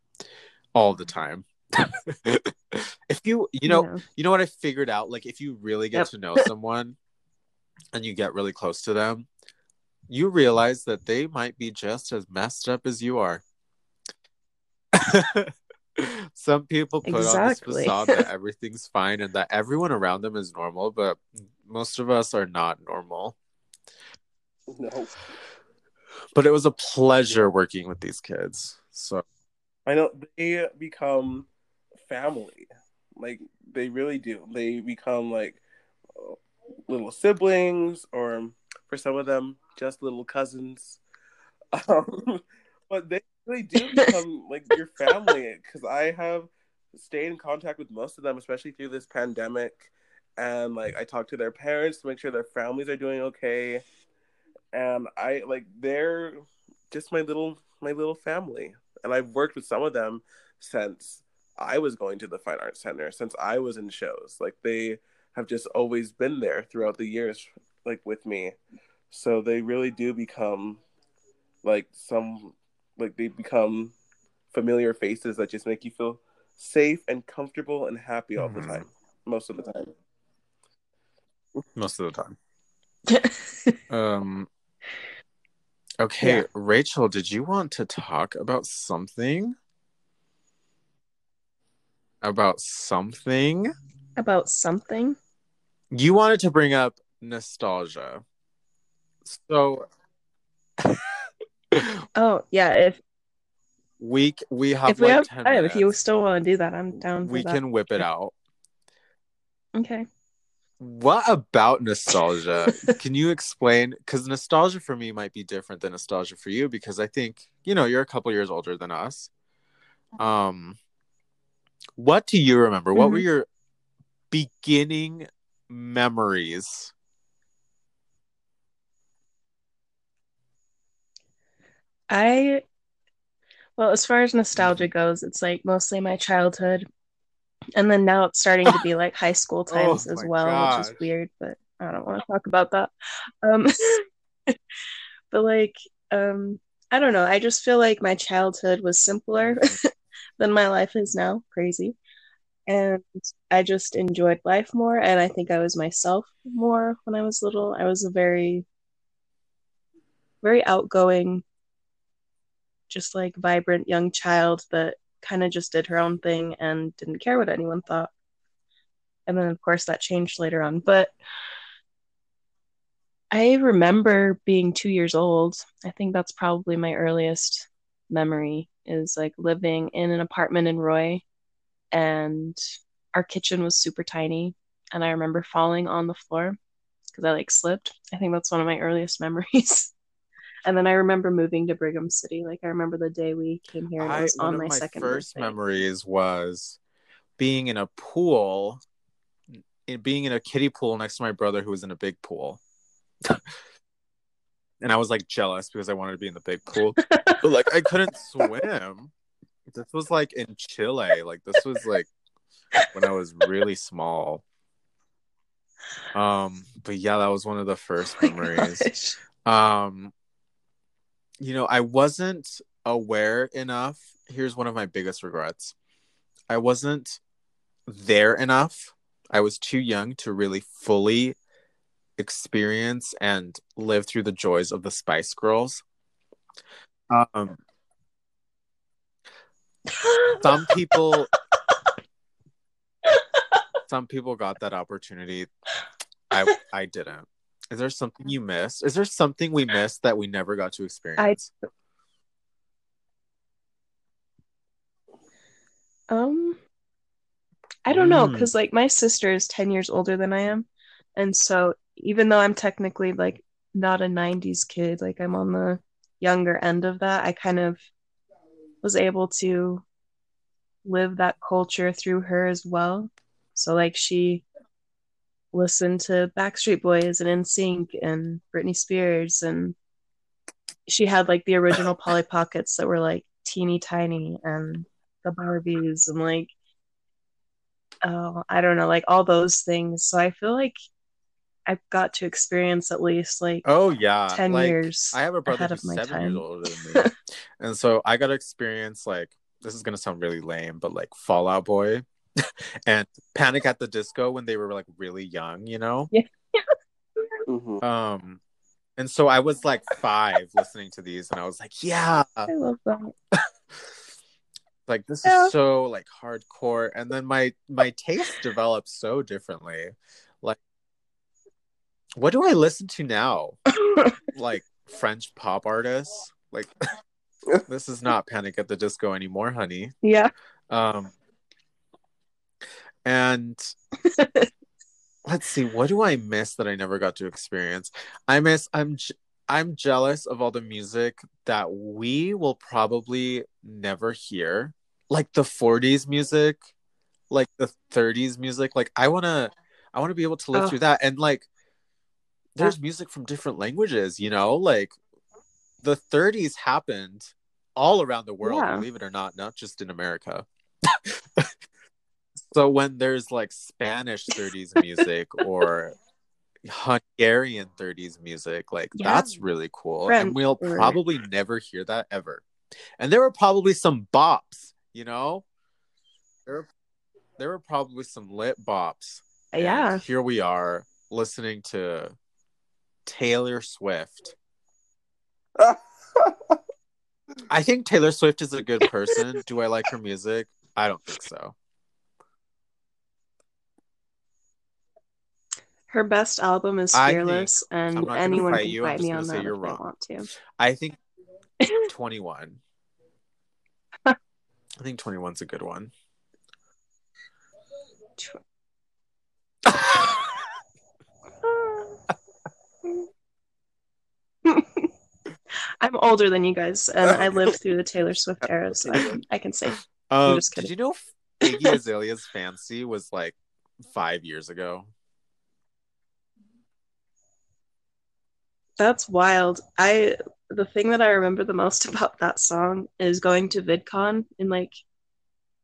all 0.73 0.93
the 0.95 1.05
time 1.05 1.45
if 3.13 3.19
you 3.23 3.47
you 3.61 3.69
know 3.69 3.83
Yeah. 3.83 3.97
you 4.15 4.23
know 4.23 4.31
what 4.31 4.41
I 4.41 4.47
figured 4.47 4.89
out 4.89 5.09
like 5.11 5.25
if 5.27 5.39
you 5.39 5.57
really 5.61 5.89
get 5.89 5.99
Yep. 5.99 6.07
to 6.09 6.17
know 6.17 6.35
someone 6.51 6.97
and 7.93 8.03
you 8.03 8.13
get 8.13 8.33
really 8.33 8.53
close 8.53 8.81
to 8.83 8.93
them 8.93 9.27
you 10.07 10.29
realize 10.29 10.85
that 10.85 11.05
they 11.05 11.27
might 11.27 11.57
be 11.57 11.69
just 11.71 12.11
as 12.11 12.25
messed 12.29 12.69
up 12.69 12.85
as 12.85 13.01
you 13.01 13.17
are. 13.17 13.41
Some 16.33 16.67
people 16.67 17.01
put 17.01 17.15
Exactly. 17.15 17.41
on 17.41 17.47
this 17.49 17.59
facade 17.85 18.07
that 18.09 18.31
everything's 18.31 18.87
fine 18.87 19.19
and 19.21 19.33
that 19.33 19.47
everyone 19.49 19.91
around 19.91 20.21
them 20.21 20.35
is 20.35 20.53
normal, 20.53 20.91
but 20.91 21.17
most 21.67 21.99
of 21.99 22.09
us 22.09 22.33
are 22.33 22.45
not 22.45 22.79
normal. 22.85 23.35
No, 24.79 25.07
But 26.33 26.45
it 26.45 26.51
was 26.51 26.65
a 26.65 26.71
pleasure 26.71 27.49
working 27.49 27.87
with 27.87 27.99
these 27.99 28.19
kids. 28.19 28.79
So 28.91 29.23
I 29.85 29.95
know 29.95 30.11
they 30.37 30.67
become 30.77 31.45
family. 32.09 32.67
Like 33.15 33.39
they 33.71 33.89
really 33.89 34.17
do. 34.17 34.47
They 34.51 34.79
become 34.79 35.31
like 35.31 35.55
little 36.87 37.11
siblings, 37.11 38.05
or 38.11 38.49
for 38.87 38.97
some 38.97 39.15
of 39.17 39.25
them, 39.25 39.57
just 39.77 40.01
little 40.01 40.25
cousins. 40.25 40.99
Um, 41.87 42.41
but 42.89 43.09
they 43.09 43.21
really 43.45 43.63
do 43.63 43.89
become 43.93 44.47
like 44.49 44.65
your 44.75 44.87
family 44.97 45.55
because 45.61 45.83
I 45.83 46.11
have 46.11 46.43
stayed 46.97 47.27
in 47.27 47.37
contact 47.37 47.79
with 47.79 47.91
most 47.91 48.17
of 48.17 48.23
them, 48.23 48.37
especially 48.37 48.71
through 48.71 48.89
this 48.89 49.05
pandemic. 49.05 49.73
And 50.37 50.75
like 50.75 50.95
I 50.97 51.03
talk 51.03 51.27
to 51.29 51.37
their 51.37 51.51
parents 51.51 51.99
to 51.99 52.07
make 52.07 52.19
sure 52.19 52.31
their 52.31 52.43
families 52.43 52.89
are 52.89 52.97
doing 52.97 53.21
okay. 53.21 53.81
And 54.73 55.07
I 55.17 55.43
like 55.47 55.65
they're 55.79 56.33
just 56.91 57.11
my 57.11 57.21
little 57.21 57.59
my 57.81 57.91
little 57.91 58.15
family. 58.15 58.73
And 59.03 59.13
I've 59.13 59.29
worked 59.29 59.55
with 59.55 59.65
some 59.65 59.83
of 59.83 59.93
them 59.93 60.21
since 60.59 61.21
I 61.57 61.77
was 61.77 61.95
going 61.95 62.19
to 62.19 62.27
the 62.27 62.39
Fine 62.39 62.57
Arts 62.59 62.81
Center, 62.81 63.11
since 63.11 63.33
I 63.39 63.59
was 63.59 63.77
in 63.77 63.89
shows. 63.89 64.37
Like 64.39 64.55
they 64.63 64.97
have 65.35 65.47
just 65.47 65.67
always 65.67 66.11
been 66.11 66.39
there 66.39 66.63
throughout 66.63 66.97
the 66.97 67.05
years, 67.05 67.47
like 67.85 68.01
with 68.03 68.25
me. 68.25 68.51
So 69.09 69.41
they 69.41 69.61
really 69.61 69.91
do 69.91 70.13
become 70.13 70.79
like 71.63 71.87
some 71.91 72.53
like 72.97 73.15
they 73.15 73.27
become 73.27 73.91
familiar 74.53 74.93
faces 74.93 75.37
that 75.37 75.49
just 75.49 75.65
make 75.65 75.83
you 75.85 75.91
feel 75.91 76.19
safe 76.53 76.99
and 77.07 77.25
comfortable 77.25 77.87
and 77.87 77.97
happy 77.97 78.37
all 78.37 78.49
the 78.49 78.61
Mhm. 78.61 78.67
time. 78.67 78.85
Most 79.25 79.49
of 79.49 79.57
the 79.57 79.63
time. 79.63 79.93
Most 81.75 81.99
of 81.99 82.13
the 82.13 82.23
time. 82.23 82.37
Um 83.89 84.47
Okay, 85.99 86.37
Yeah. 86.37 86.43
Rachel, 86.53 87.07
did 87.07 87.31
you 87.31 87.43
want 87.43 87.71
to 87.73 87.85
talk 87.85 88.35
about 88.35 88.65
something? 88.65 89.55
About 92.21 92.59
something? 92.59 93.71
About 94.17 94.49
something? 94.49 95.15
You 95.91 96.13
wanted 96.13 96.41
to 96.41 96.51
bring 96.51 96.73
up 96.73 96.95
nostalgia. 97.21 98.23
So 99.49 99.87
Oh 102.15 102.43
yeah, 102.51 102.73
if 102.73 103.01
we 103.99 104.35
we 104.49 104.71
have 104.71 104.91
if 104.91 104.99
we 104.99 105.07
like 105.07 105.15
have 105.15 105.27
10 105.27 105.43
time, 105.45 105.65
if 105.65 105.75
you 105.75 105.91
still 105.93 106.21
want 106.21 106.43
to 106.43 106.51
do 106.51 106.57
that, 106.57 106.73
I'm 106.73 106.99
down 106.99 107.27
for 107.27 107.33
we 107.33 107.43
that. 107.43 107.53
can 107.53 107.71
whip 107.71 107.91
it 107.91 108.01
out. 108.01 108.33
Okay. 109.75 110.05
What 110.77 111.27
about 111.29 111.81
nostalgia? 111.81 112.73
Can 112.99 113.15
you 113.15 113.29
explain? 113.29 113.91
Because 113.97 114.27
nostalgia 114.27 114.79
for 114.79 114.95
me 114.95 115.11
might 115.11 115.33
be 115.33 115.43
different 115.43 115.81
than 115.81 115.91
nostalgia 115.91 116.35
for 116.35 116.49
you 116.49 116.67
because 116.67 116.99
I 116.99 117.07
think 117.07 117.47
you 117.63 117.73
know 117.75 117.85
you're 117.85 118.01
a 118.01 118.05
couple 118.05 118.31
years 118.31 118.49
older 118.49 118.77
than 118.77 118.91
us. 118.91 119.29
Um, 120.19 120.77
what 121.95 122.27
do 122.27 122.37
you 122.41 122.57
remember? 122.57 122.93
What 122.93 123.11
were 123.11 123.19
Mhm. 123.19 123.23
your 123.23 123.47
beginning 124.29 125.27
memories? 125.69 126.93
I 132.09 132.63
well, 133.77 133.91
as 133.91 134.05
far 134.05 134.23
as 134.23 134.33
nostalgia 134.33 134.87
goes, 134.87 135.21
it's 135.23 135.41
like 135.41 135.65
mostly 135.65 135.99
my 135.99 136.15
childhood. 136.17 136.85
And 137.75 137.89
then 137.89 138.05
now 138.05 138.25
it's 138.25 138.39
starting 138.39 138.67
to 138.67 138.79
be 138.79 138.95
like 139.03 139.15
high 139.15 139.33
school 139.33 139.65
Oh 139.69 139.73
times 139.73 140.07
as 140.07 140.23
my 140.23 140.29
well, 140.29 140.45
which 140.45 140.79
is 140.79 140.93
weird, 140.99 141.29
but 141.39 141.57
I 141.79 141.91
don't 141.91 142.05
want 142.05 142.21
to 142.21 142.27
talk 142.31 142.47
about 142.47 142.71
that. 142.71 142.89
Um 143.43 143.67
but 145.31 145.43
like 145.43 145.75
um 146.11 146.59
I 146.91 146.99
don't 146.99 147.13
know, 147.13 147.25
I 147.25 147.39
just 147.39 147.63
feel 147.63 147.77
like 147.77 148.01
my 148.01 148.15
childhood 148.15 148.81
was 148.81 148.99
simpler 148.99 149.57
than 150.37 150.53
my 150.53 150.67
life 150.69 150.95
is 150.95 151.15
now. 151.15 151.43
Crazy. 151.51 151.95
And 152.67 153.03
I 153.51 153.63
just 153.63 153.95
enjoyed 153.95 154.39
life 154.43 154.73
more 154.73 154.97
and 154.99 155.19
I 155.19 155.27
think 155.27 155.51
I 155.51 155.59
was 155.59 155.77
myself 155.77 156.25
more 156.45 156.97
when 157.03 157.15
I 157.15 157.21
was 157.21 157.41
little. 157.43 157.75
I 157.77 157.85
was 157.85 158.03
a 158.03 158.09
very 158.09 158.65
very 160.43 160.63
outgoing 160.65 161.43
just 162.87 163.15
like 163.15 163.35
vibrant 163.35 163.87
young 163.87 164.11
child 164.11 164.61
that 164.71 164.95
kind 165.27 165.43
of 165.43 165.51
just 165.51 165.71
did 165.71 165.87
her 165.87 165.97
own 165.97 166.19
thing 166.19 166.55
and 166.59 166.95
didn't 166.97 167.19
care 167.19 167.37
what 167.37 167.49
anyone 167.49 167.81
thought. 167.81 168.09
And 169.27 169.37
then, 169.37 169.47
of 169.47 169.59
course, 169.61 169.85
that 169.85 170.01
changed 170.01 170.39
later 170.39 170.61
on. 170.61 170.79
But 170.79 171.09
I 173.31 173.55
remember 173.55 174.39
being 174.45 174.73
two 174.73 174.89
years 174.89 175.15
old. 175.15 175.57
I 175.83 175.91
think 175.91 176.13
that's 176.13 176.31
probably 176.31 176.77
my 176.77 176.93
earliest 176.93 177.67
memory 178.09 178.69
is 178.85 179.17
like 179.17 179.33
living 179.37 179.89
in 179.89 180.11
an 180.11 180.19
apartment 180.19 180.67
in 180.67 180.77
Roy, 180.77 181.21
and 181.91 182.55
our 183.13 183.23
kitchen 183.23 183.63
was 183.63 183.77
super 183.77 184.03
tiny. 184.03 184.53
And 184.93 185.03
I 185.03 185.09
remember 185.09 185.41
falling 185.43 185.87
on 185.87 186.07
the 186.07 186.13
floor 186.13 186.55
because 187.07 187.25
I 187.25 187.31
like 187.31 187.49
slipped. 187.49 187.93
I 188.13 188.17
think 188.17 188.33
that's 188.33 188.51
one 188.51 188.61
of 188.61 188.67
my 188.67 188.79
earliest 188.79 189.19
memories. 189.21 189.94
And 190.65 190.75
then 190.75 190.87
I 190.87 190.93
remember 190.93 191.29
moving 191.31 191.67
to 191.67 191.75
Brigham 191.75 192.09
City. 192.09 192.43
Like 192.45 192.59
I 192.63 192.67
remember 192.67 192.97
the 192.97 193.09
day 193.09 193.33
we 193.33 193.61
came 193.67 193.87
here 193.87 194.01
and 194.01 194.11
it 194.11 194.15
I 194.15 194.21
was 194.23 194.35
one 194.35 194.47
on 194.47 194.53
of 194.55 194.59
my, 194.59 194.67
my 194.67 194.75
second 194.75 195.01
first 195.01 195.35
birthday. 195.35 195.47
memories 195.47 196.05
was 196.05 196.79
being 197.37 197.67
in 197.67 197.77
a 197.77 197.87
pool, 197.97 198.79
in, 199.87 200.01
being 200.01 200.23
in 200.23 200.31
a 200.31 200.39
kiddie 200.39 200.69
pool 200.69 200.97
next 200.97 201.17
to 201.17 201.23
my 201.23 201.31
brother 201.31 201.61
who 201.61 201.71
was 201.71 201.83
in 201.83 201.91
a 201.91 201.95
big 201.95 202.19
pool. 202.21 202.59
and 204.81 204.91
I 204.91 204.95
was 204.97 205.09
like 205.09 205.27
jealous 205.27 205.69
because 205.69 205.89
I 205.89 205.93
wanted 205.93 206.13
to 206.13 206.17
be 206.17 206.27
in 206.27 206.33
the 206.33 206.41
big 206.41 206.63
pool, 206.65 206.93
but 207.09 207.43
like 207.43 207.73
I 207.73 207.81
couldn't 207.81 208.15
swim. 208.17 209.11
This 209.73 209.85
was 209.93 210.09
like 210.09 210.33
in 210.33 210.55
Chile. 210.57 211.21
Like 211.23 211.41
this 211.45 211.63
was 211.65 211.85
like 211.85 212.07
when 212.93 213.03
I 213.03 213.11
was 213.11 213.33
really 213.47 213.75
small. 213.75 214.43
Um, 216.15 216.63
but 216.83 216.97
yeah, 216.97 217.19
that 217.19 217.27
was 217.27 217.45
one 217.45 217.59
of 217.59 217.67
the 217.67 217.75
first 217.75 218.17
Oh 218.23 218.27
memories. 218.29 219.17
gosh. 219.45 219.85
Um, 219.85 220.13
you 221.39 221.53
know, 221.53 221.65
I 221.65 221.81
wasn't 221.81 222.61
aware 222.85 223.45
enough. 223.45 223.99
Here's 224.27 224.55
one 224.55 224.67
of 224.67 224.75
my 224.75 224.85
biggest 224.85 225.23
regrets. 225.23 225.75
I 226.49 226.57
wasn't 226.57 227.19
there 227.87 228.33
enough. 228.33 228.93
I 229.29 229.41
was 229.41 229.57
too 229.57 229.79
young 229.79 230.15
to 230.15 230.31
really 230.31 230.61
fully 230.61 231.35
experience 232.17 233.13
and 233.19 233.57
live 233.75 234.05
through 234.07 234.23
the 234.23 234.31
joys 234.31 234.71
of 234.71 234.83
the 234.83 234.91
Spice 234.91 235.33
Girls. 235.33 235.83
Um, 237.09 237.57
some 240.41 240.65
people 240.73 241.27
some 243.89 244.07
people 244.07 244.35
got 244.35 244.59
that 244.61 244.73
opportunity. 244.73 245.45
I 246.31 246.57
I 246.73 246.85
didn't. 246.85 247.27
Is 247.71 247.79
there 247.79 247.89
something 247.89 248.29
you 248.29 248.41
missed? 248.41 248.85
Is 248.85 248.93
there 248.93 249.05
something 249.05 249.51
we 249.51 249.65
missed 249.65 250.03
that 250.03 250.17
we 250.17 250.27
never 250.27 250.55
got 250.55 250.73
to 250.73 250.83
experience? 250.83 251.51
Um, 256.09 256.57
I 257.83 257.93
don't 257.93 258.09
know, 258.09 258.27
Mm. 258.27 258.33
because 258.33 258.53
like 258.53 258.71
my 258.71 258.87
sister 258.87 259.31
is 259.31 259.47
10 259.47 259.71
years 259.71 259.89
older 259.89 260.17
than 260.17 260.33
I 260.33 260.41
am. 260.41 260.65
And 261.15 261.35
so 261.35 261.73
even 261.97 262.29
though 262.29 262.39
I'm 262.39 262.53
technically 262.53 263.13
like 263.13 263.43
not 263.73 264.01
a 264.01 264.07
90s 264.07 264.63
kid, 264.65 265.01
like 265.01 265.19
I'm 265.19 265.35
on 265.35 265.51
the 265.51 265.79
younger 266.19 266.57
end 266.57 266.85
of 266.85 266.99
that, 266.99 267.25
I 267.25 267.31
kind 267.31 267.59
of 267.59 267.79
was 268.83 268.95
able 268.95 269.29
to 269.39 269.83
live 270.85 271.17
that 271.17 271.37
culture 271.47 271.91
through 271.91 272.21
her 272.21 272.45
as 272.45 272.63
well. 272.63 273.09
So 273.55 273.73
like 273.73 273.95
she 273.95 274.43
listened 275.55 276.01
to 276.01 276.31
Backstreet 276.37 276.81
Boys 276.81 277.21
and 277.21 277.43
NSYNC 277.43 277.89
and 278.01 278.41
Britney 278.53 278.75
Spears 278.75 279.41
and 279.41 279.75
she 280.87 281.05
had 281.05 281.27
like 281.27 281.45
the 281.45 281.55
original 281.55 281.95
Polly 282.03 282.23
Pockets 282.23 282.75
that 282.77 282.87
were 282.87 282.99
like 282.99 283.25
teeny 283.45 283.79
tiny 283.79 284.37
and 284.43 284.85
the 285.23 285.31
Barbies 285.31 286.07
and 286.07 286.19
like 286.19 286.49
oh 288.03 288.43
I 288.49 288.61
don't 288.61 288.77
know 288.77 288.87
like 288.87 289.05
all 289.07 289.23
those 289.23 289.61
things. 289.61 290.03
So 290.03 290.19
I 290.19 290.31
feel 290.31 290.53
like 290.53 290.75
I've 291.67 291.79
got 291.89 292.13
to 292.15 292.25
experience 292.25 292.91
at 292.91 293.01
least 293.01 293.41
like 293.41 293.63
Oh 293.65 293.89
yeah, 293.89 294.27
10 294.35 294.51
like 294.51 294.67
years 294.67 295.11
I 295.15 295.21
have 295.21 295.35
a 295.35 295.41
brother 295.41 295.67
who's 295.67 295.81
seven 295.81 295.97
years 295.97 296.07
time. 296.07 296.37
older 296.37 296.69
than 296.69 296.93
me, 297.03 297.09
and 297.59 297.77
so 297.77 298.01
I 298.05 298.17
got 298.17 298.27
to 298.27 298.33
experience 298.33 299.07
like 299.07 299.29
this 299.61 299.73
is 299.73 299.81
gonna 299.81 299.97
sound 299.97 300.21
really 300.21 300.41
lame, 300.41 300.77
but 300.79 300.93
like 300.93 301.09
Fall 301.15 301.47
Out 301.47 301.65
Boy 301.65 302.03
and 302.85 303.07
Panic 303.33 303.65
at 303.65 303.79
the 303.79 303.87
Disco 303.87 304.31
when 304.31 304.45
they 304.45 304.57
were 304.57 304.73
like 304.73 304.85
really 304.97 305.23
young, 305.23 305.67
you 305.67 305.79
know? 305.79 306.07
Yeah. 306.11 306.23
Mhm. 307.47 307.83
Um 307.83 308.39
and 308.97 309.09
so 309.11 309.27
I 309.27 309.39
was 309.39 309.63
like 309.65 309.83
five 309.97 310.49
listening 310.55 310.89
to 310.91 311.01
these 311.01 311.29
and 311.31 311.39
I 311.39 311.45
was 311.45 311.59
like, 311.59 311.83
yeah, 311.83 312.23
I 312.35 312.53
love 312.53 312.77
that. 312.85 313.13
like 314.87 315.05
this 315.07 315.23
Yeah. 315.25 315.45
is 315.45 315.51
so 315.51 315.85
like 315.85 316.07
hardcore. 316.21 316.89
And 316.95 317.09
then 317.11 317.25
my 317.25 317.53
my 317.69 317.91
taste 317.97 318.41
developed 318.41 318.89
so 318.89 319.21
differently. 319.21 319.89
Like 320.41 320.57
what 322.15 322.31
do 322.31 322.45
I 322.47 322.53
listen 322.53 322.87
to 322.87 323.03
now? 323.03 323.51
Like 324.37 324.63
French 324.87 325.33
pop 325.35 325.65
artists? 325.65 326.33
Like 326.51 326.67
this 327.69 327.87
is 327.87 328.01
not 328.01 328.27
Panic 328.27 328.55
at 328.57 328.67
the 328.67 328.75
Disco 328.75 329.13
anymore, 329.13 329.51
honey. 329.51 329.91
yeah. 330.01 330.29
Um, 330.69 331.11
and 333.05 333.57
let's 335.25 335.45
see, 335.47 335.63
what 335.63 335.87
do 335.89 336.01
I 336.01 336.15
miss 336.17 336.55
that 336.55 336.67
I 336.67 336.75
never 336.75 336.99
got 336.99 337.15
to 337.17 337.27
experience? 337.27 337.91
I 338.27 338.39
miss. 338.39 338.67
I'm. 338.73 338.97
I'm 339.47 339.75
jealous 339.75 340.25
of 340.25 340.41
all 340.41 340.49
the 340.49 340.59
music 340.59 341.19
that 341.45 341.71
we 341.71 342.33
will 342.33 342.55
probably 342.55 343.43
never 343.63 344.11
hear, 344.11 344.73
like 345.07 345.31
the 345.33 345.43
'40s 345.43 346.07
music, 346.07 346.57
like 347.29 347.47
the 347.59 347.71
'30s 347.91 348.39
music. 348.39 348.75
Like 348.75 348.91
I 348.95 349.07
wanna, 349.07 349.51
I 349.93 349.99
wanna 349.99 350.15
be 350.15 350.23
able 350.23 350.37
to 350.37 350.51
live 350.51 350.63
Oh. 350.63 350.69
through 350.69 350.79
that. 350.79 351.01
And 351.03 351.19
like, 351.19 351.45
there's 352.55 352.79
music 352.79 353.11
from 353.11 353.23
different 353.25 353.59
languages. 353.59 354.19
You 354.19 354.31
know, 354.31 354.55
like 354.55 354.93
the 355.83 355.95
'30s 355.95 356.55
happened 356.55 357.23
all 357.75 358.01
around 358.01 358.25
the 358.25 358.33
world. 358.33 358.63
Yeah. 358.63 358.77
Believe 358.77 358.95
it 358.95 359.03
or 359.03 359.11
not, 359.11 359.37
not 359.37 359.55
just 359.55 359.79
in 359.79 359.91
America. 359.91 360.47
so 362.55 362.69
when 362.69 362.97
there's 362.97 363.31
like 363.31 363.51
Spanish 363.51 364.25
30s 364.27 364.79
music 364.81 365.27
or 365.45 365.91
Hungarian 366.65 367.67
30s 367.77 368.21
music, 368.21 368.71
like 368.71 368.91
Yeah. 368.95 369.13
that's 369.13 369.37
really 369.39 369.69
cool. 369.73 370.05
French 370.05 370.27
and 370.27 370.33
we'll 370.35 370.55
probably 370.55 371.17
never 371.29 371.59
hear 371.59 371.83
that 371.83 372.07
ever. 372.09 372.41
And 372.97 373.11
there 373.11 373.19
were 373.19 373.31
probably 373.33 373.73
some 373.73 374.07
bops, 374.13 374.71
you 374.93 375.03
know? 375.03 375.43
There 376.45 376.55
were, 376.55 376.67
there 377.39 377.49
were 377.49 377.59
probably 377.59 378.05
some 378.05 378.29
lit 378.29 378.55
bops. 378.63 379.19
And 379.51 379.61
Yeah. 379.63 379.97
here 379.97 380.21
we 380.21 380.39
are 380.39 380.85
listening 381.11 381.61
to 381.73 382.09
Taylor 383.05 383.59
Swift. 383.61 384.35
I 387.49 387.63
think 387.63 387.85
Taylor 387.85 388.11
Swift 388.13 388.41
is 388.41 388.53
a 388.53 388.63
good 388.63 388.79
person. 388.89 389.43
Do 389.45 389.59
I 389.59 389.67
like 389.67 389.87
her 389.91 389.97
music? 389.97 390.47
I 390.77 390.87
don't 390.87 391.03
think 391.05 391.21
so. 391.21 391.53
Her 395.95 396.03
best 396.03 396.39
album 396.41 396.79
is 396.79 396.93
I 396.93 397.13
think- 397.13 397.25
Fearless, 397.25 397.63
and 397.71 398.09
anyone 398.09 398.53
can 398.53 398.67
you, 398.67 398.83
fight 398.83 398.99
me 398.99 399.13
on 399.13 399.27
that 399.27 399.41
you're 399.43 399.55
if 399.55 399.61
wrong. 399.61 399.77
they 400.09 400.15
want 400.17 400.27
to. 400.27 400.39
I 400.59 400.73
think 400.75 400.97
21. 401.89 402.59
I 404.05 404.15
think 404.83 404.99
21's 404.99 405.39
a 405.39 405.45
good 405.45 405.61
one. 405.61 405.93
I'm 415.81 415.95
older 415.95 416.29
than 416.29 416.43
you 416.43 416.53
guys, 416.53 416.89
and 416.89 417.09
I 417.09 417.29
lived 417.29 417.55
through 417.61 417.77
the 417.77 417.83
Taylor 417.83 418.13
Swift 418.13 418.45
era, 418.49 418.73
so 418.75 418.91
I 418.91 418.97
can, 418.97 419.21
I 419.31 419.37
can 419.37 419.53
say 419.53 419.71
Um, 420.09 420.35
just 420.35 420.53
did 420.55 420.69
you 420.69 420.75
know 420.75 420.93
Iggy 421.41 421.73
Azalea's 421.73 422.25
Fancy 422.31 422.85
was 422.85 423.09
like 423.11 423.35
five 423.93 424.23
years 424.23 424.49
ago? 424.49 424.85
That's 428.77 429.09
wild. 429.09 429.59
I 429.77 430.15
the 430.49 430.65
thing 430.65 430.91
that 430.91 431.01
I 431.01 431.09
remember 431.09 431.43
the 431.43 431.53
most 431.53 431.85
about 431.89 432.19
that 432.19 432.39
song 432.39 432.87
is 432.99 433.19
going 433.19 433.49
to 433.49 433.61
VidCon 433.61 434.25
in 434.37 434.49
like 434.49 434.71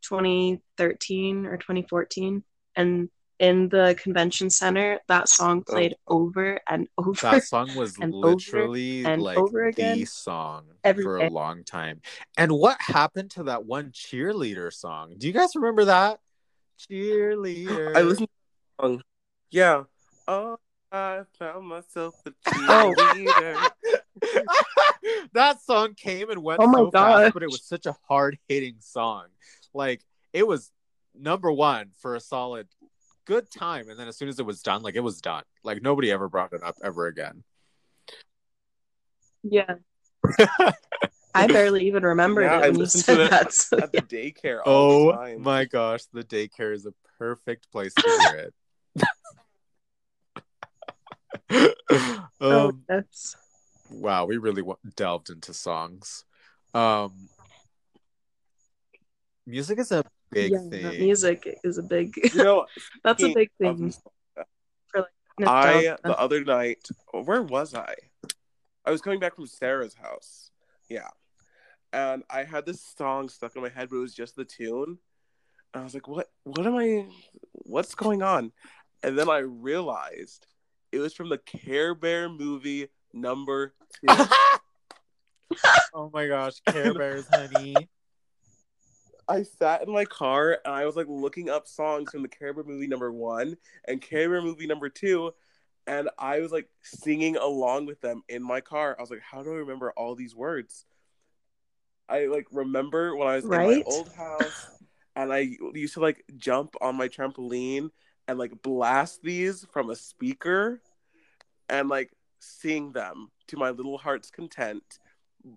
2013 0.03 1.45
or 1.45 1.57
2014, 1.57 2.43
and 2.75 3.09
in 3.41 3.69
the 3.69 3.97
convention 4.01 4.51
center, 4.51 4.99
that 5.07 5.27
song 5.27 5.63
oh. 5.67 5.71
played 5.71 5.95
over 6.07 6.59
and 6.69 6.87
over. 6.97 7.13
That 7.13 7.43
song 7.43 7.75
was 7.75 7.97
And 7.99 8.13
literally 8.13 9.03
and 9.03 9.21
like 9.21 9.37
over 9.37 9.65
again 9.65 9.99
the 9.99 10.05
song 10.05 10.65
every 10.83 11.03
for 11.03 11.17
day. 11.17 11.27
a 11.27 11.29
long 11.29 11.63
time. 11.63 12.01
And 12.37 12.51
what 12.51 12.77
happened 12.79 13.31
to 13.31 13.43
that 13.43 13.65
one 13.65 13.91
cheerleader 13.91 14.71
song? 14.71 15.15
Do 15.17 15.27
you 15.27 15.33
guys 15.33 15.55
remember 15.55 15.85
that? 15.85 16.19
Cheerleader. 16.79 17.97
I 17.97 18.01
listened 18.01 18.27
to 18.27 18.33
the 18.77 18.87
song. 18.87 19.01
Yeah. 19.49 19.83
Oh, 20.27 20.57
I 20.91 21.21
found 21.39 21.67
myself 21.67 22.15
a 22.25 22.33
Oh. 22.69 22.93
cheerleader. 22.95 23.69
that 25.33 25.61
song 25.61 25.93
came 25.95 26.29
and 26.29 26.43
went 26.43 26.61
Oh 26.61 26.67
my 26.67 26.79
so 26.79 26.91
gosh. 26.91 27.21
fast, 27.21 27.33
but 27.33 27.43
it 27.43 27.49
was 27.51 27.63
such 27.63 27.85
a 27.85 27.95
hard 28.07 28.37
hitting 28.47 28.75
song. 28.79 29.27
Like 29.73 30.01
it 30.33 30.45
was 30.47 30.71
number 31.17 31.51
one 31.51 31.91
for 32.01 32.15
a 32.15 32.19
solid 32.19 32.67
good 33.25 33.49
time, 33.49 33.89
and 33.89 33.97
then 33.99 34.07
as 34.07 34.17
soon 34.17 34.27
as 34.29 34.39
it 34.39 34.45
was 34.45 34.61
done, 34.61 34.81
like 34.81 34.95
it 34.95 35.03
was 35.03 35.21
done. 35.21 35.43
Like 35.63 35.81
nobody 35.81 36.11
ever 36.11 36.27
brought 36.27 36.53
it 36.53 36.63
up 36.63 36.75
ever 36.83 37.07
again. 37.07 37.43
Yeah, 39.43 39.75
I 41.33 41.47
barely 41.47 41.87
even 41.87 42.03
remembered 42.03 42.43
Yeah, 42.43 42.57
it 42.57 42.63
I 42.65 42.69
when 42.69 42.79
you 42.81 42.85
said 42.85 43.15
to 43.15 43.23
it 43.23 43.29
that. 43.31 43.53
So, 43.53 43.79
At 43.79 43.91
the 43.91 44.01
daycare 44.01 44.59
all 44.65 45.07
the 45.07 45.15
oh 45.15 45.17
time. 45.17 45.41
my 45.41 45.65
gosh, 45.65 46.03
the 46.13 46.23
daycare 46.23 46.73
is 46.73 46.85
a 46.85 46.93
perfect 47.17 47.71
place 47.71 47.93
to 47.95 48.01
hear 48.01 48.35
it. 48.35 48.53
Oh, 52.43 52.69
um, 52.69 52.83
yes. 52.89 53.35
wow, 53.89 54.25
we 54.25 54.37
really 54.37 54.61
w- 54.61 54.77
delved 54.95 55.29
into 55.29 55.53
songs. 55.53 56.23
Um, 56.73 57.29
music 59.45 59.77
is 59.79 59.91
a 59.91 60.03
big 60.31 60.53
Yeah, 60.53 60.69
thing. 60.69 60.99
music 60.99 61.59
is 61.63 61.77
a 61.77 61.83
big. 61.83 62.17
You 62.33 62.43
know, 62.43 62.65
That's 63.03 63.21
a 63.23 63.33
big 63.33 63.51
thing. 63.59 63.79
nostalgia, 63.79 64.47
for 64.87 64.99
like 65.01 65.07
I 65.41 65.71
nostalgia. 65.83 65.97
the 66.03 66.19
other 66.19 66.43
night, 66.43 66.87
where 67.11 67.43
was 67.43 67.75
I? 67.75 67.93
I 68.85 68.91
was 68.91 69.01
coming 69.01 69.19
back 69.19 69.35
from 69.35 69.45
Sarah's 69.47 69.93
house. 69.95 70.49
Yeah. 70.89 71.09
And 71.93 72.23
I 72.29 72.43
had 72.43 72.65
this 72.65 72.81
song 72.97 73.29
stuck 73.29 73.55
in 73.55 73.61
my 73.61 73.69
head, 73.69 73.89
but 73.89 73.97
it 73.97 73.99
was 73.99 74.15
just 74.15 74.35
the 74.35 74.45
tune. 74.45 74.97
And 75.73 75.81
I 75.81 75.83
was 75.83 75.93
like, 75.93 76.07
what 76.07 76.29
what 76.43 76.65
am 76.65 76.75
I 76.75 77.05
what's 77.51 77.95
going 77.95 78.23
on? 78.23 78.51
And 79.03 79.17
then 79.17 79.29
I 79.29 79.39
realized 79.39 80.47
it 80.91 80.99
was 80.99 81.13
from 81.13 81.29
the 81.29 81.37
Care 81.37 81.95
Bear 81.95 82.29
movie 82.29 82.87
number 83.13 83.73
two. 83.93 84.07
oh 85.93 86.09
my 86.13 86.27
gosh, 86.27 86.59
Care 86.67 86.93
Bears, 86.93 87.25
honey. 87.31 87.89
I 89.27 89.43
sat 89.43 89.83
in 89.83 89.93
my 89.93 90.03
car 90.05 90.59
and 90.65 90.73
I 90.73 90.85
was 90.85 90.95
like 90.95 91.07
looking 91.07 91.49
up 91.49 91.67
songs 91.67 92.11
from 92.11 92.21
the 92.21 92.27
Care 92.27 92.53
Bear 92.53 92.63
movie 92.63 92.87
number 92.87 93.11
one 93.11 93.55
and 93.87 94.01
Care 94.01 94.29
Bear 94.29 94.41
movie 94.41 94.67
number 94.67 94.89
two, 94.89 95.33
and 95.87 96.09
I 96.17 96.39
was 96.39 96.51
like 96.51 96.67
singing 96.81 97.37
along 97.37 97.85
with 97.85 98.01
them 98.01 98.23
in 98.27 98.43
my 98.43 98.61
car. 98.61 98.95
I 98.97 99.01
was 99.01 99.09
like, 99.11 99.21
how 99.21 99.43
do 99.43 99.51
I 99.51 99.57
remember 99.57 99.91
all 99.95 100.15
these 100.15 100.35
words? 100.35 100.85
I 102.09 102.25
like 102.25 102.47
remember 102.51 103.15
when 103.15 103.27
I 103.27 103.35
was 103.35 103.45
in 103.45 103.51
Right? 103.51 103.85
my 103.85 103.91
old 103.91 104.11
house 104.11 104.67
and 105.15 105.31
I 105.31 105.55
used 105.73 105.93
to 105.93 106.01
like 106.01 106.23
jump 106.35 106.75
on 106.81 106.95
my 106.97 107.07
trampoline 107.07 107.89
and 108.31 108.39
like 108.39 108.61
blast 108.61 109.21
these 109.21 109.67
from 109.71 109.89
a 109.89 109.95
speaker 109.95 110.81
and 111.67 111.89
like 111.89 112.11
sing 112.39 112.93
them 112.93 113.29
to 113.47 113.57
my 113.57 113.71
little 113.71 113.97
heart's 113.97 114.31
content, 114.31 114.83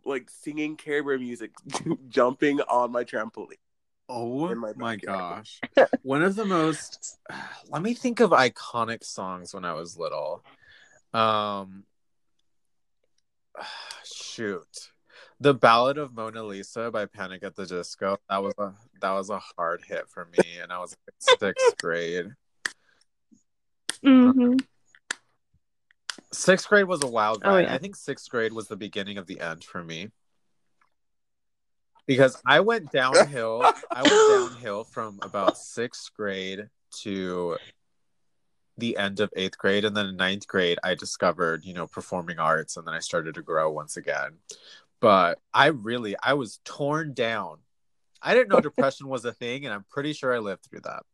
like 0.04 0.28
singing 0.28 0.76
Care 0.76 1.04
Bear 1.04 1.18
music, 1.18 1.52
jumping 2.08 2.60
on 2.62 2.90
my 2.90 3.04
trampoline. 3.04 3.58
Oh 4.08 4.54
my 4.56 4.72
my, 4.76 4.96
gosh. 4.96 5.60
One 6.02 6.22
of 6.22 6.34
the 6.34 6.44
most 6.44 7.18
let 7.70 7.80
me 7.80 7.94
think 7.94 8.20
of 8.20 8.30
iconic 8.30 9.04
songs 9.04 9.54
when 9.54 9.64
I 9.64 9.72
was 9.74 9.96
little. 9.96 10.42
Um 11.14 11.84
shoot. 14.04 14.90
The 15.38 15.54
Ballad 15.54 15.96
of 15.96 16.12
Mona 16.14 16.42
Lisa 16.42 16.90
by 16.90 17.06
Panic 17.06 17.44
at 17.44 17.54
the 17.54 17.66
Disco. 17.66 18.18
That 18.28 18.42
was 18.42 18.54
a 18.58 18.72
that 19.00 19.12
was 19.12 19.30
a 19.30 19.38
hard 19.56 19.84
hit 19.86 20.08
for 20.08 20.26
me 20.36 20.58
and 20.60 20.72
I 20.72 20.80
was 20.80 20.96
in 21.06 21.38
sixth 21.38 21.78
grade. 21.78 22.34
Mhm. 24.02 24.64
Sixth 26.32 26.68
grade 26.68 26.86
was 26.86 27.02
a 27.02 27.06
wild 27.06 27.42
Oh, 27.44 27.50
ride. 27.54 27.62
yeah. 27.66 27.74
I 27.74 27.78
think 27.78 27.96
sixth 27.96 28.28
grade 28.28 28.52
was 28.52 28.66
the 28.68 28.76
beginning 28.76 29.18
of 29.18 29.26
the 29.26 29.40
end 29.40 29.62
for 29.64 29.82
me. 29.84 30.10
Because 32.06 32.40
I 32.44 32.60
went 32.60 32.90
downhill. 32.92 33.62
I 33.90 34.02
went 34.02 34.04
downhill 34.56 34.84
from 34.84 35.18
about 35.22 35.56
sixth 35.56 36.12
grade 36.14 36.68
to 37.02 37.56
the 38.76 38.96
end 38.96 39.20
of 39.20 39.30
eighth 39.36 39.56
grade. 39.56 39.84
And 39.84 39.96
then 39.96 40.06
in 40.06 40.16
ninth 40.16 40.46
grade, 40.46 40.78
I 40.82 40.96
discovered, 40.96 41.64
you 41.64 41.72
know, 41.72 41.86
performing 41.86 42.38
arts. 42.38 42.76
And 42.76 42.86
then 42.86 42.94
I 42.94 42.98
started 42.98 43.36
to 43.36 43.42
grow 43.42 43.70
once 43.70 43.96
again. 43.96 44.38
But 45.00 45.38
I 45.52 45.66
really, 45.66 46.16
I 46.22 46.34
was 46.34 46.60
torn 46.64 47.14
down. 47.14 47.58
I 48.20 48.34
didn't 48.34 48.48
know 48.48 48.60
depression 48.60 49.08
was 49.08 49.24
a 49.24 49.32
thing, 49.32 49.64
and 49.64 49.72
I'm 49.72 49.84
pretty 49.88 50.12
sure 50.12 50.34
I 50.34 50.38
lived 50.38 50.64
through 50.64 50.80
that. 50.80 51.04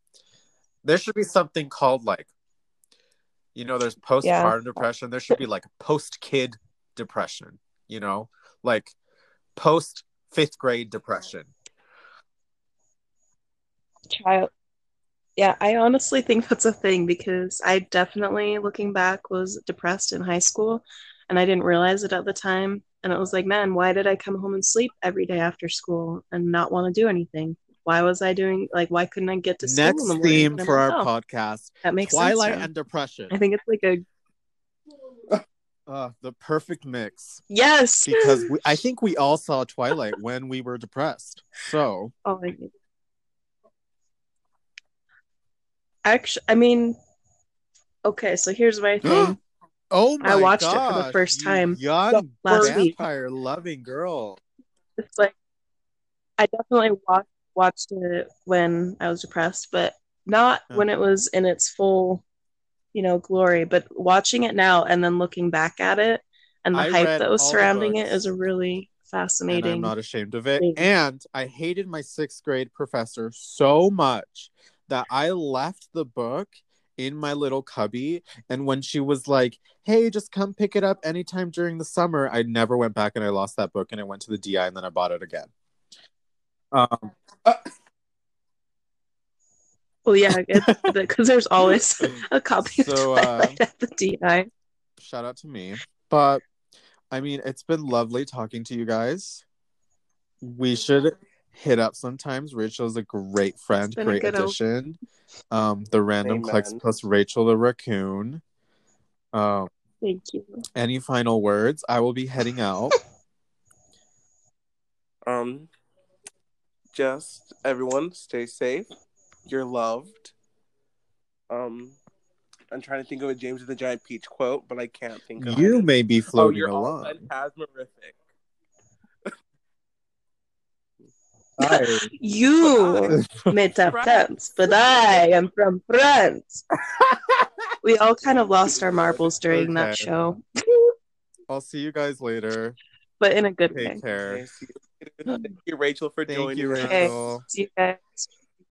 There 0.82 0.96
should 0.98 1.14
be 1.14 1.24
something 1.24 1.68
called 1.68 2.04
like, 2.04 2.26
you 3.54 3.64
know, 3.64 3.78
there's 3.78 3.96
postpartum 3.96 4.24
Yeah. 4.24 4.60
depression. 4.64 5.10
There 5.10 5.20
should 5.20 5.38
be 5.38 5.46
like 5.46 5.64
post 5.78 6.20
kid 6.20 6.56
depression. 6.96 7.58
You 7.88 8.00
know, 8.00 8.28
like 8.62 8.90
post 9.56 10.04
fifth 10.32 10.58
grade 10.58 10.90
depression. 10.90 11.44
child 14.08 14.48
yeah 15.36 15.54
i 15.60 15.76
honestly 15.76 16.20
think 16.20 16.48
that's 16.48 16.64
a 16.64 16.72
thing 16.72 17.06
because 17.06 17.60
i 17.64 17.78
definitely 17.90 18.58
looking 18.58 18.92
back 18.92 19.30
was 19.30 19.62
depressed 19.66 20.12
in 20.12 20.20
high 20.20 20.40
school 20.40 20.82
and 21.28 21.38
i 21.38 21.44
didn't 21.44 21.62
realize 21.62 22.02
it 22.02 22.12
at 22.12 22.24
the 22.24 22.32
time 22.32 22.82
and 23.04 23.12
it 23.12 23.18
was 23.18 23.32
like 23.32 23.46
man 23.46 23.72
why 23.72 23.92
did 23.92 24.08
i 24.08 24.16
come 24.16 24.36
home 24.36 24.54
and 24.54 24.64
sleep 24.64 24.90
every 25.02 25.26
day 25.26 25.38
after 25.38 25.68
school 25.68 26.24
and 26.32 26.50
not 26.50 26.72
want 26.72 26.92
to 26.92 27.00
do 27.00 27.06
anything 27.08 27.56
why 27.90 28.02
was 28.02 28.22
i 28.22 28.32
doing 28.32 28.68
like 28.72 28.88
why 28.88 29.04
couldn't 29.04 29.28
i 29.28 29.34
get 29.36 29.58
to 29.58 29.66
school 29.66 29.84
Next 29.84 30.06
the 30.06 30.18
theme 30.22 30.56
for 30.58 30.78
our 30.78 31.00
oh, 31.00 31.04
podcast: 31.04 31.72
that 31.82 31.92
makes 31.92 32.14
Twilight 32.14 32.52
sense 32.52 32.64
and 32.66 32.74
depression. 32.74 33.26
i 33.32 33.36
think 33.36 33.54
it's 33.54 33.64
like 33.66 33.80
a 33.82 33.98
Uh, 35.88 36.10
the 36.22 36.30
perfect 36.34 36.86
mix. 36.86 37.42
yes 37.48 38.04
Because 38.06 38.44
we, 38.48 38.60
I 38.64 38.76
think 38.82 39.02
we 39.02 39.16
all 39.16 39.36
saw 39.36 39.64
Twilight 39.64 40.20
when 40.20 40.46
we 40.48 40.60
were 40.60 40.78
depressed. 40.78 41.42
So 41.70 42.12
oh 42.24 42.40
actually 46.04 46.44
i 46.48 46.54
mean 46.54 46.96
okay 48.04 48.36
so 48.36 48.52
here's 48.54 48.80
my 48.80 48.98
thing 49.10 49.36
Oh 49.92 50.16
my 50.18 50.34
I 50.34 50.36
watched 50.36 50.62
it 50.62 50.70
for 50.88 51.02
the 51.02 51.10
first 51.12 51.42
time 51.42 51.74
Young 51.76 52.30
last 52.44 52.76
week. 52.76 52.96
vampire 52.96 53.28
loving 53.28 53.82
girl. 53.82 54.38
it's 54.96 55.18
like 55.18 55.34
I 56.38 56.46
definitely 56.46 56.96
watched 57.08 57.28
watched 57.60 57.92
it 57.92 58.28
when 58.46 58.96
I 59.00 59.08
was 59.08 59.20
depressed, 59.20 59.68
but 59.70 59.94
not 60.24 60.62
Yeah. 60.70 60.76
when 60.76 60.88
it 60.88 60.98
was 60.98 61.26
in 61.26 61.44
its 61.44 61.68
full, 61.68 62.24
you 62.94 63.02
know, 63.02 63.18
glory. 63.18 63.64
But 63.64 63.86
watching 63.90 64.44
it 64.44 64.54
now 64.54 64.84
and 64.84 65.04
then 65.04 65.18
looking 65.18 65.50
back 65.50 65.78
at 65.78 65.98
it 65.98 66.22
and 66.64 66.74
the 66.74 66.78
I 66.80 66.88
hype 66.90 67.18
that 67.18 67.28
was 67.28 67.42
surrounding 67.50 67.96
it 67.96 68.10
is 68.10 68.24
a 68.24 68.32
really 68.32 68.88
And 69.12 69.66
I'm 69.66 69.80
not 69.82 69.98
ashamed 69.98 70.34
of 70.34 70.46
it. 70.46 70.60
thing. 70.60 70.74
And 70.78 71.22
I 71.34 71.46
hated 71.46 71.86
my 71.86 72.00
sixth 72.00 72.42
grade 72.42 72.72
professor 72.72 73.30
so 73.34 73.90
much 73.90 74.50
that 74.88 75.06
I 75.10 75.30
left 75.30 75.88
the 75.92 76.06
book 76.06 76.48
in 76.96 77.14
my 77.14 77.34
little 77.34 77.60
cubby. 77.62 78.22
And 78.48 78.66
when 78.66 78.80
she 78.80 79.00
was 79.00 79.28
like, 79.28 79.58
hey, 79.82 80.08
just 80.08 80.32
come 80.32 80.54
pick 80.54 80.76
it 80.76 80.84
up 80.84 81.00
anytime 81.02 81.50
during 81.50 81.76
the 81.76 81.84
summer, 81.84 82.30
I 82.32 82.42
never 82.42 82.76
went 82.76 82.94
back 82.94 83.12
and 83.16 83.24
I 83.24 83.28
lost 83.28 83.56
that 83.56 83.72
book 83.74 83.88
and 83.92 84.00
I 84.00 84.04
went 84.04 84.22
to 84.22 84.30
the 84.30 84.38
DI 84.38 84.66
and 84.66 84.76
then 84.76 84.84
I 84.84 84.90
bought 84.90 85.12
it 85.12 85.22
again. 85.22 85.48
Um, 86.72 87.10
Well, 90.04 90.16
yeah, 90.16 90.34
because 90.92 91.28
there's 91.28 91.46
always 91.46 92.00
a 92.30 92.40
copy 92.40 92.82
of 92.82 92.88
So, 92.88 93.14
uh, 93.14 93.48
at 93.60 93.78
the 93.78 93.86
DI. 93.86 94.46
shout 94.98 95.24
out 95.24 95.36
to 95.38 95.46
me. 95.46 95.76
But 96.08 96.42
I 97.10 97.20
mean, 97.20 97.42
it's 97.44 97.62
been 97.62 97.84
lovely 97.84 98.24
talking 98.24 98.64
to 98.64 98.74
you 98.74 98.84
guys. 98.84 99.44
We 100.40 100.74
should 100.74 101.16
hit 101.52 101.78
up 101.78 101.94
sometimes. 101.94 102.54
Rachel's 102.54 102.96
a 102.96 103.02
great 103.02 103.58
friend, 103.58 103.94
great 103.94 104.22
good 104.22 104.36
o- 104.36 104.44
addition. 104.44 104.98
Um, 105.50 105.84
the 105.90 106.02
random 106.02 106.38
Amen. 106.38 106.50
clicks 106.50 106.72
plus 106.72 107.04
Rachel 107.04 107.44
the 107.44 107.56
raccoon. 107.56 108.42
Um, 109.32 109.68
Thank 110.00 110.22
you. 110.32 110.44
any 110.74 110.98
final 110.98 111.42
words? 111.42 111.84
I 111.88 112.00
will 112.00 112.14
be 112.14 112.26
heading 112.26 112.60
out. 112.60 112.92
Um, 115.26 115.68
just 116.92 117.52
everyone 117.64 118.12
stay 118.12 118.46
safe. 118.46 118.86
You're 119.46 119.64
loved. 119.64 120.32
Um, 121.48 121.92
I'm 122.72 122.80
trying 122.80 123.02
to 123.02 123.08
think 123.08 123.22
of 123.22 123.28
a 123.30 123.34
James 123.34 123.60
and 123.60 123.68
the 123.68 123.74
Giant 123.74 124.04
Peach 124.04 124.26
quote, 124.26 124.68
but 124.68 124.78
I 124.78 124.86
can't 124.86 125.20
think 125.22 125.46
of 125.46 125.58
you 125.58 125.78
it. 125.78 125.84
may 125.84 126.02
be 126.02 126.18
Oh, 126.20 126.22
floating 126.22 126.58
you're 126.58 126.70
all 126.70 126.86
along. 126.86 127.14
phantasmerific. 127.28 128.14
Hi. 131.60 131.84
You 132.20 133.22
made 133.46 133.78
up 133.78 133.92
France, 133.92 134.52
but 134.56 134.72
I 134.72 135.28
am 135.28 135.50
from 135.50 135.82
France. 135.86 136.64
we 137.82 137.98
all 137.98 138.14
kind 138.14 138.38
of 138.38 138.48
lost 138.48 138.82
our 138.82 138.92
marbles 138.92 139.38
during 139.38 139.74
that 139.74 139.96
show, 139.96 140.40
I'll 141.48 141.60
see 141.60 141.80
you 141.80 141.92
guys 141.92 142.20
later. 142.20 142.74
but 143.18 143.32
in 143.32 143.44
a 143.44 143.52
good 143.52 143.74
way. 143.74 143.88
Take 143.88 144.02
care. 144.02 144.46
Okay, 145.02 145.10
see 145.18 145.24
you 145.24 145.32
later. 145.32 145.42
Thank 145.42 145.60
you, 145.66 145.76
Rachel, 145.76 146.10
for 146.10 146.24
Thank 146.24 146.38
joining 146.38 146.58
you, 146.58 146.72
us. 146.72 146.78
Okay. 146.80 147.02
Rachel. 147.02 147.44
See 147.48 147.62
you 147.62 147.68
guys. 147.76 147.96